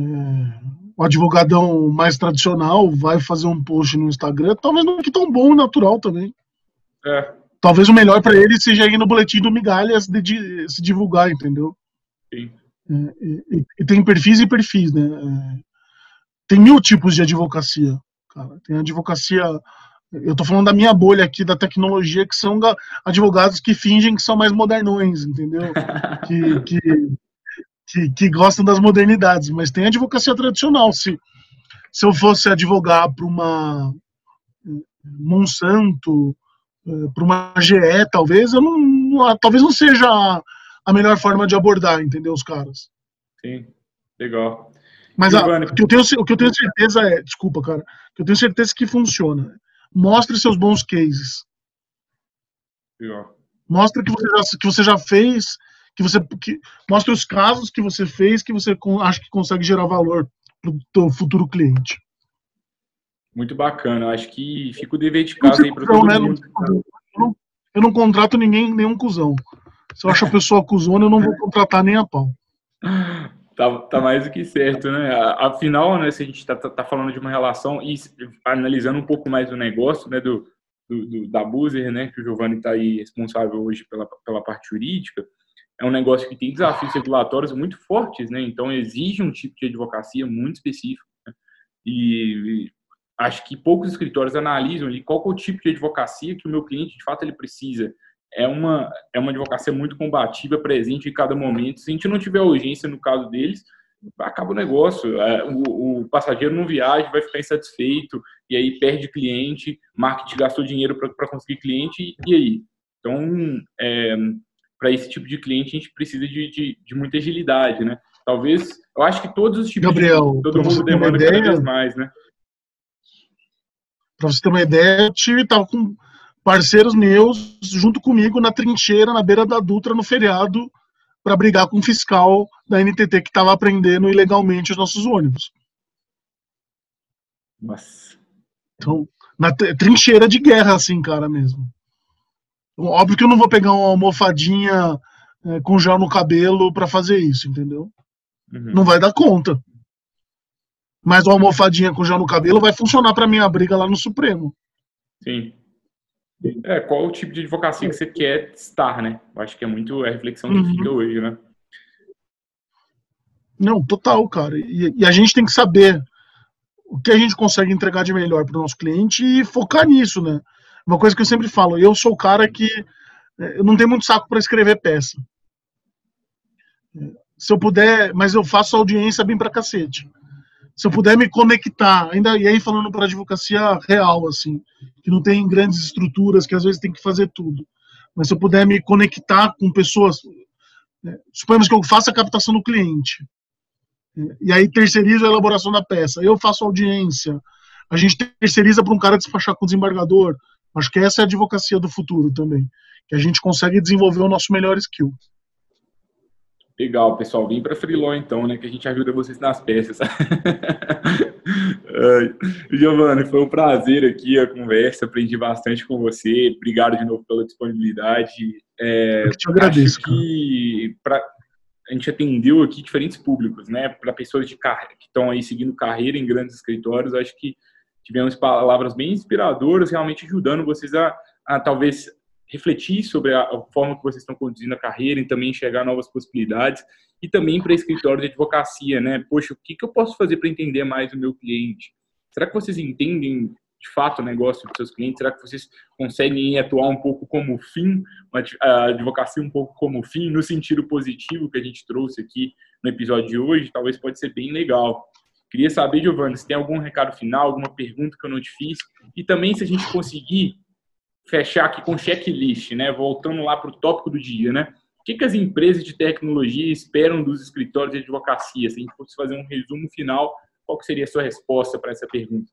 o 0.95 1.03
advogadão 1.03 1.89
mais 1.89 2.17
tradicional 2.17 2.91
vai 2.91 3.19
fazer 3.19 3.47
um 3.47 3.63
post 3.63 3.97
no 3.97 4.09
Instagram, 4.09 4.55
talvez 4.55 4.85
não 4.85 4.97
fique 4.97 5.11
tão 5.11 5.31
bom 5.31 5.53
e 5.53 5.55
natural 5.55 5.99
também. 5.99 6.33
É. 7.05 7.33
Talvez 7.61 7.89
o 7.89 7.93
melhor 7.93 8.21
para 8.21 8.35
ele 8.35 8.59
seja 8.59 8.85
ir 8.85 8.97
no 8.97 9.07
boletim 9.07 9.41
do 9.41 9.51
Migalhas 9.51 10.07
de, 10.07 10.21
de, 10.21 10.69
se 10.69 10.81
divulgar, 10.81 11.29
entendeu? 11.29 11.75
Sim. 12.33 12.51
É, 12.89 12.93
e, 13.21 13.65
e, 13.79 13.85
tem 13.85 14.03
perfis 14.03 14.39
e 14.39 14.47
perfis, 14.47 14.93
né? 14.93 15.01
É, 15.01 15.59
tem 16.47 16.59
mil 16.59 16.79
tipos 16.79 17.15
de 17.15 17.21
advocacia, 17.21 17.97
cara. 18.29 18.59
Tem 18.65 18.77
advocacia. 18.77 19.43
Eu 20.11 20.35
tô 20.35 20.43
falando 20.43 20.65
da 20.65 20.73
minha 20.73 20.93
bolha 20.93 21.23
aqui 21.23 21.45
da 21.45 21.55
tecnologia, 21.55 22.27
que 22.27 22.35
são 22.35 22.59
advogados 23.05 23.59
que 23.59 23.73
fingem 23.73 24.15
que 24.15 24.21
são 24.21 24.35
mais 24.35 24.51
modernões, 24.51 25.23
entendeu? 25.23 25.61
que, 26.27 26.59
que 26.61 26.79
que, 27.89 28.09
que 28.11 28.29
gostam 28.29 28.63
das 28.63 28.79
modernidades, 28.79 29.49
mas 29.49 29.71
tem 29.71 29.87
advocacia 29.87 30.35
tradicional. 30.35 30.93
Se, 30.93 31.19
se 31.91 32.05
eu 32.05 32.13
fosse 32.13 32.47
advogar 32.47 33.11
para 33.13 33.25
uma 33.25 33.93
Monsanto, 35.03 36.35
eh, 36.87 37.07
para 37.13 37.23
uma 37.23 37.53
GE, 37.57 38.05
talvez, 38.11 38.53
eu 38.53 38.61
não, 38.61 39.37
talvez 39.37 39.63
não 39.63 39.71
seja 39.71 40.07
a, 40.07 40.41
a 40.85 40.93
melhor 40.93 41.17
forma 41.17 41.47
de 41.47 41.55
abordar, 41.55 42.01
entendeu, 42.01 42.33
os 42.33 42.43
caras. 42.43 42.89
Sim, 43.43 43.65
legal. 44.19 44.71
Mas 45.17 45.33
ah, 45.33 45.45
o, 45.45 45.73
que 45.73 45.83
eu 45.83 45.87
tenho, 45.87 46.03
o 46.19 46.25
que 46.25 46.33
eu 46.33 46.37
tenho 46.37 46.53
certeza 46.53 47.01
é, 47.01 47.21
desculpa, 47.21 47.61
cara, 47.61 47.83
que 48.15 48.21
eu 48.21 48.25
tenho 48.25 48.37
certeza 48.37 48.73
que 48.75 48.85
funciona. 48.85 49.59
Mostre 49.93 50.37
seus 50.37 50.57
bons 50.57 50.83
cases. 50.83 51.45
Legal. 52.99 53.35
Mostre 53.67 54.03
que 54.03 54.11
você 54.11 54.27
já, 54.27 54.57
que 54.59 54.65
você 54.67 54.83
já 54.83 54.97
fez 54.97 55.57
que 55.95 56.03
você 56.03 56.19
que 56.41 56.59
mostre 56.89 57.11
os 57.11 57.25
casos 57.25 57.69
que 57.69 57.81
você 57.81 58.05
fez 58.05 58.41
que 58.41 58.53
você 58.53 58.77
acha 59.01 59.19
que 59.19 59.29
consegue 59.29 59.63
gerar 59.63 59.85
valor 59.85 60.29
para 60.61 60.71
o 60.71 60.79
teu 60.93 61.09
futuro 61.09 61.47
cliente. 61.47 62.01
Muito 63.35 63.55
bacana. 63.55 64.09
Acho 64.09 64.29
que 64.29 64.71
fica 64.73 64.95
o 64.95 64.99
dever 64.99 65.23
de 65.23 65.35
casa 65.35 65.63
aí 65.63 65.73
para 65.73 65.85
todo 65.85 66.05
né? 66.05 66.19
mundo. 66.19 66.41
Eu 66.67 66.83
não, 67.19 67.35
eu 67.75 67.81
não 67.81 67.93
contrato 67.93 68.37
ninguém, 68.37 68.73
nenhum 68.73 68.97
cuzão. 68.97 69.35
Se 69.95 70.05
eu 70.05 70.11
acho 70.11 70.25
a 70.25 70.29
pessoa 70.29 70.65
cuzona, 70.65 71.05
eu 71.05 71.09
não 71.09 71.21
vou 71.21 71.35
contratar 71.37 71.83
nem 71.83 71.95
a 71.95 72.05
pau. 72.05 72.33
Tá, 73.59 73.77
tá 73.77 73.99
mais 73.99 74.23
do 74.23 74.31
que 74.31 74.45
certo, 74.45 74.89
né? 74.89 75.13
Afinal, 75.37 75.99
né, 75.99 76.09
se 76.11 76.23
a 76.23 76.25
gente 76.25 76.45
tá, 76.45 76.55
tá, 76.55 76.69
tá 76.69 76.85
falando 76.85 77.11
de 77.11 77.19
uma 77.19 77.29
relação 77.29 77.81
e 77.81 77.93
analisando 78.45 78.97
um 78.97 79.05
pouco 79.05 79.29
mais 79.29 79.51
o 79.51 79.57
negócio, 79.57 80.09
né, 80.09 80.21
do, 80.21 80.47
do, 80.89 81.05
do 81.05 81.27
da 81.27 81.43
Buzer, 81.43 81.91
né, 81.91 82.07
que 82.07 82.21
o 82.21 82.23
Giovanni 82.23 82.55
está 82.55 82.71
aí 82.71 82.99
responsável 82.99 83.61
hoje 83.61 83.85
pela, 83.89 84.07
pela 84.25 84.41
parte 84.41 84.69
jurídica, 84.69 85.27
é 85.77 85.85
um 85.85 85.91
negócio 85.91 86.29
que 86.29 86.37
tem 86.37 86.53
desafios 86.53 86.93
regulatórios 86.93 87.51
muito 87.51 87.77
fortes, 87.79 88.29
né? 88.29 88.39
Então 88.39 88.71
exige 88.71 89.21
um 89.21 89.29
tipo 89.29 89.55
de 89.59 89.65
advocacia 89.65 90.25
muito 90.25 90.55
específico. 90.55 91.05
Né? 91.27 91.33
E, 91.85 92.63
e, 92.65 92.71
acho 93.19 93.45
que 93.45 93.57
poucos 93.57 93.91
escritórios 93.91 94.37
analisam 94.37 94.87
ali 94.87 95.03
qual 95.03 95.21
é 95.25 95.27
o 95.27 95.35
tipo 95.35 95.61
de 95.61 95.71
advocacia 95.71 96.33
que 96.33 96.47
o 96.47 96.49
meu 96.49 96.63
cliente 96.63 96.97
de 96.97 97.03
fato 97.03 97.23
ele 97.23 97.33
precisa. 97.33 97.93
É 98.33 98.47
uma 98.47 98.91
é 99.13 99.19
uma 99.19 99.31
advocacia 99.31 99.73
muito 99.73 99.97
combativa, 99.97 100.57
presente 100.57 101.09
em 101.09 101.13
cada 101.13 101.35
momento. 101.35 101.79
Se 101.79 101.91
a 101.91 101.93
gente 101.93 102.07
não 102.07 102.19
tiver 102.19 102.41
urgência 102.41 102.87
no 102.87 102.99
caso 102.99 103.29
deles, 103.29 103.63
acaba 104.19 104.51
o 104.51 104.55
negócio. 104.55 105.19
É, 105.21 105.43
o, 105.43 106.01
o 106.01 106.09
passageiro 106.09 106.55
não 106.55 106.65
viaja, 106.65 107.09
vai 107.11 107.21
ficar 107.21 107.39
insatisfeito 107.39 108.21
e 108.49 108.55
aí 108.55 108.79
perde 108.79 109.11
cliente, 109.11 109.79
marketing 109.95 110.37
gastou 110.37 110.63
dinheiro 110.63 110.97
para 110.97 111.27
conseguir 111.27 111.59
cliente 111.59 112.15
e 112.25 112.35
aí. 112.35 112.61
Então, 112.99 113.61
é, 113.79 114.15
para 114.77 114.91
esse 114.91 115.09
tipo 115.09 115.27
de 115.27 115.37
cliente 115.37 115.75
a 115.75 115.79
gente 115.79 115.93
precisa 115.93 116.27
de, 116.27 116.49
de, 116.49 116.77
de, 116.85 116.95
muita 116.95 117.17
agilidade, 117.17 117.83
né? 117.83 117.97
Talvez, 118.25 118.77
eu 118.95 119.03
acho 119.03 119.21
que 119.21 119.33
todos 119.33 119.59
os 119.59 119.69
tipos 119.69 119.89
Gabriel, 119.89 120.35
de 120.35 120.41
todo 120.41 120.63
mundo 120.63 120.83
demanda 120.83 121.17
ideia, 121.17 121.31
cada 121.31 121.49
vez 121.49 121.59
mais, 121.61 121.95
né? 121.95 122.09
Para 124.17 124.29
você 124.29 124.41
ter 124.41 124.49
uma 124.49 124.61
ideia, 124.61 125.01
eu 125.07 125.13
tive, 125.13 125.47
tava 125.47 125.65
com 125.65 125.95
parceiros 126.49 126.95
meus 126.95 127.59
junto 127.61 128.01
comigo 128.01 128.41
na 128.41 128.51
trincheira, 128.51 129.13
na 129.13 129.21
beira 129.21 129.45
da 129.45 129.59
Dutra, 129.59 129.93
no 129.93 130.01
feriado, 130.01 130.59
para 131.23 131.37
brigar 131.37 131.67
com 131.67 131.77
o 131.77 131.83
fiscal 131.83 132.49
da 132.67 132.83
NTT 132.83 133.21
que 133.21 133.29
estava 133.29 133.53
aprendendo 133.53 134.09
ilegalmente 134.09 134.71
os 134.71 134.77
nossos 134.77 135.05
ônibus. 135.05 135.51
Nossa. 137.61 138.17
Então, 138.81 139.07
na 139.37 139.53
trincheira 139.53 140.27
de 140.27 140.39
guerra, 140.39 140.73
assim, 140.73 140.99
cara, 141.03 141.29
mesmo. 141.29 141.69
Óbvio 142.75 143.15
que 143.15 143.23
eu 143.23 143.27
não 143.27 143.37
vou 143.37 143.47
pegar 143.47 143.71
uma 143.73 143.89
almofadinha 143.89 144.99
é, 145.45 145.61
com 145.61 145.77
gel 145.77 145.99
no 145.99 146.09
cabelo 146.09 146.73
para 146.73 146.87
fazer 146.87 147.19
isso, 147.19 147.47
entendeu? 147.47 147.91
Uhum. 148.51 148.73
Não 148.73 148.83
vai 148.83 148.99
dar 148.99 149.13
conta. 149.13 149.61
Mas 151.05 151.25
uma 151.25 151.33
almofadinha 151.33 151.93
com 151.93 152.03
gel 152.03 152.17
no 152.17 152.25
cabelo 152.25 152.59
vai 152.59 152.73
funcionar 152.73 153.13
para 153.13 153.27
minha 153.27 153.47
briga 153.47 153.77
lá 153.77 153.87
no 153.87 153.95
Supremo. 153.95 154.51
Sim. 155.23 155.58
É, 156.63 156.79
qual 156.79 157.05
o 157.05 157.11
tipo 157.11 157.33
de 157.33 157.41
advocacia 157.41 157.89
que 157.89 157.95
você 157.95 158.05
quer 158.05 158.53
estar, 158.53 159.01
né? 159.01 159.19
Eu 159.35 159.41
acho 159.41 159.57
que 159.57 159.65
é 159.65 159.67
muito 159.67 160.05
a 160.05 160.09
reflexão 160.09 160.49
que 160.49 160.57
uhum. 160.57 160.71
fica 160.71 160.89
hoje, 160.89 161.19
né? 161.19 161.37
Não, 163.59 163.85
total, 163.85 164.27
cara. 164.29 164.57
E, 164.57 164.93
e, 164.95 165.05
a 165.05 165.11
gente 165.11 165.33
tem 165.33 165.43
que 165.43 165.51
saber 165.51 166.01
o 166.85 166.97
que 166.99 167.11
a 167.11 167.17
gente 167.17 167.35
consegue 167.35 167.73
entregar 167.73 168.03
de 168.03 168.13
melhor 168.13 168.45
para 168.45 168.57
o 168.57 168.61
nosso 168.61 168.77
cliente 168.77 169.23
e 169.23 169.43
focar 169.43 169.85
nisso, 169.85 170.21
né? 170.21 170.39
Uma 170.87 170.97
coisa 170.97 171.13
que 171.13 171.21
eu 171.21 171.25
sempre 171.25 171.49
falo, 171.49 171.77
eu 171.77 171.93
sou 171.93 172.13
o 172.13 172.17
cara 172.17 172.49
que 172.49 172.69
é, 173.39 173.59
eu 173.59 173.63
não 173.63 173.75
tenho 173.75 173.89
muito 173.89 174.05
saco 174.05 174.27
para 174.29 174.39
escrever 174.39 174.79
peça. 174.79 175.17
Se 177.37 177.53
eu 177.53 177.59
puder, 177.59 178.13
mas 178.13 178.33
eu 178.33 178.43
faço 178.43 178.77
audiência 178.77 179.23
bem 179.23 179.37
pra 179.37 179.49
cacete. 179.49 180.09
Se 180.79 180.87
eu 180.87 180.91
puder 180.91 181.17
me 181.17 181.27
conectar, 181.27 182.09
ainda 182.09 182.37
e 182.37 182.47
aí 182.47 182.57
falando 182.57 182.89
para 182.89 183.03
advocacia 183.03 183.77
real 183.85 184.25
assim, 184.29 184.61
que 185.03 185.11
não 185.11 185.21
tem 185.21 185.45
grandes 185.45 185.77
estruturas, 185.79 186.47
que 186.47 186.55
às 186.55 186.63
vezes 186.63 186.79
tem 186.79 186.89
que 186.89 187.01
fazer 187.01 187.29
tudo. 187.35 187.67
Mas 188.15 188.29
se 188.29 188.33
eu 188.33 188.39
puder 188.39 188.65
me 188.65 188.81
conectar 188.81 189.53
com 189.59 189.73
pessoas, 189.73 190.19
é, 191.05 191.19
suponhamos 191.33 191.67
que 191.67 191.75
eu 191.75 191.83
faça 191.83 192.11
a 192.11 192.13
captação 192.13 192.53
do 192.53 192.63
cliente, 192.63 193.27
e 194.39 194.53
aí 194.53 194.71
terceirizo 194.71 195.25
a 195.25 195.27
elaboração 195.27 195.69
da 195.69 195.83
peça. 195.83 196.23
Eu 196.23 196.37
faço 196.37 196.63
audiência. 196.63 197.41
A 197.89 197.97
gente 197.97 198.15
terceiriza 198.39 198.81
para 198.81 198.93
um 198.93 198.99
cara 198.99 199.17
despachar 199.17 199.55
com 199.55 199.65
o 199.65 199.67
desembargador. 199.67 200.37
Acho 200.73 200.89
que 200.91 200.99
essa 200.99 201.21
é 201.21 201.23
a 201.23 201.25
advocacia 201.25 201.77
do 201.77 201.89
futuro 201.89 202.31
também. 202.31 202.65
Que 203.09 203.17
a 203.17 203.19
gente 203.19 203.41
consegue 203.41 203.81
desenvolver 203.81 204.21
o 204.21 204.29
nosso 204.29 204.53
melhor 204.53 204.77
skill. 204.77 205.13
Legal, 206.79 207.17
pessoal. 207.17 207.45
Vem 207.45 207.61
para 207.61 207.75
Freelon 207.75 208.15
então, 208.15 208.47
né? 208.47 208.57
Que 208.57 208.65
a 208.65 208.69
gente 208.69 208.87
ajuda 208.87 209.11
vocês 209.11 209.37
nas 209.37 209.59
peças. 209.59 209.97
Giovanni, 212.71 213.25
foi 213.25 213.41
um 213.41 213.49
prazer 213.49 214.05
aqui 214.05 214.39
a 214.39 214.47
conversa. 214.47 215.05
Aprendi 215.05 215.35
bastante 215.35 215.85
com 215.85 215.99
você. 215.99 216.53
Obrigado 216.55 216.97
de 216.97 217.03
novo 217.03 217.25
pela 217.27 217.45
disponibilidade. 217.45 218.63
É, 218.79 219.25
Eu 219.25 219.31
te 219.31 219.49
agradeço. 219.49 219.99
Que 219.99 220.95
pra, 221.03 221.21
a 221.89 221.93
gente 221.93 222.09
atendeu 222.09 222.63
aqui 222.63 222.81
diferentes 222.81 223.17
públicos, 223.17 223.67
né? 223.67 223.89
Para 223.89 224.13
pessoas 224.13 224.47
de 224.47 224.55
carreira, 224.55 224.95
que 224.97 225.07
estão 225.07 225.29
aí 225.29 225.43
seguindo 225.43 225.75
carreira 225.75 226.17
em 226.17 226.25
grandes 226.25 226.55
escritórios, 226.55 227.13
acho 227.13 227.37
que 227.37 227.57
tivemos 228.05 228.35
palavras 228.35 228.95
bem 228.95 229.11
inspiradoras, 229.11 229.91
realmente 229.91 230.25
ajudando 230.25 230.63
vocês 230.63 230.93
a, 230.93 231.13
a 231.45 231.59
talvez 231.59 232.09
refletir 232.49 233.03
sobre 233.03 233.33
a, 233.33 233.47
forma 233.71 233.95
que 233.95 234.03
vocês 234.03 234.23
estão 234.23 234.35
conduzindo 234.35 234.73
a 234.73 234.79
carreira 234.79 235.19
e 235.19 235.27
também 235.27 235.51
enxergar 235.51 235.85
novas 235.85 236.11
possibilidades 236.11 236.83
e 237.21 237.29
também 237.29 237.61
para 237.61 237.73
escritório 237.73 238.21
de 238.21 238.27
advocacia, 238.27 238.99
né? 238.99 239.23
Poxa, 239.29 239.53
o 239.53 239.57
que, 239.63 239.75
que 239.75 239.85
eu 239.85 239.89
posso 239.89 240.17
fazer 240.17 240.37
para 240.37 240.49
entender 240.49 240.83
mais 240.83 241.13
o 241.13 241.17
meu 241.17 241.33
cliente? 241.33 241.93
Será 242.31 242.47
que 242.47 242.53
vocês 242.53 242.77
entendem 242.77 243.53
de 243.81 243.89
fato 243.93 244.21
o 244.21 244.25
negócio 244.25 244.67
dos 244.67 244.73
seus 244.77 244.91
clientes? 244.91 245.19
Será 245.19 245.31
que 245.31 245.41
vocês 245.41 245.69
conseguem 245.97 246.57
atuar 246.57 246.89
um 246.89 246.97
pouco 246.97 247.27
como 247.27 247.57
fim, 247.59 248.03
a 248.61 248.85
advocacia 248.85 249.43
um 249.43 249.49
pouco 249.49 249.73
como 249.75 250.03
fim, 250.03 250.29
no 250.29 250.41
sentido 250.41 250.87
positivo 250.87 251.49
que 251.49 251.57
a 251.57 251.63
gente 251.63 251.85
trouxe 251.85 252.21
aqui 252.21 252.53
no 252.83 252.89
episódio 252.89 253.29
de 253.29 253.37
hoje? 253.37 253.71
Talvez 253.71 253.97
pode 253.97 254.17
ser 254.17 254.33
bem 254.33 254.51
legal. 254.51 255.05
Queria 255.51 255.69
saber, 255.69 256.01
Giovanni, 256.01 256.37
se 256.37 256.47
tem 256.47 256.55
algum 256.55 256.77
recado 256.79 257.15
final, 257.15 257.47
alguma 257.47 257.73
pergunta 257.75 258.15
que 258.19 258.25
eu 258.25 258.31
não 258.31 258.39
te 258.39 258.51
fiz, 258.51 258.77
e 259.15 259.23
também 259.23 259.53
se 259.53 259.63
a 259.63 259.67
gente 259.67 259.85
conseguir 259.91 260.55
fechar 261.29 261.65
aqui 261.65 261.81
com 261.81 261.97
checklist, 261.97 262.71
né? 262.71 262.91
Voltando 262.91 263.43
lá 263.43 263.57
para 263.57 263.69
o 263.69 263.75
tópico 263.75 264.09
do 264.09 264.19
dia, 264.19 264.51
né? 264.51 264.73
O 264.99 265.03
que, 265.03 265.15
que 265.15 265.25
as 265.25 265.33
empresas 265.33 265.83
de 265.83 265.97
tecnologia 265.97 266.71
esperam 266.71 267.23
dos 267.23 267.41
escritórios 267.41 267.93
de 267.93 267.99
advocacia? 267.99 268.69
Se 268.69 268.77
a 268.77 268.79
gente 268.79 268.95
fosse 268.95 269.15
fazer 269.15 269.35
um 269.35 269.47
resumo 269.47 269.87
final, 269.93 270.33
qual 270.65 270.81
seria 270.83 271.05
a 271.05 271.07
sua 271.07 271.23
resposta 271.23 271.79
para 271.79 271.91
essa 271.91 272.07
pergunta? 272.07 272.51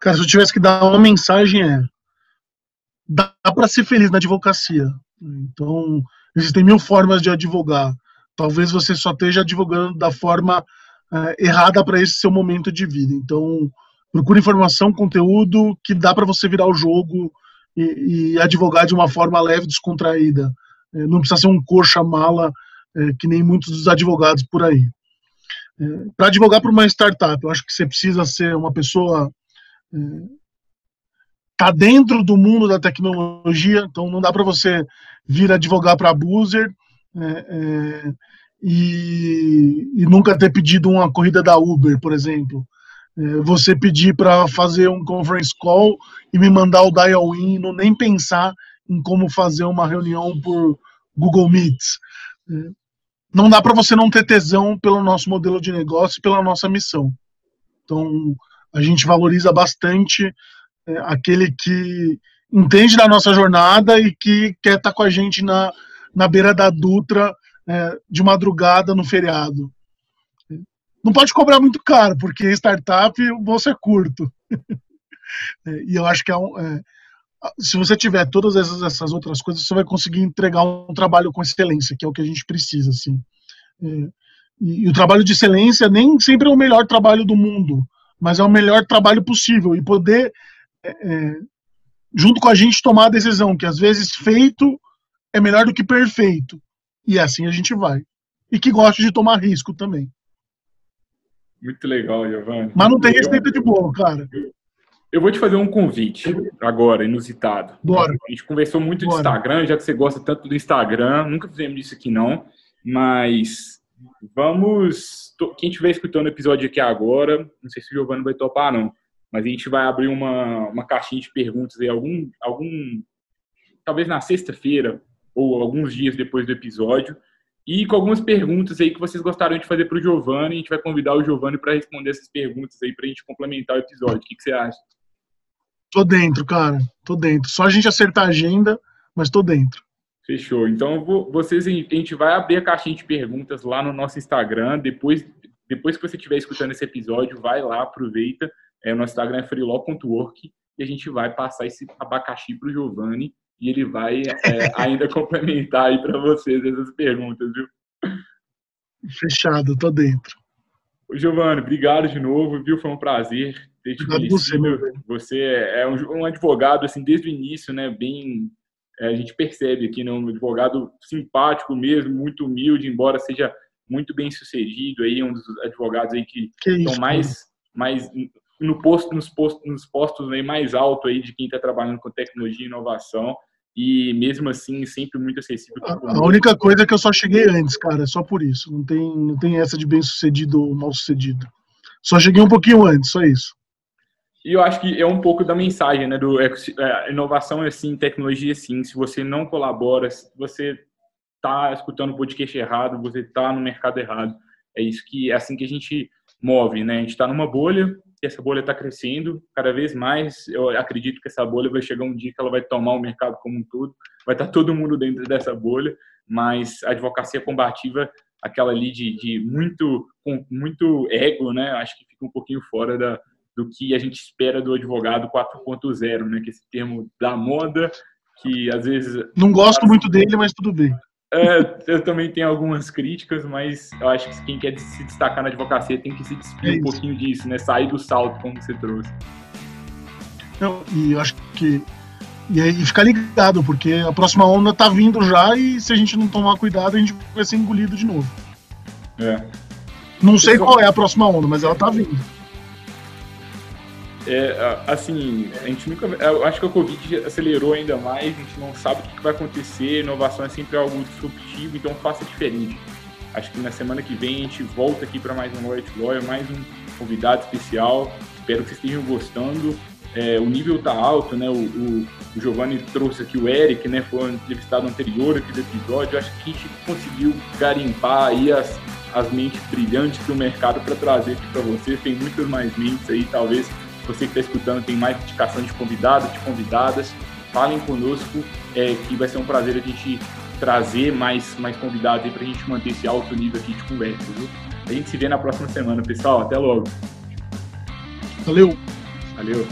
Cara, 0.00 0.16
se 0.16 0.22
eu 0.22 0.26
tivesse 0.26 0.52
que 0.52 0.60
dar 0.60 0.84
uma 0.84 0.98
mensagem 0.98 1.62
é 1.62 1.80
dá 3.08 3.34
para 3.54 3.68
ser 3.68 3.84
feliz 3.84 4.10
na 4.10 4.16
advocacia. 4.16 4.86
Então, 5.20 6.02
existem 6.36 6.64
mil 6.64 6.78
formas 6.78 7.20
de 7.20 7.30
advogar. 7.30 7.92
Talvez 8.36 8.70
você 8.70 8.94
só 8.94 9.12
esteja 9.12 9.42
advogando 9.42 9.96
da 9.96 10.10
forma 10.10 10.64
é, 11.12 11.46
errada 11.46 11.84
para 11.84 12.00
esse 12.00 12.14
seu 12.14 12.30
momento 12.30 12.72
de 12.72 12.86
vida. 12.86 13.14
Então, 13.14 13.70
procure 14.14 14.38
informação, 14.38 14.92
conteúdo 14.92 15.76
que 15.82 15.92
dá 15.92 16.14
para 16.14 16.24
você 16.24 16.48
virar 16.48 16.68
o 16.68 16.72
jogo 16.72 17.32
e, 17.76 18.34
e, 18.34 18.40
advogar 18.40 18.86
de 18.86 18.94
uma 18.94 19.08
forma 19.08 19.40
leve, 19.40 19.66
descontraída. 19.66 20.54
É, 20.94 21.04
não 21.04 21.18
precisa 21.18 21.40
ser 21.40 21.48
um 21.48 21.60
coxa-mala, 21.60 22.52
é, 22.96 23.12
que 23.18 23.26
nem 23.26 23.42
muitos 23.42 23.72
dos 23.72 23.88
advogados 23.88 24.44
por 24.44 24.62
aí. 24.62 24.88
É, 25.80 25.84
para 26.16 26.28
advogar 26.28 26.60
para 26.62 26.70
uma 26.70 26.86
startup, 26.86 27.42
eu 27.42 27.50
acho 27.50 27.66
que 27.66 27.72
você 27.72 27.84
precisa 27.84 28.24
ser 28.24 28.54
uma 28.54 28.72
pessoa 28.72 29.28
está 31.52 31.70
dentro 31.70 32.22
do 32.24 32.36
mundo 32.36 32.68
da 32.68 32.78
tecnologia, 32.78 33.86
então 33.88 34.10
não 34.10 34.20
dá 34.20 34.32
para 34.32 34.42
você 34.42 34.84
vir 35.26 35.50
advogar 35.50 35.96
para 35.96 36.10
abuser 36.10 36.68
é, 37.16 37.46
é, 37.48 38.12
e, 38.62 39.88
e, 39.96 40.06
nunca 40.06 40.36
ter 40.36 40.52
pedido 40.52 40.90
uma 40.90 41.12
corrida 41.12 41.42
da 41.42 41.56
Uber, 41.56 41.98
por 42.00 42.12
exemplo. 42.12 42.66
É, 43.16 43.36
você 43.42 43.76
pedir 43.76 44.14
para 44.14 44.48
fazer 44.48 44.88
um 44.88 45.04
conference 45.04 45.52
call 45.58 45.96
e 46.32 46.38
me 46.38 46.50
mandar 46.50 46.82
o 46.82 46.90
dial-in, 46.90 47.58
não 47.58 47.72
nem 47.72 47.94
pensar 47.94 48.52
em 48.90 49.00
como 49.02 49.30
fazer 49.30 49.64
uma 49.64 49.86
reunião 49.86 50.40
por 50.40 50.78
Google 51.16 51.48
Meets. 51.48 51.98
É, 52.50 52.54
não 53.32 53.48
dá 53.48 53.62
para 53.62 53.74
você 53.74 53.94
não 53.94 54.10
ter 54.10 54.24
tesão 54.24 54.78
pelo 54.78 55.02
nosso 55.02 55.30
modelo 55.30 55.60
de 55.60 55.72
negócio 55.72 56.18
e 56.18 56.22
pela 56.22 56.42
nossa 56.42 56.68
missão. 56.68 57.12
Então, 57.84 58.34
a 58.72 58.82
gente 58.82 59.06
valoriza 59.06 59.52
bastante 59.52 60.32
é, 60.86 60.98
aquele 61.04 61.52
que 61.52 62.18
entende 62.52 62.96
da 62.96 63.06
nossa 63.06 63.32
jornada 63.32 63.98
e 63.98 64.14
que 64.14 64.56
quer 64.62 64.76
estar 64.76 64.90
tá 64.90 64.92
com 64.92 65.02
a 65.02 65.10
gente 65.10 65.42
na, 65.42 65.72
na 66.14 66.26
beira 66.26 66.54
da 66.54 66.70
Dutra 66.70 67.34
de 68.10 68.22
madrugada 68.22 68.94
no 68.94 69.02
feriado. 69.02 69.72
Não 71.04 71.12
pode 71.12 71.34
cobrar 71.34 71.60
muito 71.60 71.78
caro, 71.84 72.16
porque 72.16 72.50
startup 72.52 73.20
o 73.30 73.38
bolso 73.38 73.68
é 73.68 73.74
curto. 73.78 74.32
é, 75.66 75.82
e 75.84 75.96
eu 75.96 76.06
acho 76.06 76.24
que 76.24 76.32
é 76.32 76.36
um, 76.36 76.58
é, 76.58 76.80
se 77.60 77.76
você 77.76 77.94
tiver 77.94 78.24
todas 78.30 78.56
essas, 78.56 78.82
essas, 78.82 79.12
outras 79.12 79.42
coisas, 79.42 79.66
você 79.66 79.74
vai 79.74 79.84
conseguir 79.84 80.20
entregar 80.20 80.62
um 80.62 80.94
trabalho 80.94 81.30
com 81.30 81.42
excelência, 81.42 81.94
que 81.98 82.04
é 82.04 82.08
o 82.08 82.12
que 82.12 82.22
a 82.22 82.24
gente 82.24 82.44
precisa. 82.46 82.90
Assim. 82.90 83.20
É, 83.82 83.86
e, 84.60 84.84
e 84.84 84.88
o 84.88 84.92
trabalho 84.92 85.22
de 85.22 85.32
excelência 85.32 85.88
nem 85.88 86.18
sempre 86.18 86.48
é 86.48 86.50
o 86.50 86.56
melhor 86.56 86.86
trabalho 86.86 87.24
do 87.24 87.36
mundo, 87.36 87.86
mas 88.18 88.38
é 88.38 88.42
o 88.42 88.48
melhor 88.48 88.86
trabalho 88.86 89.22
possível 89.22 89.74
e 89.74 89.82
poder, 89.82 90.32
é, 90.82 90.90
é, 90.90 91.34
junto 92.16 92.40
com 92.40 92.48
a 92.48 92.54
gente, 92.54 92.82
tomar 92.82 93.06
a 93.06 93.10
decisão 93.10 93.56
que 93.56 93.66
às 93.66 93.78
vezes 93.78 94.12
feito 94.12 94.80
é 95.34 95.40
melhor 95.40 95.66
do 95.66 95.74
que 95.74 95.84
perfeito. 95.84 96.58
E 97.06 97.18
assim 97.18 97.46
a 97.46 97.50
gente 97.50 97.74
vai. 97.74 98.00
E 98.50 98.58
que 98.58 98.70
gosta 98.70 99.02
de 99.02 99.12
tomar 99.12 99.42
risco 99.42 99.74
também. 99.74 100.10
Muito 101.64 101.88
legal, 101.88 102.28
Giovanni. 102.28 102.70
Mas 102.74 102.88
não 102.90 103.00
tem 103.00 103.12
receita 103.12 103.50
de 103.50 103.60
bolo, 103.60 103.90
cara. 103.92 104.28
Eu 105.10 105.20
vou 105.20 105.32
te 105.32 105.38
fazer 105.38 105.56
um 105.56 105.66
convite 105.66 106.34
agora, 106.60 107.04
inusitado. 107.04 107.78
Bora. 107.82 108.12
A 108.12 108.30
gente 108.30 108.44
conversou 108.44 108.80
muito 108.80 109.06
Bora. 109.06 109.22
de 109.22 109.28
Instagram, 109.28 109.66
já 109.66 109.76
que 109.76 109.82
você 109.82 109.94
gosta 109.94 110.20
tanto 110.20 110.48
do 110.48 110.54
Instagram. 110.54 111.28
Nunca 111.28 111.48
fizemos 111.48 111.80
isso 111.80 111.94
aqui, 111.94 112.10
não. 112.10 112.46
Mas 112.84 113.82
Vamos. 114.34 115.34
Quem 115.58 115.70
estiver 115.70 115.90
escutando 115.90 116.26
o 116.26 116.28
episódio 116.28 116.68
aqui 116.68 116.80
agora, 116.80 117.50
não 117.62 117.70
sei 117.70 117.82
se 117.82 117.90
o 117.90 117.98
Giovanni 117.98 118.22
vai 118.22 118.34
topar, 118.34 118.72
não. 118.72 118.92
Mas 119.30 119.44
a 119.44 119.48
gente 119.48 119.68
vai 119.68 119.86
abrir 119.86 120.06
uma, 120.06 120.68
uma 120.68 120.86
caixinha 120.86 121.20
de 121.20 121.32
perguntas 121.32 121.80
aí, 121.80 121.88
algum, 121.88 122.30
algum. 122.40 123.02
Talvez 123.84 124.08
na 124.08 124.20
sexta-feira, 124.20 125.02
ou 125.34 125.60
alguns 125.60 125.94
dias 125.94 126.16
depois 126.16 126.46
do 126.46 126.52
episódio. 126.52 127.16
E 127.66 127.86
com 127.86 127.96
algumas 127.96 128.20
perguntas 128.20 128.78
aí 128.80 128.90
que 128.92 129.00
vocês 129.00 129.22
gostariam 129.22 129.58
de 129.58 129.66
fazer 129.66 129.86
para 129.86 129.96
o 129.96 130.02
Giovanni. 130.02 130.54
A 130.54 130.58
gente 130.58 130.68
vai 130.68 130.78
convidar 130.78 131.14
o 131.14 131.24
Giovanni 131.24 131.56
para 131.56 131.72
responder 131.72 132.10
essas 132.10 132.28
perguntas 132.28 132.78
aí 132.82 132.94
para 132.94 133.06
a 133.06 133.08
gente 133.08 133.24
complementar 133.24 133.76
o 133.76 133.80
episódio. 133.80 134.18
O 134.18 134.20
que, 134.20 134.36
que 134.36 134.42
você 134.42 134.52
acha? 134.52 134.78
Tô 135.90 136.04
dentro, 136.04 136.44
cara. 136.44 136.78
Tô 137.04 137.16
dentro. 137.16 137.48
Só 137.48 137.64
a 137.64 137.70
gente 137.70 137.88
acertar 137.88 138.26
a 138.26 138.28
agenda, 138.28 138.78
mas 139.14 139.30
tô 139.30 139.42
dentro. 139.42 139.82
Fechou. 140.26 140.68
Então, 140.68 141.04
vocês, 141.30 141.66
a 141.66 141.70
gente 141.70 142.14
vai 142.14 142.34
abrir 142.34 142.56
a 142.56 142.62
caixinha 142.62 142.96
de 142.96 143.04
perguntas 143.04 143.62
lá 143.62 143.82
no 143.82 143.92
nosso 143.92 144.18
Instagram. 144.18 144.78
Depois, 144.78 145.26
depois 145.68 145.96
que 145.96 146.06
você 146.06 146.16
estiver 146.16 146.36
escutando 146.36 146.72
esse 146.72 146.84
episódio, 146.84 147.40
vai 147.40 147.62
lá, 147.62 147.82
aproveita. 147.82 148.50
É, 148.84 148.92
o 148.92 148.96
nosso 148.96 149.12
Instagram 149.12 149.38
é 149.38 149.42
freelaw.work 149.42 150.52
e 150.78 150.82
a 150.82 150.86
gente 150.86 151.08
vai 151.08 151.34
passar 151.34 151.66
esse 151.66 151.86
abacaxi 151.98 152.54
para 152.58 152.68
o 152.68 152.72
Giovanni 152.72 153.32
e 153.60 153.70
ele 153.70 153.84
vai 153.84 154.22
é, 154.22 154.72
ainda 154.76 155.08
complementar 155.12 155.86
aí 155.86 156.02
para 156.02 156.18
vocês 156.18 156.64
essas 156.64 156.90
perguntas, 156.94 157.50
viu? 157.52 157.66
Fechado, 159.18 159.76
tô 159.76 159.90
dentro. 159.90 160.36
Giovanni, 161.12 161.60
obrigado 161.60 162.08
de 162.08 162.18
novo, 162.18 162.62
viu? 162.62 162.78
Foi 162.78 162.90
um 162.90 162.96
prazer 162.96 163.54
ter 163.82 163.94
te 163.94 164.06
conhecido. 164.06 164.30
Você, 164.36 164.92
você 165.06 165.42
é 165.42 165.86
um, 165.86 166.20
um, 166.20 166.24
advogado, 166.24 166.84
assim, 166.84 167.04
desde 167.04 167.28
o 167.28 167.30
início, 167.30 167.72
né? 167.72 167.90
Bem, 167.90 168.50
é, 168.98 169.08
a 169.08 169.14
gente 169.14 169.34
percebe 169.34 169.86
aqui, 169.86 170.02
né? 170.02 170.10
Um 170.10 170.28
advogado 170.28 170.90
simpático 171.02 171.76
mesmo, 171.76 172.12
muito 172.12 172.46
humilde, 172.46 172.88
embora 172.88 173.18
seja 173.18 173.54
muito 173.88 174.14
bem 174.14 174.30
sucedido 174.30 175.02
aí, 175.02 175.22
um 175.22 175.32
dos 175.32 175.44
advogados 175.62 176.14
aí 176.14 176.24
que, 176.24 176.50
que 176.60 176.70
estão 176.70 176.96
mais, 176.96 177.44
mais 177.74 178.08
no 178.64 178.80
posto, 178.80 179.14
nos 179.14 179.28
postos, 179.28 179.62
nos 179.70 179.86
postos 179.86 180.30
aí 180.32 180.42
mais 180.42 180.74
alto 180.74 181.08
aí 181.08 181.20
de 181.20 181.34
quem 181.34 181.46
está 181.46 181.58
trabalhando 181.58 181.98
com 181.98 182.10
tecnologia 182.10 182.64
e 182.64 182.68
inovação 182.68 183.36
e 183.76 184.12
mesmo 184.14 184.48
assim 184.48 184.86
sempre 184.86 185.18
muito 185.18 185.40
acessível. 185.40 185.82
A, 185.84 186.18
a, 186.18 186.24
única 186.24 186.56
coisa 186.56 186.82
é 186.82 186.86
que 186.86 186.94
eu 186.94 186.98
só 186.98 187.12
cheguei 187.12 187.48
antes, 187.48 187.76
cara, 187.76 188.04
é 188.04 188.06
só 188.06 188.22
por 188.22 188.42
isso. 188.42 188.72
Não 188.72 188.84
tem, 188.84 188.98
não 188.98 189.36
tem 189.36 189.58
essa 189.58 189.76
de 189.76 189.86
bem 189.86 190.00
sucedido 190.00 190.62
ou 190.62 190.74
mal 190.74 190.92
sucedido. 190.92 191.46
Só 192.02 192.20
cheguei 192.20 192.42
um 192.42 192.48
pouquinho 192.48 192.86
antes, 192.86 193.10
só 193.10 193.22
isso. 193.22 193.54
E 194.44 194.52
eu 194.52 194.62
acho 194.62 194.80
que 194.80 195.00
é 195.00 195.06
um 195.06 195.20
pouco 195.20 195.42
da 195.42 195.54
mensagem, 195.54 196.06
né? 196.06 196.18
Do 196.18 196.38
é, 196.40 196.50
inovação 197.10 197.64
é 197.64 197.70
sim, 197.70 197.96
tecnologia 197.96 198.52
é 198.52 198.54
sim. 198.54 198.84
Se 198.84 198.94
você 198.94 199.24
não 199.24 199.46
colabora, 199.46 200.10
se 200.10 200.30
você 200.36 200.78
está 201.36 201.72
escutando 201.72 202.10
o 202.10 202.16
podcast 202.16 202.56
errado, 202.56 203.00
você 203.00 203.20
está 203.20 203.52
no 203.52 203.60
mercado 203.60 203.98
errado. 203.98 204.36
É 204.76 204.82
isso 204.82 205.02
que 205.06 205.30
é 205.30 205.34
assim 205.34 205.56
que 205.56 205.64
a 205.64 205.68
gente 205.68 206.10
move, 206.42 206.84
né? 206.84 206.98
A 206.98 207.00
gente 207.00 207.10
está 207.10 207.26
numa 207.26 207.50
bolha, 207.50 207.96
que 208.24 208.26
essa 208.26 208.40
bolha 208.40 208.60
está 208.60 208.74
crescendo 208.74 209.42
cada 209.54 209.70
vez 209.70 209.94
mais. 209.94 210.48
Eu 210.48 210.70
acredito 210.70 211.20
que 211.20 211.28
essa 211.28 211.44
bolha 211.44 211.68
vai 211.68 211.82
chegar 211.82 212.04
um 212.04 212.16
dia 212.16 212.32
que 212.32 212.40
ela 212.40 212.50
vai 212.50 212.62
tomar 212.62 212.94
o 212.94 213.00
mercado 213.00 213.36
como 213.42 213.58
um 213.58 213.64
todo, 213.70 213.94
vai 214.24 214.34
estar 214.34 214.46
tá 214.46 214.50
todo 214.50 214.74
mundo 214.74 214.96
dentro 214.96 215.24
dessa 215.24 215.54
bolha, 215.54 215.94
mas 216.26 216.82
a 216.84 216.92
advocacia 216.92 217.38
combativa, 217.38 218.10
aquela 218.42 218.72
ali 218.72 218.90
de, 218.90 219.14
de 219.16 219.40
muito, 219.40 220.06
com 220.24 220.42
muito 220.50 221.06
ego, 221.10 221.52
né? 221.52 221.72
Acho 221.72 221.98
que 221.98 222.06
fica 222.06 222.24
um 222.24 222.30
pouquinho 222.30 222.62
fora 222.62 222.96
da, 222.96 223.20
do 223.54 223.68
que 223.68 223.94
a 223.94 223.98
gente 223.98 224.14
espera 224.14 224.62
do 224.62 224.72
advogado 224.72 225.28
4.0, 225.28 226.24
né? 226.24 226.40
Que 226.40 226.48
esse 226.48 226.62
termo 226.70 227.10
da 227.20 227.36
moda, 227.36 227.90
que 228.40 228.74
às 228.74 228.86
vezes. 228.86 229.22
Não 229.36 229.52
gosto 229.52 229.86
muito 229.86 230.08
dele, 230.08 230.34
mas 230.34 230.52
tudo 230.54 230.72
bem. 230.72 230.96
É, 231.34 231.76
eu 231.88 232.00
também 232.00 232.30
tenho 232.30 232.48
algumas 232.48 232.90
críticas, 232.90 233.44
mas 233.44 233.90
eu 234.00 234.08
acho 234.08 234.28
que 234.28 234.44
quem 234.44 234.58
quer 234.58 234.78
se 234.78 235.02
destacar 235.02 235.42
na 235.42 235.48
advocacia 235.48 235.98
tem 235.98 236.14
que 236.14 236.22
se 236.22 236.36
despir 236.36 236.74
é 236.74 236.76
um 236.76 236.82
pouquinho 236.82 237.16
disso, 237.16 237.48
né? 237.48 237.58
Sair 237.58 237.88
do 237.88 237.98
salto, 237.98 238.40
como 238.40 238.62
você 238.62 238.72
trouxe. 238.74 239.10
Não, 240.60 240.82
e 240.92 241.12
eu 241.12 241.20
acho 241.20 241.34
que. 241.54 241.82
E, 242.48 242.60
aí, 242.60 242.72
ficar 242.72 243.02
ligado, 243.02 243.64
porque 243.64 243.94
a 243.94 244.12
próxima 244.12 244.46
onda 244.46 244.72
tá 244.72 244.88
vindo 244.88 245.20
já 245.22 245.56
e 245.56 245.80
se 245.80 245.92
a 245.92 245.96
gente 245.96 246.16
não 246.16 246.28
tomar 246.28 246.56
cuidado, 246.56 246.96
a 246.96 247.00
gente 247.00 247.12
vai 247.34 247.44
ser 247.44 247.56
engolido 247.56 247.96
de 247.96 248.06
novo. 248.06 248.30
É. 249.18 249.42
Não 250.22 250.38
sei 250.38 250.56
qual 250.56 250.78
é 250.78 250.86
a 250.86 250.92
próxima 250.92 251.26
onda, 251.26 251.48
mas 251.48 251.64
ela 251.64 251.74
tá 251.74 251.90
vindo 251.90 252.16
é, 254.26 254.82
assim, 254.86 255.50
a 255.62 255.66
gente 255.66 255.88
nunca. 255.88 256.06
Eu 256.06 256.44
acho 256.44 256.58
que 256.58 256.66
a 256.66 256.68
Covid 256.68 257.16
acelerou 257.16 257.74
ainda 257.74 257.96
mais, 257.96 258.24
a 258.24 258.40
gente 258.40 258.58
não 258.58 258.74
sabe 258.74 259.00
o 259.00 259.16
que 259.16 259.22
vai 259.22 259.32
acontecer, 259.32 260.00
inovação 260.00 260.44
é 260.44 260.48
sempre 260.48 260.76
algo 260.76 261.04
disruptivo, 261.04 261.76
então 261.76 261.94
faça 261.96 262.24
diferente. 262.24 262.78
Acho 263.34 263.50
que 263.50 263.58
na 263.58 263.70
semana 263.70 264.00
que 264.00 264.14
vem 264.14 264.36
a 264.36 264.38
gente 264.40 264.62
volta 264.62 265.04
aqui 265.04 265.18
para 265.18 265.34
mais 265.34 265.52
um 265.58 265.62
to 265.62 265.92
Lawyer, 266.02 266.22
mais 266.24 266.48
um 266.48 266.54
convidado 266.98 267.42
especial. 267.42 268.10
Espero 268.38 268.62
que 268.62 268.70
vocês 268.70 268.84
estejam 268.84 269.02
gostando. 269.02 269.76
É, 270.14 270.38
o 270.38 270.46
nível 270.46 270.80
tá 270.80 270.92
alto, 270.92 271.36
né? 271.36 271.50
O, 271.50 271.54
o, 271.54 272.06
o, 272.36 272.40
Giovanni 272.40 272.78
trouxe 272.92 273.22
aqui 273.22 273.36
o 273.36 273.48
Eric, 273.48 273.88
né? 273.88 274.02
Foi 274.08 274.30
um 274.30 274.34
entrevistado 274.34 274.86
anterior 274.86 275.36
aqui 275.36 275.52
do 275.52 275.60
episódio. 275.60 276.16
Acho 276.16 276.30
que 276.36 276.50
a 276.50 276.52
gente 276.52 276.68
conseguiu 276.86 277.34
garimpar 277.58 278.28
aí 278.28 278.52
as, 278.52 278.78
as 279.12 279.32
mentes 279.32 279.60
brilhantes 279.68 280.24
do 280.24 280.36
mercado 280.36 280.80
para 280.80 280.94
trazer 280.94 281.32
aqui 281.32 281.46
para 281.52 281.62
vocês. 281.62 282.00
Tem 282.00 282.14
muitas 282.14 282.46
mais 282.46 282.76
mentes 282.78 283.10
aí, 283.10 283.24
talvez 283.24 283.68
você 284.06 284.26
que 284.26 284.38
está 284.38 284.40
escutando 284.40 284.84
tem 284.84 284.96
mais 284.96 285.20
indicação 285.22 285.62
de 285.62 285.72
convidados, 285.74 286.32
de 286.32 286.38
convidadas, 286.40 287.14
falem 287.52 287.78
conosco, 287.80 288.44
é, 288.74 288.94
que 289.08 289.16
vai 289.16 289.28
ser 289.28 289.38
um 289.38 289.44
prazer 289.44 289.76
a 289.76 289.80
gente 289.80 290.18
trazer 290.58 291.12
mais, 291.12 291.56
mais 291.58 291.76
convidados 291.76 292.32
para 292.32 292.42
a 292.42 292.46
gente 292.46 292.68
manter 292.68 292.90
esse 292.90 293.06
alto 293.06 293.34
nível 293.34 293.60
aqui 293.60 293.74
de 293.74 293.82
conversa. 293.84 294.24
Viu? 294.36 294.48
A 294.86 294.92
gente 294.92 295.08
se 295.08 295.16
vê 295.16 295.28
na 295.28 295.38
próxima 295.38 295.68
semana, 295.68 296.02
pessoal. 296.02 296.42
Até 296.42 296.58
logo. 296.58 296.84
Valeu. 298.44 298.76
Valeu. 299.36 299.66